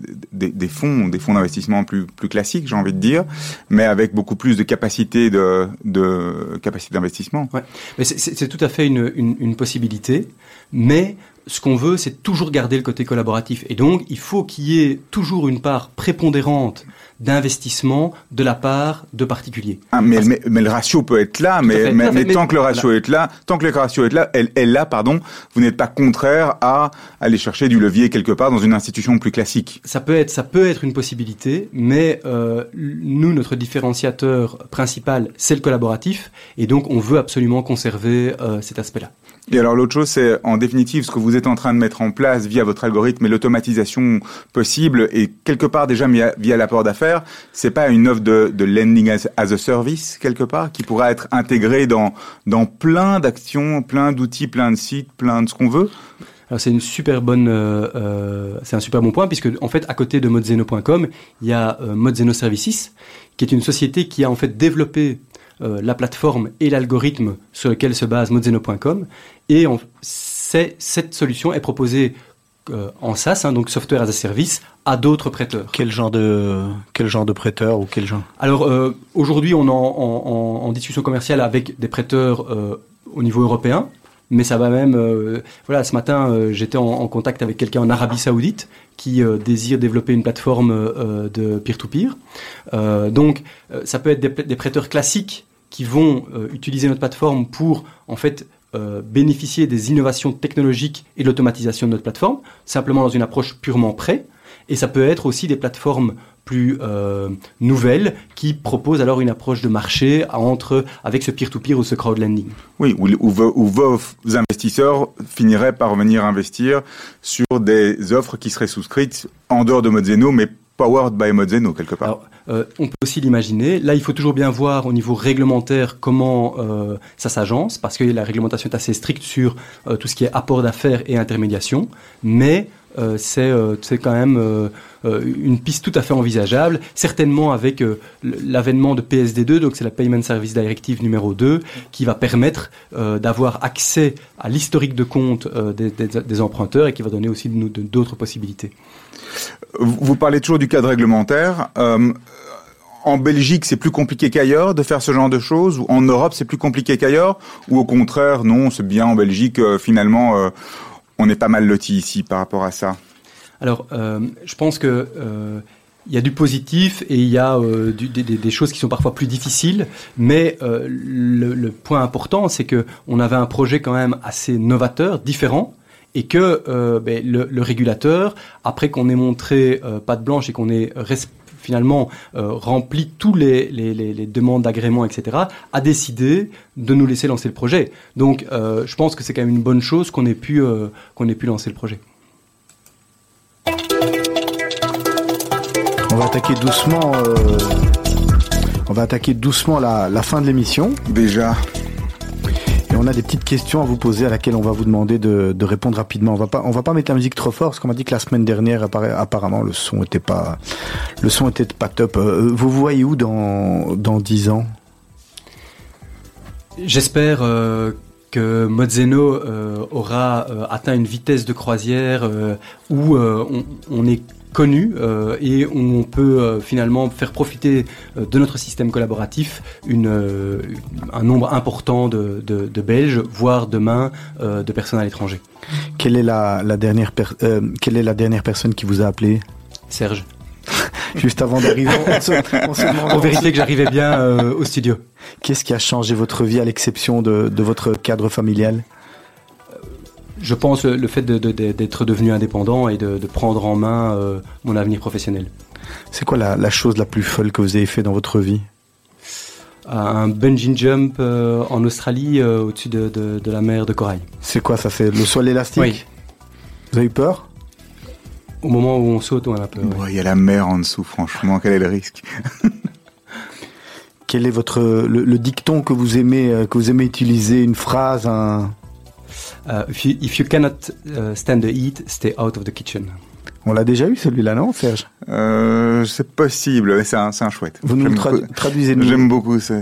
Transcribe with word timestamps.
fonds, 0.68 1.08
des 1.08 1.18
fonds 1.18 1.34
d'investissement 1.34 1.84
plus, 1.84 2.06
classiques, 2.28 2.68
j'ai 2.68 2.76
envie 2.76 2.92
de 2.92 2.98
dire, 2.98 3.24
mais 3.68 3.84
avec 3.84 4.14
beaucoup 4.14 4.36
plus 4.36 4.56
de 4.56 4.62
capacité 4.62 5.30
de, 5.30 5.68
de 5.84 6.60
d'investissement. 6.90 7.48
Ouais. 7.52 7.62
Mais 7.98 8.04
c'est 8.04 8.48
tout 8.48 8.62
à 8.64 8.68
fait 8.68 8.86
une 8.86 9.56
possibilité, 9.56 10.28
mais 10.72 11.16
ce 11.46 11.60
qu'on 11.60 11.76
veut, 11.76 11.96
c'est 11.96 12.22
toujours 12.22 12.50
garder 12.50 12.76
le 12.76 12.82
côté 12.82 13.04
collaboratif. 13.04 13.64
Et 13.68 13.74
donc, 13.74 14.04
il 14.08 14.18
faut 14.18 14.44
qu'il 14.44 14.64
y 14.64 14.82
ait 14.82 15.00
toujours 15.10 15.48
une 15.48 15.60
part 15.60 15.90
prépondérante 15.90 16.86
d'investissement 17.20 18.12
de 18.30 18.42
la 18.42 18.54
part 18.54 19.06
de 19.12 19.24
particuliers. 19.24 19.78
Ah, 19.92 20.00
mais, 20.00 20.20
mais, 20.46 20.60
le 20.60 20.70
ratio 20.70 21.02
peut 21.02 21.20
être 21.20 21.38
là, 21.38 21.60
mais, 21.62 21.92
mais, 21.92 22.24
tant 22.24 22.46
que 22.46 22.54
le 22.54 22.60
ratio 22.60 22.90
est 22.92 23.08
là, 23.08 23.30
tant 23.46 23.58
que 23.58 23.66
le 23.66 23.72
ratio 23.72 24.04
est 24.06 24.12
là, 24.12 24.30
elle 24.32 24.50
est 24.56 24.66
là, 24.66 24.86
pardon, 24.86 25.20
vous 25.54 25.60
n'êtes 25.60 25.76
pas 25.76 25.86
contraire 25.86 26.56
à 26.60 26.90
aller 27.20 27.38
chercher 27.38 27.68
du 27.68 27.78
levier 27.78 28.08
quelque 28.08 28.32
part 28.32 28.50
dans 28.50 28.58
une 28.58 28.72
institution 28.72 29.18
plus 29.18 29.30
classique. 29.30 29.82
Ça 29.84 30.00
peut 30.00 30.16
être, 30.16 30.30
ça 30.30 30.42
peut 30.42 30.66
être 30.66 30.82
une 30.82 30.92
possibilité, 30.92 31.68
mais 31.72 32.20
euh, 32.24 32.64
nous, 32.74 33.32
notre 33.32 33.54
différenciateur 33.54 34.58
principal, 34.70 35.28
c'est 35.36 35.54
le 35.54 35.60
collaboratif, 35.60 36.30
et 36.56 36.66
donc 36.66 36.90
on 36.90 37.00
veut 37.00 37.18
absolument 37.18 37.62
conserver 37.62 38.34
euh, 38.40 38.60
cet 38.62 38.78
aspect-là. 38.78 39.10
Et 39.52 39.58
alors 39.58 39.74
l'autre 39.74 39.92
chose, 39.92 40.08
c'est 40.08 40.38
en 40.44 40.58
définitive 40.58 41.04
ce 41.04 41.10
que 41.10 41.18
vous 41.18 41.34
êtes 41.34 41.48
en 41.48 41.56
train 41.56 41.74
de 41.74 41.78
mettre 41.78 42.02
en 42.02 42.12
place 42.12 42.46
via 42.46 42.62
votre 42.62 42.84
algorithme 42.84 43.26
et 43.26 43.28
l'automatisation 43.28 44.20
possible 44.52 45.08
et 45.12 45.28
quelque 45.44 45.66
part 45.66 45.88
déjà 45.88 46.06
via, 46.06 46.34
via 46.38 46.56
l'apport 46.56 46.84
d'affaires, 46.84 47.09
c'est 47.52 47.70
pas 47.70 47.88
une 47.88 48.08
offre 48.08 48.20
de, 48.20 48.52
de 48.54 48.64
lending 48.64 49.10
as, 49.10 49.28
a 49.36 49.58
service 49.58 50.18
quelque 50.18 50.44
part 50.44 50.72
qui 50.72 50.82
pourra 50.82 51.10
être 51.10 51.28
intégrée 51.32 51.86
dans 51.86 52.14
dans 52.46 52.66
plein 52.66 53.20
d'actions, 53.20 53.82
plein 53.82 54.12
d'outils, 54.12 54.48
plein 54.48 54.70
de 54.70 54.76
sites, 54.76 55.12
plein 55.12 55.42
de 55.42 55.48
ce 55.48 55.54
qu'on 55.54 55.68
veut. 55.68 55.90
Alors 56.48 56.60
c'est 56.60 56.70
une 56.70 56.80
super 56.80 57.22
bonne, 57.22 57.46
euh, 57.46 57.86
euh, 57.94 58.58
c'est 58.64 58.74
un 58.74 58.80
super 58.80 59.00
bon 59.02 59.12
point 59.12 59.28
puisque 59.28 59.48
en 59.60 59.68
fait 59.68 59.84
à 59.88 59.94
côté 59.94 60.20
de 60.20 60.28
modzeno.com, 60.28 61.06
il 61.42 61.48
y 61.48 61.52
a 61.52 61.78
euh, 61.80 61.94
Modzeno 61.94 62.32
Services, 62.32 62.92
qui 63.36 63.44
est 63.44 63.52
une 63.52 63.60
société 63.60 64.08
qui 64.08 64.24
a 64.24 64.30
en 64.30 64.34
fait 64.34 64.56
développé 64.56 65.20
euh, 65.62 65.80
la 65.82 65.94
plateforme 65.94 66.50
et 66.58 66.70
l'algorithme 66.70 67.36
sur 67.52 67.68
lequel 67.68 67.94
se 67.94 68.06
base 68.06 68.30
modzeno.com 68.30 69.06
et 69.50 69.66
cette 70.00 71.12
solution 71.12 71.52
est 71.52 71.60
proposée 71.60 72.14
euh, 72.68 72.90
en 73.00 73.14
SaaS, 73.14 73.42
hein, 73.44 73.52
donc 73.52 73.70
software 73.70 74.02
as 74.02 74.08
a 74.08 74.12
service, 74.12 74.62
à 74.84 74.96
d'autres 74.96 75.30
prêteurs. 75.30 75.70
Quel 75.72 75.90
genre 75.90 76.10
de 76.10 76.66
quel 76.92 77.06
genre 77.06 77.24
de 77.24 77.32
prêteur 77.32 77.80
ou 77.80 77.86
quel 77.90 78.06
genre? 78.06 78.22
Alors 78.38 78.64
euh, 78.64 78.94
aujourd'hui, 79.14 79.54
on 79.54 79.66
est 79.66 79.70
en, 79.70 80.66
en- 80.66 80.72
discussion 80.72 81.02
commerciale 81.02 81.40
avec 81.40 81.80
des 81.80 81.88
prêteurs 81.88 82.52
euh, 82.52 82.80
au 83.12 83.22
niveau 83.22 83.42
européen, 83.42 83.88
mais 84.30 84.44
ça 84.44 84.56
va 84.58 84.68
même. 84.68 85.42
voilà, 85.66 85.82
ce 85.84 85.94
matin, 85.94 86.52
j'étais 86.52 86.76
en, 86.76 86.86
en 86.86 87.08
contact 87.08 87.42
avec 87.42 87.56
quelqu'un 87.56 87.80
en 87.80 87.90
Arabie 87.90 88.18
Saoudite 88.18 88.68
qui 88.96 89.22
désire 89.44 89.78
développer 89.78 90.12
une 90.12 90.22
plateforme 90.22 91.28
de 91.32 91.58
peer-to-peer. 91.58 92.16
Donc, 93.10 93.42
ça 93.84 93.98
peut 93.98 94.10
être 94.10 94.20
des, 94.20 94.56
prêteurs 94.56 94.88
classiques 94.88 95.46
qui 95.70 95.82
vont 95.82 96.26
utiliser 96.52 96.86
notre 96.86 97.00
plateforme 97.00 97.46
pour 97.46 97.82
en 98.06 98.14
fait 98.14 98.46
euh, 98.74 99.02
bénéficier 99.02 99.66
des 99.66 99.90
innovations 99.90 100.32
technologiques 100.32 101.04
et 101.16 101.22
de 101.22 101.28
l'automatisation 101.28 101.86
de 101.86 101.92
notre 101.92 102.02
plateforme, 102.02 102.38
simplement 102.64 103.02
dans 103.02 103.08
une 103.08 103.22
approche 103.22 103.56
purement 103.56 103.92
prêt. 103.92 104.26
Et 104.68 104.76
ça 104.76 104.86
peut 104.86 105.08
être 105.08 105.26
aussi 105.26 105.48
des 105.48 105.56
plateformes 105.56 106.14
plus 106.44 106.78
euh, 106.80 107.28
nouvelles 107.60 108.14
qui 108.34 108.54
proposent 108.54 109.00
alors 109.00 109.20
une 109.20 109.30
approche 109.30 109.62
de 109.62 109.68
marché 109.68 110.24
entre 110.32 110.84
avec 111.04 111.22
ce 111.22 111.30
peer-to-peer 111.30 111.74
ou 111.78 111.84
ce 111.84 111.94
crowdlending. 111.94 112.46
Oui, 112.78 112.94
où, 112.98 113.08
où 113.08 113.32
où 113.54 113.66
vos 113.66 114.00
investisseurs 114.24 115.08
finiraient 115.24 115.74
par 115.74 115.94
venir 115.94 116.24
investir 116.24 116.82
sur 117.22 117.46
des 117.60 118.12
offres 118.12 118.36
qui 118.36 118.50
seraient 118.50 118.66
souscrites 118.66 119.28
en 119.48 119.64
dehors 119.64 119.82
de 119.82 119.90
Modzeno, 119.90 120.32
mais 120.32 120.48
powered 120.80 121.14
by 121.14 121.30
quelque 121.76 121.94
part. 121.94 122.20
Euh, 122.48 122.64
on 122.78 122.86
peut 122.86 122.94
aussi 123.02 123.20
l'imaginer. 123.20 123.78
Là, 123.78 123.94
il 123.94 124.00
faut 124.00 124.14
toujours 124.14 124.32
bien 124.32 124.50
voir 124.50 124.86
au 124.86 124.92
niveau 124.92 125.14
réglementaire 125.14 126.00
comment 126.00 126.54
euh, 126.58 126.96
ça 127.18 127.28
s'agence, 127.28 127.76
parce 127.76 127.98
que 127.98 128.04
la 128.04 128.24
réglementation 128.24 128.70
est 128.70 128.74
assez 128.74 128.94
stricte 128.94 129.22
sur 129.22 129.56
euh, 129.86 129.96
tout 129.96 130.08
ce 130.08 130.14
qui 130.14 130.24
est 130.24 130.30
apport 130.32 130.62
d'affaires 130.62 131.02
et 131.06 131.18
intermédiation. 131.18 131.88
Mais 132.22 132.68
c'est 133.18 133.98
quand 134.02 134.12
même 134.12 134.70
une 135.14 135.60
piste 135.60 135.84
tout 135.84 135.96
à 135.96 136.02
fait 136.02 136.12
envisageable, 136.12 136.80
certainement 136.96 137.52
avec 137.52 137.82
l'avènement 138.22 138.96
de 138.96 139.00
PSD2, 139.00 139.58
donc 139.58 139.76
c'est 139.76 139.84
la 139.84 139.92
Payment 139.92 140.22
Service 140.22 140.54
Directive 140.54 141.00
numéro 141.00 141.32
2, 141.32 141.60
qui 141.92 142.04
va 142.04 142.14
permettre 142.14 142.70
d'avoir 142.92 143.62
accès 143.62 144.16
à 144.40 144.48
l'historique 144.48 144.96
de 144.96 145.04
compte 145.04 145.46
des, 145.76 146.40
emprunteurs 146.40 146.88
et 146.88 146.92
qui 146.92 147.02
va 147.02 147.10
donner 147.10 147.28
aussi 147.28 147.48
d'autres 147.48 148.16
possibilités. 148.16 148.72
Vous 149.78 150.16
parlez 150.16 150.40
toujours 150.40 150.58
du 150.58 150.68
cadre 150.68 150.88
réglementaire. 150.88 151.68
Euh, 151.78 152.12
en 153.04 153.18
Belgique, 153.18 153.64
c'est 153.64 153.76
plus 153.76 153.90
compliqué 153.90 154.30
qu'ailleurs 154.30 154.74
de 154.74 154.82
faire 154.82 155.00
ce 155.00 155.12
genre 155.12 155.30
de 155.30 155.38
choses, 155.38 155.78
ou 155.78 155.86
en 155.88 156.02
Europe, 156.02 156.34
c'est 156.34 156.44
plus 156.44 156.58
compliqué 156.58 156.98
qu'ailleurs, 156.98 157.38
ou 157.68 157.78
au 157.78 157.84
contraire, 157.84 158.44
non, 158.44 158.70
c'est 158.70 158.86
bien 158.86 159.06
en 159.06 159.14
Belgique, 159.14 159.58
euh, 159.58 159.78
finalement, 159.78 160.36
euh, 160.36 160.50
on 161.18 161.28
est 161.28 161.36
pas 161.36 161.48
mal 161.48 161.66
loti 161.66 161.96
ici 161.96 162.22
par 162.22 162.38
rapport 162.38 162.64
à 162.64 162.70
ça. 162.70 162.96
Alors, 163.60 163.86
je 163.92 164.54
pense 164.54 164.78
que 164.78 165.06
il 166.06 166.14
y 166.14 166.16
a 166.16 166.22
du 166.22 166.32
positif 166.32 167.02
et 167.10 167.16
il 167.16 167.28
y 167.28 167.36
a 167.36 167.58
des, 167.60 168.50
choses 168.50 168.72
qui 168.72 168.78
sont 168.78 168.88
parfois 168.88 169.14
plus 169.14 169.26
difficiles, 169.26 169.86
mais 170.16 170.56
le, 170.62 171.52
le 171.52 171.70
point 171.70 172.02
important, 172.02 172.48
c'est 172.48 172.64
que 172.64 172.86
on 173.06 173.20
avait 173.20 173.36
un 173.36 173.44
projet 173.44 173.82
quand 173.82 173.92
même 173.92 174.16
assez 174.22 174.56
novateur, 174.56 175.18
différent, 175.18 175.74
et 176.14 176.24
que 176.26 176.62
euh, 176.68 176.98
ben, 177.00 177.24
le, 177.24 177.46
le 177.50 177.62
régulateur, 177.62 178.34
après 178.64 178.90
qu'on 178.90 179.08
ait 179.08 179.14
montré 179.14 179.80
euh, 179.84 180.00
patte 180.00 180.24
blanche 180.24 180.48
et 180.48 180.52
qu'on 180.52 180.68
ait 180.68 180.92
finalement 181.62 182.08
euh, 182.34 182.52
rempli 182.52 183.10
tous 183.18 183.34
les, 183.34 183.68
les, 183.68 183.92
les- 183.94 184.14
les 184.14 184.26
demandes 184.26 184.62
d'agrément, 184.62 185.04
etc., 185.04 185.36
a 185.72 185.80
décidé 185.80 186.50
de 186.76 186.94
nous 186.94 187.06
laisser 187.06 187.28
lancer 187.28 187.48
le 187.48 187.54
projet. 187.54 187.92
Donc, 188.16 188.46
euh, 188.50 188.84
je 188.86 188.96
pense 188.96 189.14
que 189.14 189.22
c'est 189.22 189.34
quand 189.34 189.42
même 189.42 189.50
une 189.54 189.62
bonne 189.62 189.82
chose 189.82 190.10
qu'on 190.10 190.24
ait 190.26 190.34
pu 190.34 190.62
euh, 190.62 190.88
qu'on 191.14 191.28
ait 191.28 191.34
pu 191.34 191.46
lancer 191.46 191.68
le 191.70 191.76
projet. 191.76 192.00
On 196.12 196.16
va 196.16 196.24
attaquer 196.24 196.54
doucement. 196.54 197.12
euh, 197.14 197.58
on 198.88 198.92
va 198.92 199.02
attaquer 199.02 199.34
doucement 199.34 199.78
la, 199.78 200.08
la 200.08 200.22
fin 200.22 200.40
de 200.40 200.46
l'émission. 200.46 200.90
Déjà, 201.10 201.56
on 203.00 203.06
a 203.06 203.14
des 203.14 203.22
petites 203.22 203.44
questions 203.44 203.80
à 203.80 203.86
vous 203.86 203.96
poser 203.96 204.26
à 204.26 204.28
laquelle 204.28 204.54
on 204.54 204.60
va 204.60 204.72
vous 204.72 204.84
demander 204.84 205.18
de, 205.18 205.64
répondre 205.64 205.96
rapidement. 205.96 206.34
On 206.34 206.36
va 206.36 206.46
pas, 206.46 206.60
va 206.60 206.82
pas 206.82 206.92
mettre 206.92 207.10
la 207.10 207.14
musique 207.14 207.34
trop 207.34 207.50
fort 207.50 207.70
parce 207.70 207.80
qu'on 207.80 207.88
m'a 207.88 207.94
dit 207.94 208.04
que 208.04 208.10
la 208.10 208.18
semaine 208.18 208.44
dernière, 208.44 208.84
apparemment, 208.84 209.62
le 209.62 209.72
son 209.72 210.02
était 210.02 210.18
pas, 210.18 210.58
le 211.22 211.30
son 211.30 211.48
était 211.48 211.64
pas 211.64 211.88
top. 211.88 212.18
Euh, 212.18 212.50
vous 212.52 212.68
vous 212.68 212.78
voyez 212.78 213.02
où 213.02 213.16
dans, 213.16 213.96
dans 213.96 214.20
10 214.20 214.50
ans? 214.50 214.66
J'espère 216.84 217.38
euh, 217.40 217.92
que 218.30 218.66
Mozzeno 218.66 219.34
euh, 219.34 219.86
aura 219.90 220.46
euh, 220.50 220.66
atteint 220.68 220.94
une 220.94 221.04
vitesse 221.04 221.46
de 221.46 221.54
croisière 221.54 222.24
euh, 222.24 222.56
où 222.90 223.16
euh, 223.16 223.46
on 223.90 224.06
est 224.06 224.22
connu 224.52 224.92
euh, 224.96 225.36
et 225.40 225.66
on 225.66 226.02
peut 226.02 226.40
euh, 226.40 226.60
finalement 226.60 227.08
faire 227.10 227.32
profiter 227.32 227.84
euh, 228.16 228.26
de 228.26 228.38
notre 228.38 228.58
système 228.58 228.90
collaboratif 228.90 229.62
une, 229.86 230.06
euh, 230.08 230.60
un 231.12 231.22
nombre 231.22 231.52
important 231.54 232.08
de, 232.08 232.42
de, 232.46 232.66
de 232.66 232.80
Belges, 232.82 233.20
voire 233.32 233.66
demain 233.66 234.10
euh, 234.40 234.62
de 234.62 234.72
personnes 234.72 234.98
à 235.00 235.04
l'étranger. 235.04 235.40
Quelle 235.98 236.16
est 236.16 236.22
la, 236.22 236.62
la 236.64 236.76
dernière, 236.76 237.12
euh, 237.42 237.60
quelle 237.80 237.96
est 237.96 238.02
la 238.02 238.14
dernière 238.14 238.42
personne 238.42 238.74
qui 238.74 238.86
vous 238.86 239.02
a 239.02 239.06
appelé? 239.06 239.40
Serge, 239.88 240.24
juste 241.16 241.42
avant 241.42 241.60
d'arriver 241.60 241.90
on 242.06 242.20
se- 242.20 242.32
on 242.68 242.74
se 242.74 242.82
demande- 242.86 243.10
pour 243.10 243.20
vérifier 243.20 243.50
que 243.52 243.56
j'arrivais 243.56 243.86
bien 243.86 244.18
euh, 244.20 244.54
au 244.54 244.64
studio. 244.64 244.96
Qu'est-ce 245.42 245.64
qui 245.64 245.74
a 245.74 245.78
changé 245.78 246.14
votre 246.14 246.44
vie 246.44 246.60
à 246.60 246.64
l'exception 246.64 247.22
de, 247.22 247.48
de 247.48 247.62
votre 247.62 247.92
cadre 247.92 248.28
familial? 248.28 248.82
Je 250.42 250.54
pense 250.54 250.84
le, 250.84 250.96
le 250.96 251.08
fait 251.08 251.22
de- 251.22 251.38
de- 251.38 251.52
de- 251.52 251.72
d'être 251.72 252.04
devenu 252.04 252.32
indépendant 252.32 252.88
et 252.88 252.96
de, 252.96 253.18
de 253.18 253.26
prendre 253.26 253.64
en 253.66 253.76
main 253.76 254.14
euh, 254.14 254.40
mon 254.64 254.74
avenir 254.76 254.98
professionnel. 255.00 255.50
C'est 256.10 256.24
quoi 256.24 256.38
la, 256.38 256.56
la 256.56 256.70
chose 256.70 256.96
la 256.96 257.04
plus 257.04 257.22
folle 257.22 257.52
que 257.52 257.60
vous 257.62 257.76
avez 257.76 257.86
fait 257.86 258.02
dans 258.02 258.12
votre 258.12 258.40
vie? 258.40 258.60
Un 259.88 260.28
bungee 260.28 260.76
jump 260.76 261.16
euh, 261.18 261.64
en 261.68 261.82
Australie 261.84 262.40
euh, 262.40 262.60
au-dessus 262.62 262.88
de, 262.88 263.08
de- 263.08 263.38
de 263.42 263.50
la 263.50 263.60
mer 263.60 263.86
de 263.86 263.92
corail. 263.92 264.20
C'est 264.40 264.60
quoi 264.62 264.76
ça 264.76 264.88
C'est 264.88 265.10
le 265.10 265.24
sol 265.24 265.48
élastique 265.48 265.82
Oui. 265.82 266.04
Vous 266.92 266.98
avez 266.98 267.06
eu 267.08 267.10
peur? 267.10 267.48
Au 268.62 268.68
moment 268.68 268.98
où 268.98 269.02
on 269.08 269.20
saute, 269.20 269.48
on 269.48 269.54
a 269.54 269.66
peur. 269.66 269.84
Ouais, 269.98 270.10
il 270.12 270.16
y 270.16 270.20
a 270.20 270.22
la 270.22 270.34
mer 270.36 270.68
en 270.68 270.78
dessous, 270.78 271.02
franchement, 271.02 271.58
quel 271.60 271.72
est 271.72 271.78
le 271.78 271.88
risque? 271.88 272.22
Quel 274.26 274.46
est 274.46 274.50
votre 274.50 274.80
le, 274.80 275.24
le 275.24 275.38
dicton 275.38 275.82
que 275.82 275.92
vous 275.92 276.16
aimez 276.18 276.52
euh, 276.52 276.66
que 276.66 276.78
vous 276.78 276.88
aimez 276.90 277.04
utiliser 277.04 277.62
Une 277.62 277.74
phrase, 277.74 278.26
un 278.26 278.70
Euh, 279.68 279.84
if, 279.88 280.04
you, 280.04 280.16
if 280.22 280.38
you 280.38 280.46
cannot 280.46 280.90
uh, 281.06 281.34
stand 281.34 281.60
the 281.62 281.66
heat, 281.72 282.02
stay 282.08 282.34
out 282.38 282.56
of 282.56 282.64
the 282.64 282.72
kitchen. 282.72 283.06
On 283.66 283.74
l'a 283.74 283.84
déjà 283.84 284.08
eu 284.08 284.16
celui-là, 284.16 284.54
non, 284.54 284.72
Serge? 284.72 285.06
Euh, 285.28 286.04
C'est 286.06 286.30
possible, 286.32 286.96
mais 286.96 287.04
c'est 287.04 287.16
un, 287.16 287.30
c'est 287.30 287.44
un 287.44 287.50
chouette. 287.50 287.78
Vous 287.82 287.94
nous 287.94 288.08
tradu- 288.14 288.40
beaucoup- 288.40 288.54
traduisez-nous. 288.54 289.06
J'aime 289.06 289.28
beaucoup 289.28 289.60
ça. 289.60 289.74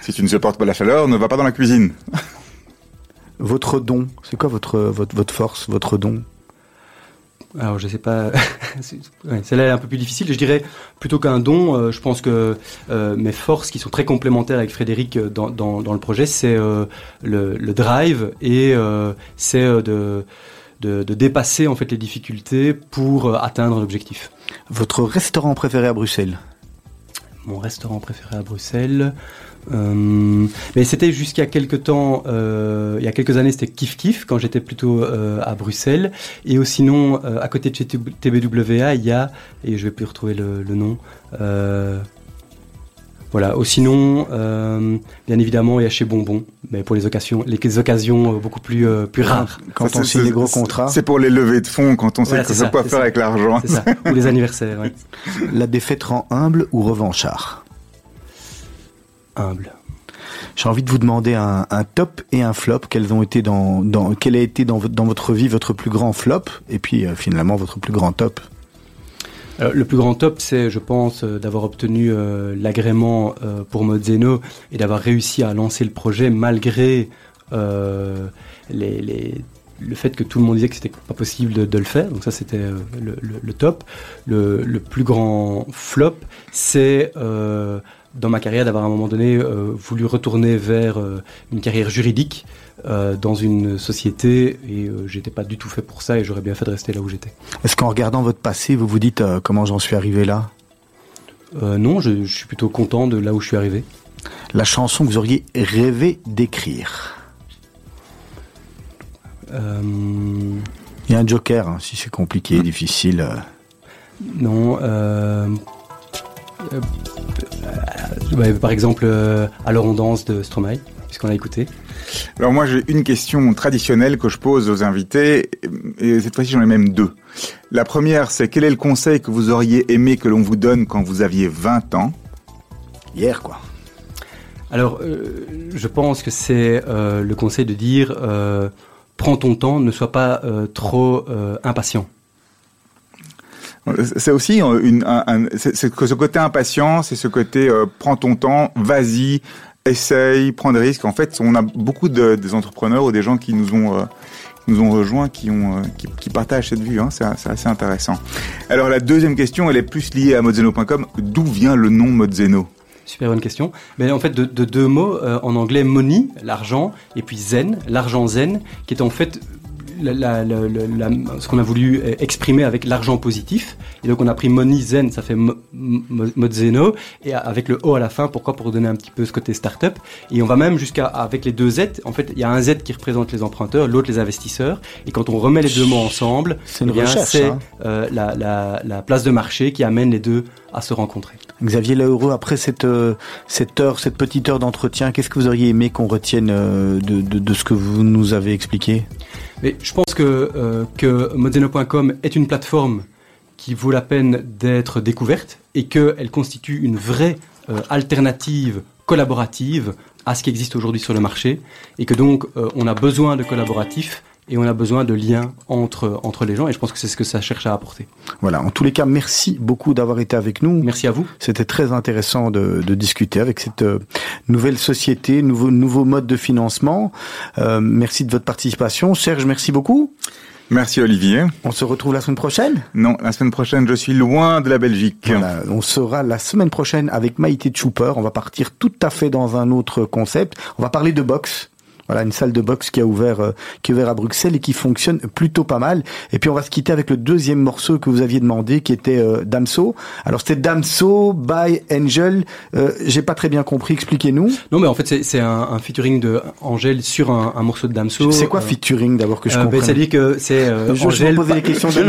Si 0.00 0.12
tu 0.12 0.22
ne 0.22 0.28
supportes 0.28 0.58
pas 0.58 0.64
la 0.64 0.72
chaleur, 0.72 1.06
ne 1.06 1.16
va 1.18 1.28
pas 1.28 1.36
dans 1.36 1.44
la 1.44 1.52
cuisine. 1.52 1.92
Votre 3.38 3.80
don, 3.80 4.06
c'est 4.28 4.36
quoi 4.36 4.48
votre, 4.48 4.78
votre 4.78 5.14
votre 5.16 5.34
force, 5.34 5.68
votre 5.68 5.96
don? 5.98 6.22
Alors, 7.58 7.78
je 7.78 7.88
sais 7.88 7.98
pas. 7.98 8.26
ouais, 9.24 9.40
Celle-là 9.42 9.66
est 9.66 9.70
un 9.70 9.78
peu 9.78 9.88
plus 9.88 9.98
difficile. 9.98 10.28
Je 10.32 10.38
dirais 10.38 10.62
plutôt 11.00 11.18
qu'un 11.18 11.40
don. 11.40 11.74
euh, 11.74 11.90
je 11.90 12.00
pense 12.00 12.20
que 12.20 12.56
euh, 12.90 13.16
mes 13.16 13.32
forces, 13.32 13.70
qui 13.70 13.78
sont 13.78 13.90
très 13.90 14.04
complémentaires 14.04 14.58
avec 14.58 14.70
Frédéric 14.70 15.16
euh, 15.16 15.28
dans, 15.28 15.50
dans, 15.50 15.82
dans 15.82 15.92
le 15.92 15.98
projet, 15.98 16.26
c'est 16.26 16.56
le, 16.56 16.88
le 17.56 17.74
drive 17.74 18.32
et 18.40 18.74
c'est 19.36 19.64
de, 19.64 20.24
de, 20.80 21.02
de 21.02 21.14
dépasser 21.14 21.66
en 21.66 21.74
fait 21.74 21.90
les 21.90 21.96
difficultés 21.98 22.72
pour 22.74 23.34
atteindre 23.42 23.80
l'objectif. 23.80 24.30
Votre 24.68 25.02
restaurant 25.02 25.54
préféré 25.54 25.88
à 25.88 25.92
Bruxelles? 25.92 26.38
Mon 27.46 27.58
restaurant 27.58 28.00
préféré 28.00 28.36
à 28.36 28.42
Bruxelles. 28.42 29.14
Euh, 29.72 30.46
mais 30.76 30.84
c'était 30.84 31.12
jusqu'à 31.12 31.46
quelques 31.46 31.84
temps, 31.84 32.22
euh, 32.26 32.96
il 32.98 33.04
y 33.04 33.08
a 33.08 33.12
quelques 33.12 33.36
années, 33.36 33.52
c'était 33.52 33.68
Kif 33.68 33.96
Kif 33.96 34.24
quand 34.24 34.38
j'étais 34.38 34.60
plutôt 34.60 35.02
euh, 35.04 35.40
à 35.44 35.54
Bruxelles. 35.54 36.12
Et 36.44 36.58
au 36.58 36.64
sinon, 36.64 37.20
euh, 37.24 37.38
à 37.40 37.48
côté 37.48 37.70
de 37.70 37.76
chez 37.76 37.84
TBWA, 37.86 38.94
il 38.94 39.04
y 39.04 39.10
a, 39.12 39.30
et 39.64 39.76
je 39.78 39.84
vais 39.84 39.90
plus 39.90 40.04
retrouver 40.06 40.34
le, 40.34 40.62
le 40.62 40.74
nom. 40.74 40.98
euh, 41.40 42.00
voilà. 43.32 43.56
Au 43.56 43.62
sinon, 43.62 44.26
euh, 44.32 44.96
bien 45.28 45.38
évidemment, 45.38 45.78
il 45.78 45.84
y 45.84 45.86
a 45.86 45.90
chez 45.90 46.04
Bonbon, 46.04 46.42
mais 46.72 46.82
pour 46.82 46.96
les 46.96 47.06
occasions, 47.06 47.44
les 47.46 47.78
occasions 47.78 48.32
beaucoup 48.38 48.58
plus 48.58 48.88
euh, 48.88 49.06
plus 49.06 49.22
rares. 49.22 49.60
Quand 49.74 49.86
Ça, 49.88 50.00
on 50.00 50.02
c'est- 50.02 50.18
signe 50.18 50.24
des 50.24 50.30
gros 50.32 50.48
contrats, 50.48 50.88
C'est 50.88 51.02
pour 51.02 51.20
les 51.20 51.30
levées 51.30 51.60
de 51.60 51.68
fonds 51.68 51.94
quand 51.94 52.18
on 52.18 52.24
Voilà, 52.24 52.42
sait 52.42 52.48
que 52.48 52.54
c'est 52.54 52.64
ça 52.64 52.70
c'est 52.74 52.82
faire 52.82 52.90
ça. 52.90 53.02
avec 53.02 53.16
l'argent. 53.16 53.60
C'est 53.60 53.68
ça. 53.68 53.84
Ou 54.10 54.14
les 54.14 54.26
anniversaires. 54.26 54.80
ouais. 54.80 54.92
la 55.52 55.68
défaite 55.68 56.02
rend 56.02 56.26
humble 56.30 56.66
ou 56.72 56.82
revanchard? 56.82 57.64
J'ai 60.56 60.68
envie 60.68 60.82
de 60.82 60.90
vous 60.90 60.98
demander 60.98 61.34
un, 61.34 61.66
top 61.94 62.22
et 62.32 62.42
un 62.42 62.52
flop. 62.52 62.80
Quels 62.90 63.06
quel 64.20 64.36
a 64.36 64.40
été 64.40 64.64
dans, 64.64 64.78
votre 64.78 65.32
vie 65.32 65.48
votre 65.48 65.72
plus 65.72 65.90
grand 65.90 66.12
flop 66.12 66.44
et 66.68 66.78
puis 66.78 67.06
euh, 67.06 67.14
finalement 67.14 67.56
votre 67.56 67.78
plus 67.78 67.92
grand 67.92 68.12
top? 68.12 68.40
Alors, 69.60 69.74
le 69.74 69.84
plus 69.84 69.98
grand 69.98 70.14
top, 70.14 70.36
c'est, 70.38 70.70
je 70.70 70.78
pense, 70.78 71.22
euh, 71.22 71.38
d'avoir 71.38 71.64
obtenu 71.64 72.10
euh, 72.10 72.56
l'agrément 72.58 73.34
euh, 73.42 73.62
pour 73.68 73.84
Modzeno 73.84 74.40
et 74.72 74.78
d'avoir 74.78 75.00
réussi 75.00 75.42
à 75.42 75.52
lancer 75.52 75.84
le 75.84 75.90
projet 75.90 76.30
malgré 76.30 77.10
euh, 77.52 78.28
le 78.70 79.94
fait 79.94 80.16
que 80.16 80.24
tout 80.24 80.38
le 80.38 80.46
monde 80.46 80.54
disait 80.56 80.70
que 80.70 80.76
c'était 80.76 80.92
pas 81.06 81.12
possible 81.12 81.52
de, 81.68 81.78
le 81.78 81.84
faire. 81.84 82.08
Donc 82.08 82.24
ça, 82.24 82.30
c'était 82.30 82.56
euh, 82.56 82.78
le, 82.98 83.52
top. 83.52 83.84
Le, 84.26 84.78
plus 84.78 85.04
grand 85.04 85.66
flop, 85.70 86.16
c'est 86.52 87.12
dans 88.14 88.28
ma 88.28 88.40
carrière 88.40 88.64
d'avoir 88.64 88.84
à 88.84 88.86
un 88.86 88.90
moment 88.90 89.08
donné 89.08 89.38
voulu 89.38 90.04
retourner 90.04 90.56
vers 90.56 90.98
une 91.52 91.60
carrière 91.60 91.90
juridique 91.90 92.44
euh, 92.86 93.14
dans 93.14 93.34
une 93.34 93.78
société 93.78 94.58
et 94.66 94.86
euh, 94.86 95.06
j'étais 95.06 95.30
pas 95.30 95.44
du 95.44 95.58
tout 95.58 95.68
fait 95.68 95.82
pour 95.82 96.00
ça 96.00 96.18
et 96.18 96.24
j'aurais 96.24 96.40
bien 96.40 96.54
fait 96.54 96.64
de 96.64 96.70
rester 96.70 96.94
là 96.94 97.02
où 97.02 97.10
j'étais. 97.10 97.30
Est-ce 97.62 97.76
qu'en 97.76 97.88
regardant 97.88 98.22
votre 98.22 98.38
passé, 98.38 98.74
vous 98.74 98.86
vous 98.86 98.98
dites 98.98 99.20
euh, 99.20 99.38
comment 99.38 99.66
j'en 99.66 99.78
suis 99.78 99.96
arrivé 99.96 100.24
là? 100.24 100.50
Euh, 101.62 101.76
Non, 101.76 102.00
je, 102.00 102.24
je, 102.24 102.34
suis 102.34 102.46
plutôt 102.46 102.70
content 102.70 103.06
de 103.06 103.18
là 103.18 103.34
où 103.34 103.40
je 103.40 103.48
suis 103.48 103.56
arrivé. 103.58 103.84
La 104.54 104.64
chanson 104.64 105.04
que 105.04 105.10
vous 105.10 105.18
auriez 105.18 105.44
rêvé 105.54 106.20
d'écrire? 106.26 107.16
Euh, 109.52 109.82
Il 111.08 111.12
y 111.12 111.16
a 111.16 111.18
un 111.18 111.26
joker, 111.26 111.68
hein, 111.68 111.76
si 111.80 111.96
c'est 111.96 112.10
compliqué, 112.10 112.60
mmh. 112.60 112.62
difficile. 112.62 113.28
Non. 114.36 114.78
Ouais, 118.36 118.52
par 118.52 118.70
exemple, 118.70 119.06
Alors 119.66 119.84
on 119.86 119.94
danse 119.94 120.24
de 120.24 120.42
Stromae, 120.42 120.78
puisqu'on 121.06 121.28
a 121.28 121.34
écouté. 121.34 121.66
Alors 122.38 122.52
moi 122.52 122.66
j'ai 122.66 122.82
une 122.88 123.04
question 123.04 123.52
traditionnelle 123.54 124.18
que 124.18 124.28
je 124.28 124.38
pose 124.38 124.70
aux 124.70 124.82
invités 124.82 125.50
et 125.98 126.20
cette 126.20 126.34
fois-ci 126.34 126.52
j'en 126.52 126.62
ai 126.62 126.66
même 126.66 126.90
deux. 126.90 127.14
La 127.70 127.84
première 127.84 128.30
c'est 128.30 128.48
quel 128.48 128.64
est 128.64 128.70
le 128.70 128.76
conseil 128.76 129.20
que 129.20 129.30
vous 129.30 129.50
auriez 129.50 129.92
aimé 129.92 130.16
que 130.16 130.28
l'on 130.28 130.42
vous 130.42 130.56
donne 130.56 130.86
quand 130.86 131.02
vous 131.02 131.22
aviez 131.22 131.48
20 131.48 131.94
ans? 131.94 132.12
Hier 133.14 133.42
quoi. 133.42 133.60
Alors 134.70 135.00
euh, 135.02 135.46
je 135.74 135.88
pense 135.88 136.22
que 136.22 136.30
c'est 136.30 136.82
euh, 136.86 137.22
le 137.22 137.34
conseil 137.34 137.64
de 137.64 137.74
dire 137.74 138.14
euh, 138.20 138.68
prends 139.16 139.36
ton 139.36 139.54
temps, 139.54 139.80
ne 139.80 139.90
sois 139.90 140.12
pas 140.12 140.40
euh, 140.44 140.66
trop 140.66 141.26
euh, 141.28 141.58
impatient. 141.64 142.06
C'est 144.16 144.30
aussi 144.30 144.60
une, 144.60 145.04
un, 145.06 145.46
ce 145.56 146.14
côté 146.14 146.38
impatient, 146.38 147.02
c'est 147.02 147.16
ce 147.16 147.28
côté 147.28 147.68
euh, 147.68 147.86
prends 147.98 148.16
ton 148.16 148.36
temps, 148.36 148.72
vas-y, 148.76 149.40
essaye, 149.86 150.52
prend 150.52 150.72
des 150.72 150.80
risques. 150.80 151.04
En 151.04 151.12
fait, 151.12 151.38
on 151.40 151.54
a 151.54 151.62
beaucoup 151.62 152.08
de, 152.08 152.34
des 152.34 152.54
entrepreneurs 152.54 153.04
ou 153.04 153.12
des 153.12 153.22
gens 153.22 153.38
qui 153.38 153.54
nous 153.54 153.74
ont, 153.74 153.98
euh, 153.98 154.02
nous 154.68 154.80
ont 154.80 154.90
rejoints, 154.90 155.28
qui, 155.28 155.50
ont, 155.50 155.78
euh, 155.78 155.82
qui, 156.18 156.30
partagent 156.30 156.70
cette 156.70 156.80
vue. 156.80 157.00
Hein. 157.00 157.08
C'est 157.10 157.24
assez 157.24 157.66
intéressant. 157.66 158.14
Alors 158.68 158.88
la 158.88 159.00
deuxième 159.00 159.34
question, 159.34 159.70
elle 159.70 159.76
est 159.76 159.82
plus 159.82 160.14
liée 160.14 160.34
à 160.34 160.42
modzeno.com. 160.42 161.06
D'où 161.18 161.44
vient 161.44 161.74
le 161.74 161.88
nom 161.88 162.06
Modzeno? 162.06 162.68
Super 163.06 163.30
bonne 163.30 163.40
question. 163.40 163.72
Mais 163.98 164.12
en 164.12 164.20
fait, 164.20 164.30
de, 164.30 164.44
de 164.44 164.64
deux 164.64 164.86
mots, 164.86 165.16
euh, 165.16 165.40
en 165.42 165.56
anglais, 165.56 165.82
money, 165.82 166.28
l'argent, 166.44 166.92
et 167.16 167.22
puis 167.22 167.36
zen, 167.36 167.78
l'argent 167.88 168.26
zen, 168.28 168.60
qui 168.86 168.94
est 168.94 169.02
en 169.02 169.10
fait 169.10 169.40
la, 170.02 170.12
la, 170.12 170.44
la, 170.44 171.10
ce 171.38 171.48
qu'on 171.48 171.58
a 171.58 171.62
voulu 171.62 172.02
exprimer 172.18 172.64
avec 172.64 172.84
l'argent 172.84 173.16
positif. 173.16 173.76
Et 174.04 174.08
donc 174.08 174.20
on 174.20 174.26
a 174.26 174.34
pris 174.34 174.48
money 174.48 174.80
zen, 174.80 175.10
ça 175.10 175.22
fait 175.22 175.36
modzeno, 175.72 176.94
et 177.24 177.34
avec 177.34 177.68
le 177.68 177.78
O 177.82 177.94
à 177.94 178.00
la 178.00 178.08
fin, 178.08 178.28
pourquoi? 178.28 178.56
Pour 178.56 178.70
donner 178.70 178.88
un 178.88 178.96
petit 178.96 179.10
peu 179.10 179.24
ce 179.24 179.32
côté 179.32 179.54
start-up. 179.54 179.98
Et 180.30 180.42
on 180.42 180.46
va 180.46 180.56
même 180.56 180.78
jusqu'à, 180.78 181.06
avec 181.06 181.44
les 181.44 181.52
deux 181.52 181.70
Z, 181.70 182.00
en 182.04 182.12
fait, 182.12 182.30
il 182.32 182.38
y 182.38 182.44
a 182.44 182.50
un 182.50 182.60
Z 182.60 182.78
qui 182.82 182.92
représente 182.92 183.32
les 183.32 183.42
emprunteurs, 183.42 183.88
l'autre 183.88 184.10
les 184.10 184.18
investisseurs. 184.18 184.80
Et 185.06 185.12
quand 185.12 185.28
on 185.28 185.38
remet 185.38 185.62
les 185.62 185.70
deux 185.70 185.86
mots 185.86 185.98
ensemble, 185.98 186.58
c'est 186.64 186.84
eh 186.86 187.42
hein. 187.44 187.58
euh, 187.84 188.08
la 188.10 189.02
place 189.02 189.24
de 189.24 189.30
marché 189.30 189.72
qui 189.72 189.84
amène 189.84 190.10
les 190.10 190.18
deux 190.18 190.44
à 190.72 190.80
se 190.80 190.94
rencontrer. 190.94 191.36
Xavier 191.62 191.94
Laheureux, 191.94 192.32
après 192.32 192.56
cette, 192.56 192.84
euh, 192.84 193.14
cette 193.46 193.80
heure, 193.80 193.98
cette 193.98 194.16
petite 194.16 194.48
heure 194.48 194.58
d'entretien, 194.58 195.12
qu'est-ce 195.12 195.28
que 195.28 195.38
vous 195.38 195.46
auriez 195.46 195.68
aimé 195.68 195.90
qu'on 195.90 196.06
retienne 196.06 196.48
euh, 196.50 197.00
de, 197.00 197.20
de, 197.20 197.38
de, 197.38 197.54
ce 197.54 197.64
que 197.64 197.74
vous 197.74 198.02
nous 198.02 198.32
avez 198.34 198.52
expliqué? 198.52 199.04
Mais 199.62 199.76
je 199.82 199.92
pense 199.92 200.14
que, 200.14 200.50
euh, 200.54 200.84
que 200.96 201.34
Modzeno.com 201.34 202.14
est 202.22 202.36
une 202.36 202.46
plateforme 202.46 203.04
qui 203.56 203.74
vaut 203.74 203.90
la 203.90 204.00
peine 204.00 204.42
d'être 204.58 205.00
découverte 205.00 205.58
et 205.74 205.84
qu'elle 205.84 206.30
constitue 206.30 206.80
une 206.82 206.96
vraie 206.96 207.36
euh, 207.68 207.80
alternative 207.90 208.82
collaborative 209.04 209.94
à 210.24 210.34
ce 210.34 210.42
qui 210.42 210.50
existe 210.50 210.76
aujourd'hui 210.76 211.00
sur 211.00 211.12
le 211.12 211.20
marché 211.20 211.60
et 211.98 212.06
que 212.06 212.14
donc 212.14 212.46
euh, 212.56 212.68
on 212.74 212.86
a 212.86 212.94
besoin 212.94 213.36
de 213.36 213.42
collaboratifs 213.42 214.22
et 214.50 214.58
on 214.58 214.62
a 214.62 214.74
besoin 214.74 215.04
de 215.04 215.14
liens 215.14 215.52
entre, 215.68 216.20
entre 216.24 216.44
les 216.44 216.56
gens 216.56 216.68
et 216.68 216.72
je 216.72 216.78
pense 216.78 216.92
que 216.92 216.98
c'est 216.98 217.08
ce 217.08 217.16
que 217.16 217.24
ça 217.24 217.40
cherche 217.40 217.66
à 217.66 217.72
apporter. 217.72 218.06
Voilà, 218.40 218.60
en 218.60 218.70
tous 218.70 218.84
les 218.84 218.92
cas, 218.92 219.06
merci 219.06 219.56
beaucoup 219.60 219.94
d'avoir 219.94 220.18
été 220.18 220.36
avec 220.36 220.62
nous. 220.62 220.82
Merci 220.82 221.06
à 221.06 221.12
vous. 221.12 221.26
C'était 221.38 221.64
très 221.64 221.92
intéressant 221.92 222.50
de, 222.50 222.82
de, 222.84 222.94
discuter 222.94 223.40
avec 223.40 223.60
cette 223.60 223.82
euh, 223.82 224.00
nouvelle 224.48 224.76
société, 224.76 225.42
nouveau, 225.42 225.70
nouveau 225.70 226.04
mode 226.04 226.26
de 226.26 226.36
financement. 226.36 227.12
Euh, 227.58 227.80
merci 227.80 228.24
de 228.24 228.32
votre 228.32 228.44
participation. 228.44 229.14
Serge, 229.14 229.46
merci 229.46 229.72
beaucoup. 229.72 230.12
Merci 230.70 231.00
Olivier. 231.00 231.44
On 231.64 231.72
se 231.72 231.84
retrouve 231.84 232.14
la 232.14 232.20
semaine 232.20 232.36
prochaine? 232.36 232.82
Non, 232.94 233.16
la 233.20 233.32
semaine 233.32 233.50
prochaine, 233.50 233.88
je 233.88 233.94
suis 233.94 234.12
loin 234.12 234.60
de 234.60 234.68
la 234.70 234.78
Belgique. 234.78 235.24
Voilà, 235.26 235.62
on 235.68 235.80
sera 235.80 236.22
la 236.22 236.38
semaine 236.38 236.70
prochaine 236.70 237.10
avec 237.10 237.40
Maïté 237.40 237.72
Chooper. 237.74 238.12
On 238.14 238.22
va 238.22 238.30
partir 238.30 238.70
tout 238.70 238.92
à 239.02 239.10
fait 239.10 239.30
dans 239.30 239.56
un 239.56 239.72
autre 239.72 240.04
concept. 240.04 240.56
On 240.78 240.82
va 240.82 240.88
parler 240.88 241.12
de 241.12 241.22
boxe. 241.22 241.69
Voilà, 242.10 242.24
une 242.24 242.32
salle 242.32 242.50
de 242.50 242.60
boxe 242.60 242.90
qui 242.90 243.00
a 243.00 243.06
ouvert, 243.06 243.38
euh, 243.38 243.52
qui 243.82 243.92
est 243.92 243.94
ouvert 243.94 244.08
à 244.08 244.14
Bruxelles 244.14 244.56
et 244.56 244.58
qui 244.58 244.72
fonctionne 244.72 245.20
plutôt 245.20 245.62
pas 245.62 245.78
mal. 245.78 246.02
Et 246.32 246.40
puis 246.40 246.50
on 246.50 246.54
va 246.54 246.62
se 246.62 246.70
quitter 246.70 246.90
avec 246.90 247.08
le 247.08 247.16
deuxième 247.16 247.60
morceau 247.60 248.00
que 248.00 248.10
vous 248.10 248.20
aviez 248.20 248.40
demandé, 248.40 248.80
qui 248.80 248.92
était 248.92 249.18
euh, 249.18 249.44
Damso. 249.44 249.94
Alors 250.24 250.40
c'était 250.40 250.56
Damso 250.56 251.32
by 251.32 251.82
Angel. 251.92 252.44
Euh, 252.74 252.90
J'ai 253.06 253.22
pas 253.22 253.34
très 253.34 253.48
bien 253.48 253.62
compris. 253.62 253.94
Expliquez-nous. 253.94 254.50
Non, 254.72 254.80
mais 254.80 254.88
en 254.88 254.94
fait 254.94 255.22
c'est 255.22 255.38
un, 255.38 255.68
un, 255.70 255.78
featuring 255.78 256.18
de 256.18 256.42
Angel 256.60 257.00
sur 257.04 257.30
un, 257.30 257.52
un 257.56 257.62
morceau 257.62 257.86
de 257.86 257.92
Damso. 257.92 258.32
C'est 258.32 258.48
quoi 258.48 258.60
featuring 258.60 259.16
d'abord 259.16 259.40
que 259.40 259.48
je 259.48 259.54
comprends 259.54 259.70
ben, 259.70 259.80
C'est-à-dire 259.80 260.08
que 260.08 260.36
c'est 260.38 260.68
euh, 260.68 260.94
je 260.96 261.06
Angel. 261.06 261.36
poser 261.36 261.54
les 261.54 261.62
questions 261.62 261.88
de 261.90 262.04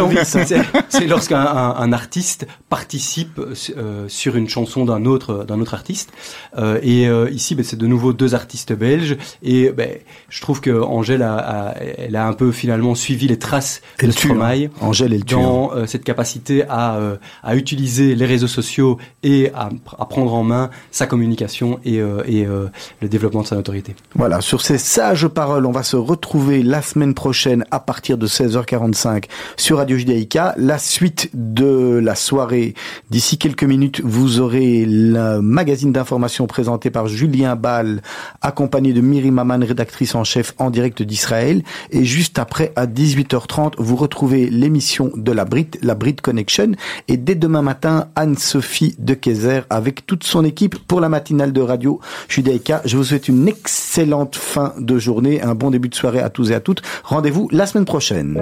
C'est 0.90 1.08
lorsqu'un 1.08 1.42
un, 1.42 1.76
un, 1.78 1.94
artiste 1.94 2.48
participe 2.70 3.40
euh, 3.78 4.06
sur 4.08 4.36
une 4.36 4.50
chanson 4.50 4.86
d'un 4.86 5.06
autre 5.06 5.46
d'un 5.46 5.60
autre 5.60 5.74
artiste. 5.74 6.12
Euh, 6.58 6.80
et 6.82 7.08
euh, 7.08 7.30
ici, 7.30 7.56
ben, 7.56 7.64
c'est 7.64 7.78
de 7.78 7.88
nouveau 7.88 8.14
deux 8.14 8.36
artistes 8.36 8.74
belges. 8.74 9.18
Et 9.44 9.70
ben, 9.72 9.91
je 10.30 10.42
trouve 10.42 10.62
que 10.62 10.82
Angèle 10.82 11.22
a, 11.22 11.36
a, 11.38 11.74
elle 11.98 12.16
a 12.16 12.28
un 12.28 12.34
peu 12.34 12.52
finalement 12.52 12.96
suivi 12.96 13.28
les 13.28 13.40
traces 13.40 13.82
elle 14.00 14.08
de 14.08 14.12
Stromae 14.12 14.66
hein. 14.66 14.70
Angèle 14.82 15.14
elle 15.14 15.24
dans 15.24 15.72
euh, 15.74 15.86
cette 15.86 16.04
capacité 16.04 16.64
à, 16.68 16.96
euh, 16.96 17.18
à 17.44 17.56
utiliser 17.56 18.16
les 18.16 18.26
réseaux 18.26 18.48
sociaux 18.48 18.98
et 19.24 19.52
à, 19.54 19.70
à 20.00 20.06
prendre 20.06 20.34
en 20.34 20.44
main 20.44 20.70
sa 20.92 21.08
communication 21.08 21.80
et, 21.86 22.00
euh, 22.00 22.24
et 22.28 22.46
le 22.46 23.10
développement 23.10 23.42
de 23.42 23.48
sa 23.48 23.56
notoriété. 23.56 23.96
Voilà, 24.16 24.42
sur 24.42 24.62
ces 24.62 24.78
sages 24.78 25.28
paroles, 25.28 25.66
on 25.66 25.72
va 25.72 25.84
se 25.84 25.96
retrouver 25.96 26.64
la 26.64 26.82
semaine 26.82 27.14
prochaine 27.14 27.66
à 27.72 27.80
partir 27.80 28.18
de 28.18 28.28
16h45 28.28 29.26
sur 29.58 29.78
Radio 29.78 29.98
Judaïka. 29.98 30.54
La 30.58 30.78
suite 30.78 31.30
de 31.34 32.00
la 32.02 32.16
soirée, 32.16 32.74
d'ici 33.10 33.38
quelques 33.38 33.64
minutes, 33.64 34.02
vous 34.04 34.40
aurez 34.40 34.86
le 34.86 35.40
magazine 35.42 35.92
d'information 35.92 36.48
présenté 36.48 36.90
par 36.90 37.08
Julien 37.08 37.56
Ball, 37.56 38.02
accompagné 38.42 38.94
de 38.94 39.02
Miri 39.02 39.32
Maman, 39.32 39.60
rédactrice 39.72 40.16
en 40.16 40.24
chef 40.24 40.54
en 40.58 40.70
direct 40.70 41.02
d'Israël. 41.02 41.64
Et 41.92 42.04
juste 42.04 42.40
après, 42.40 42.72
à 42.76 42.86
18h30, 42.86 43.74
vous 43.78 43.96
retrouvez 43.96 44.50
l'émission 44.50 45.12
de 45.16 45.32
la 45.32 45.46
Brit, 45.46 45.72
la 45.82 45.96
Brit 45.96 46.18
Connection. 46.18 46.72
Et 47.08 47.18
dès 47.18 47.36
demain 47.36 47.62
matin, 47.62 48.08
Anne-Sophie 48.16 48.96
de 49.00 49.14
Kayser 49.14 49.62
avec 49.70 50.06
toute 50.06 50.24
son 50.24 50.44
équipe 50.44 50.78
pour 50.88 51.02
la 51.02 51.10
matinale 51.10 51.54
de 51.54 51.62
Radio 51.62 52.00
Judaïka. 52.28 52.82
Je 52.86 52.98
vous 52.98 53.04
souhaite 53.04 53.28
une 53.28 53.48
excellente 53.48 54.36
fin 54.36 54.74
de 54.78 54.98
journée, 54.98 55.42
un 55.42 55.56
bon 55.56 55.72
début 55.72 55.90
de 55.90 55.96
soirée 55.96 56.22
à 56.22 56.30
tous 56.30 56.52
et 56.52 56.56
à 56.56 56.60
toutes. 56.60 56.82
Rendez-vous 57.04 57.48
la 57.52 57.66
semaine 57.66 57.86
prochaine. 57.86 58.40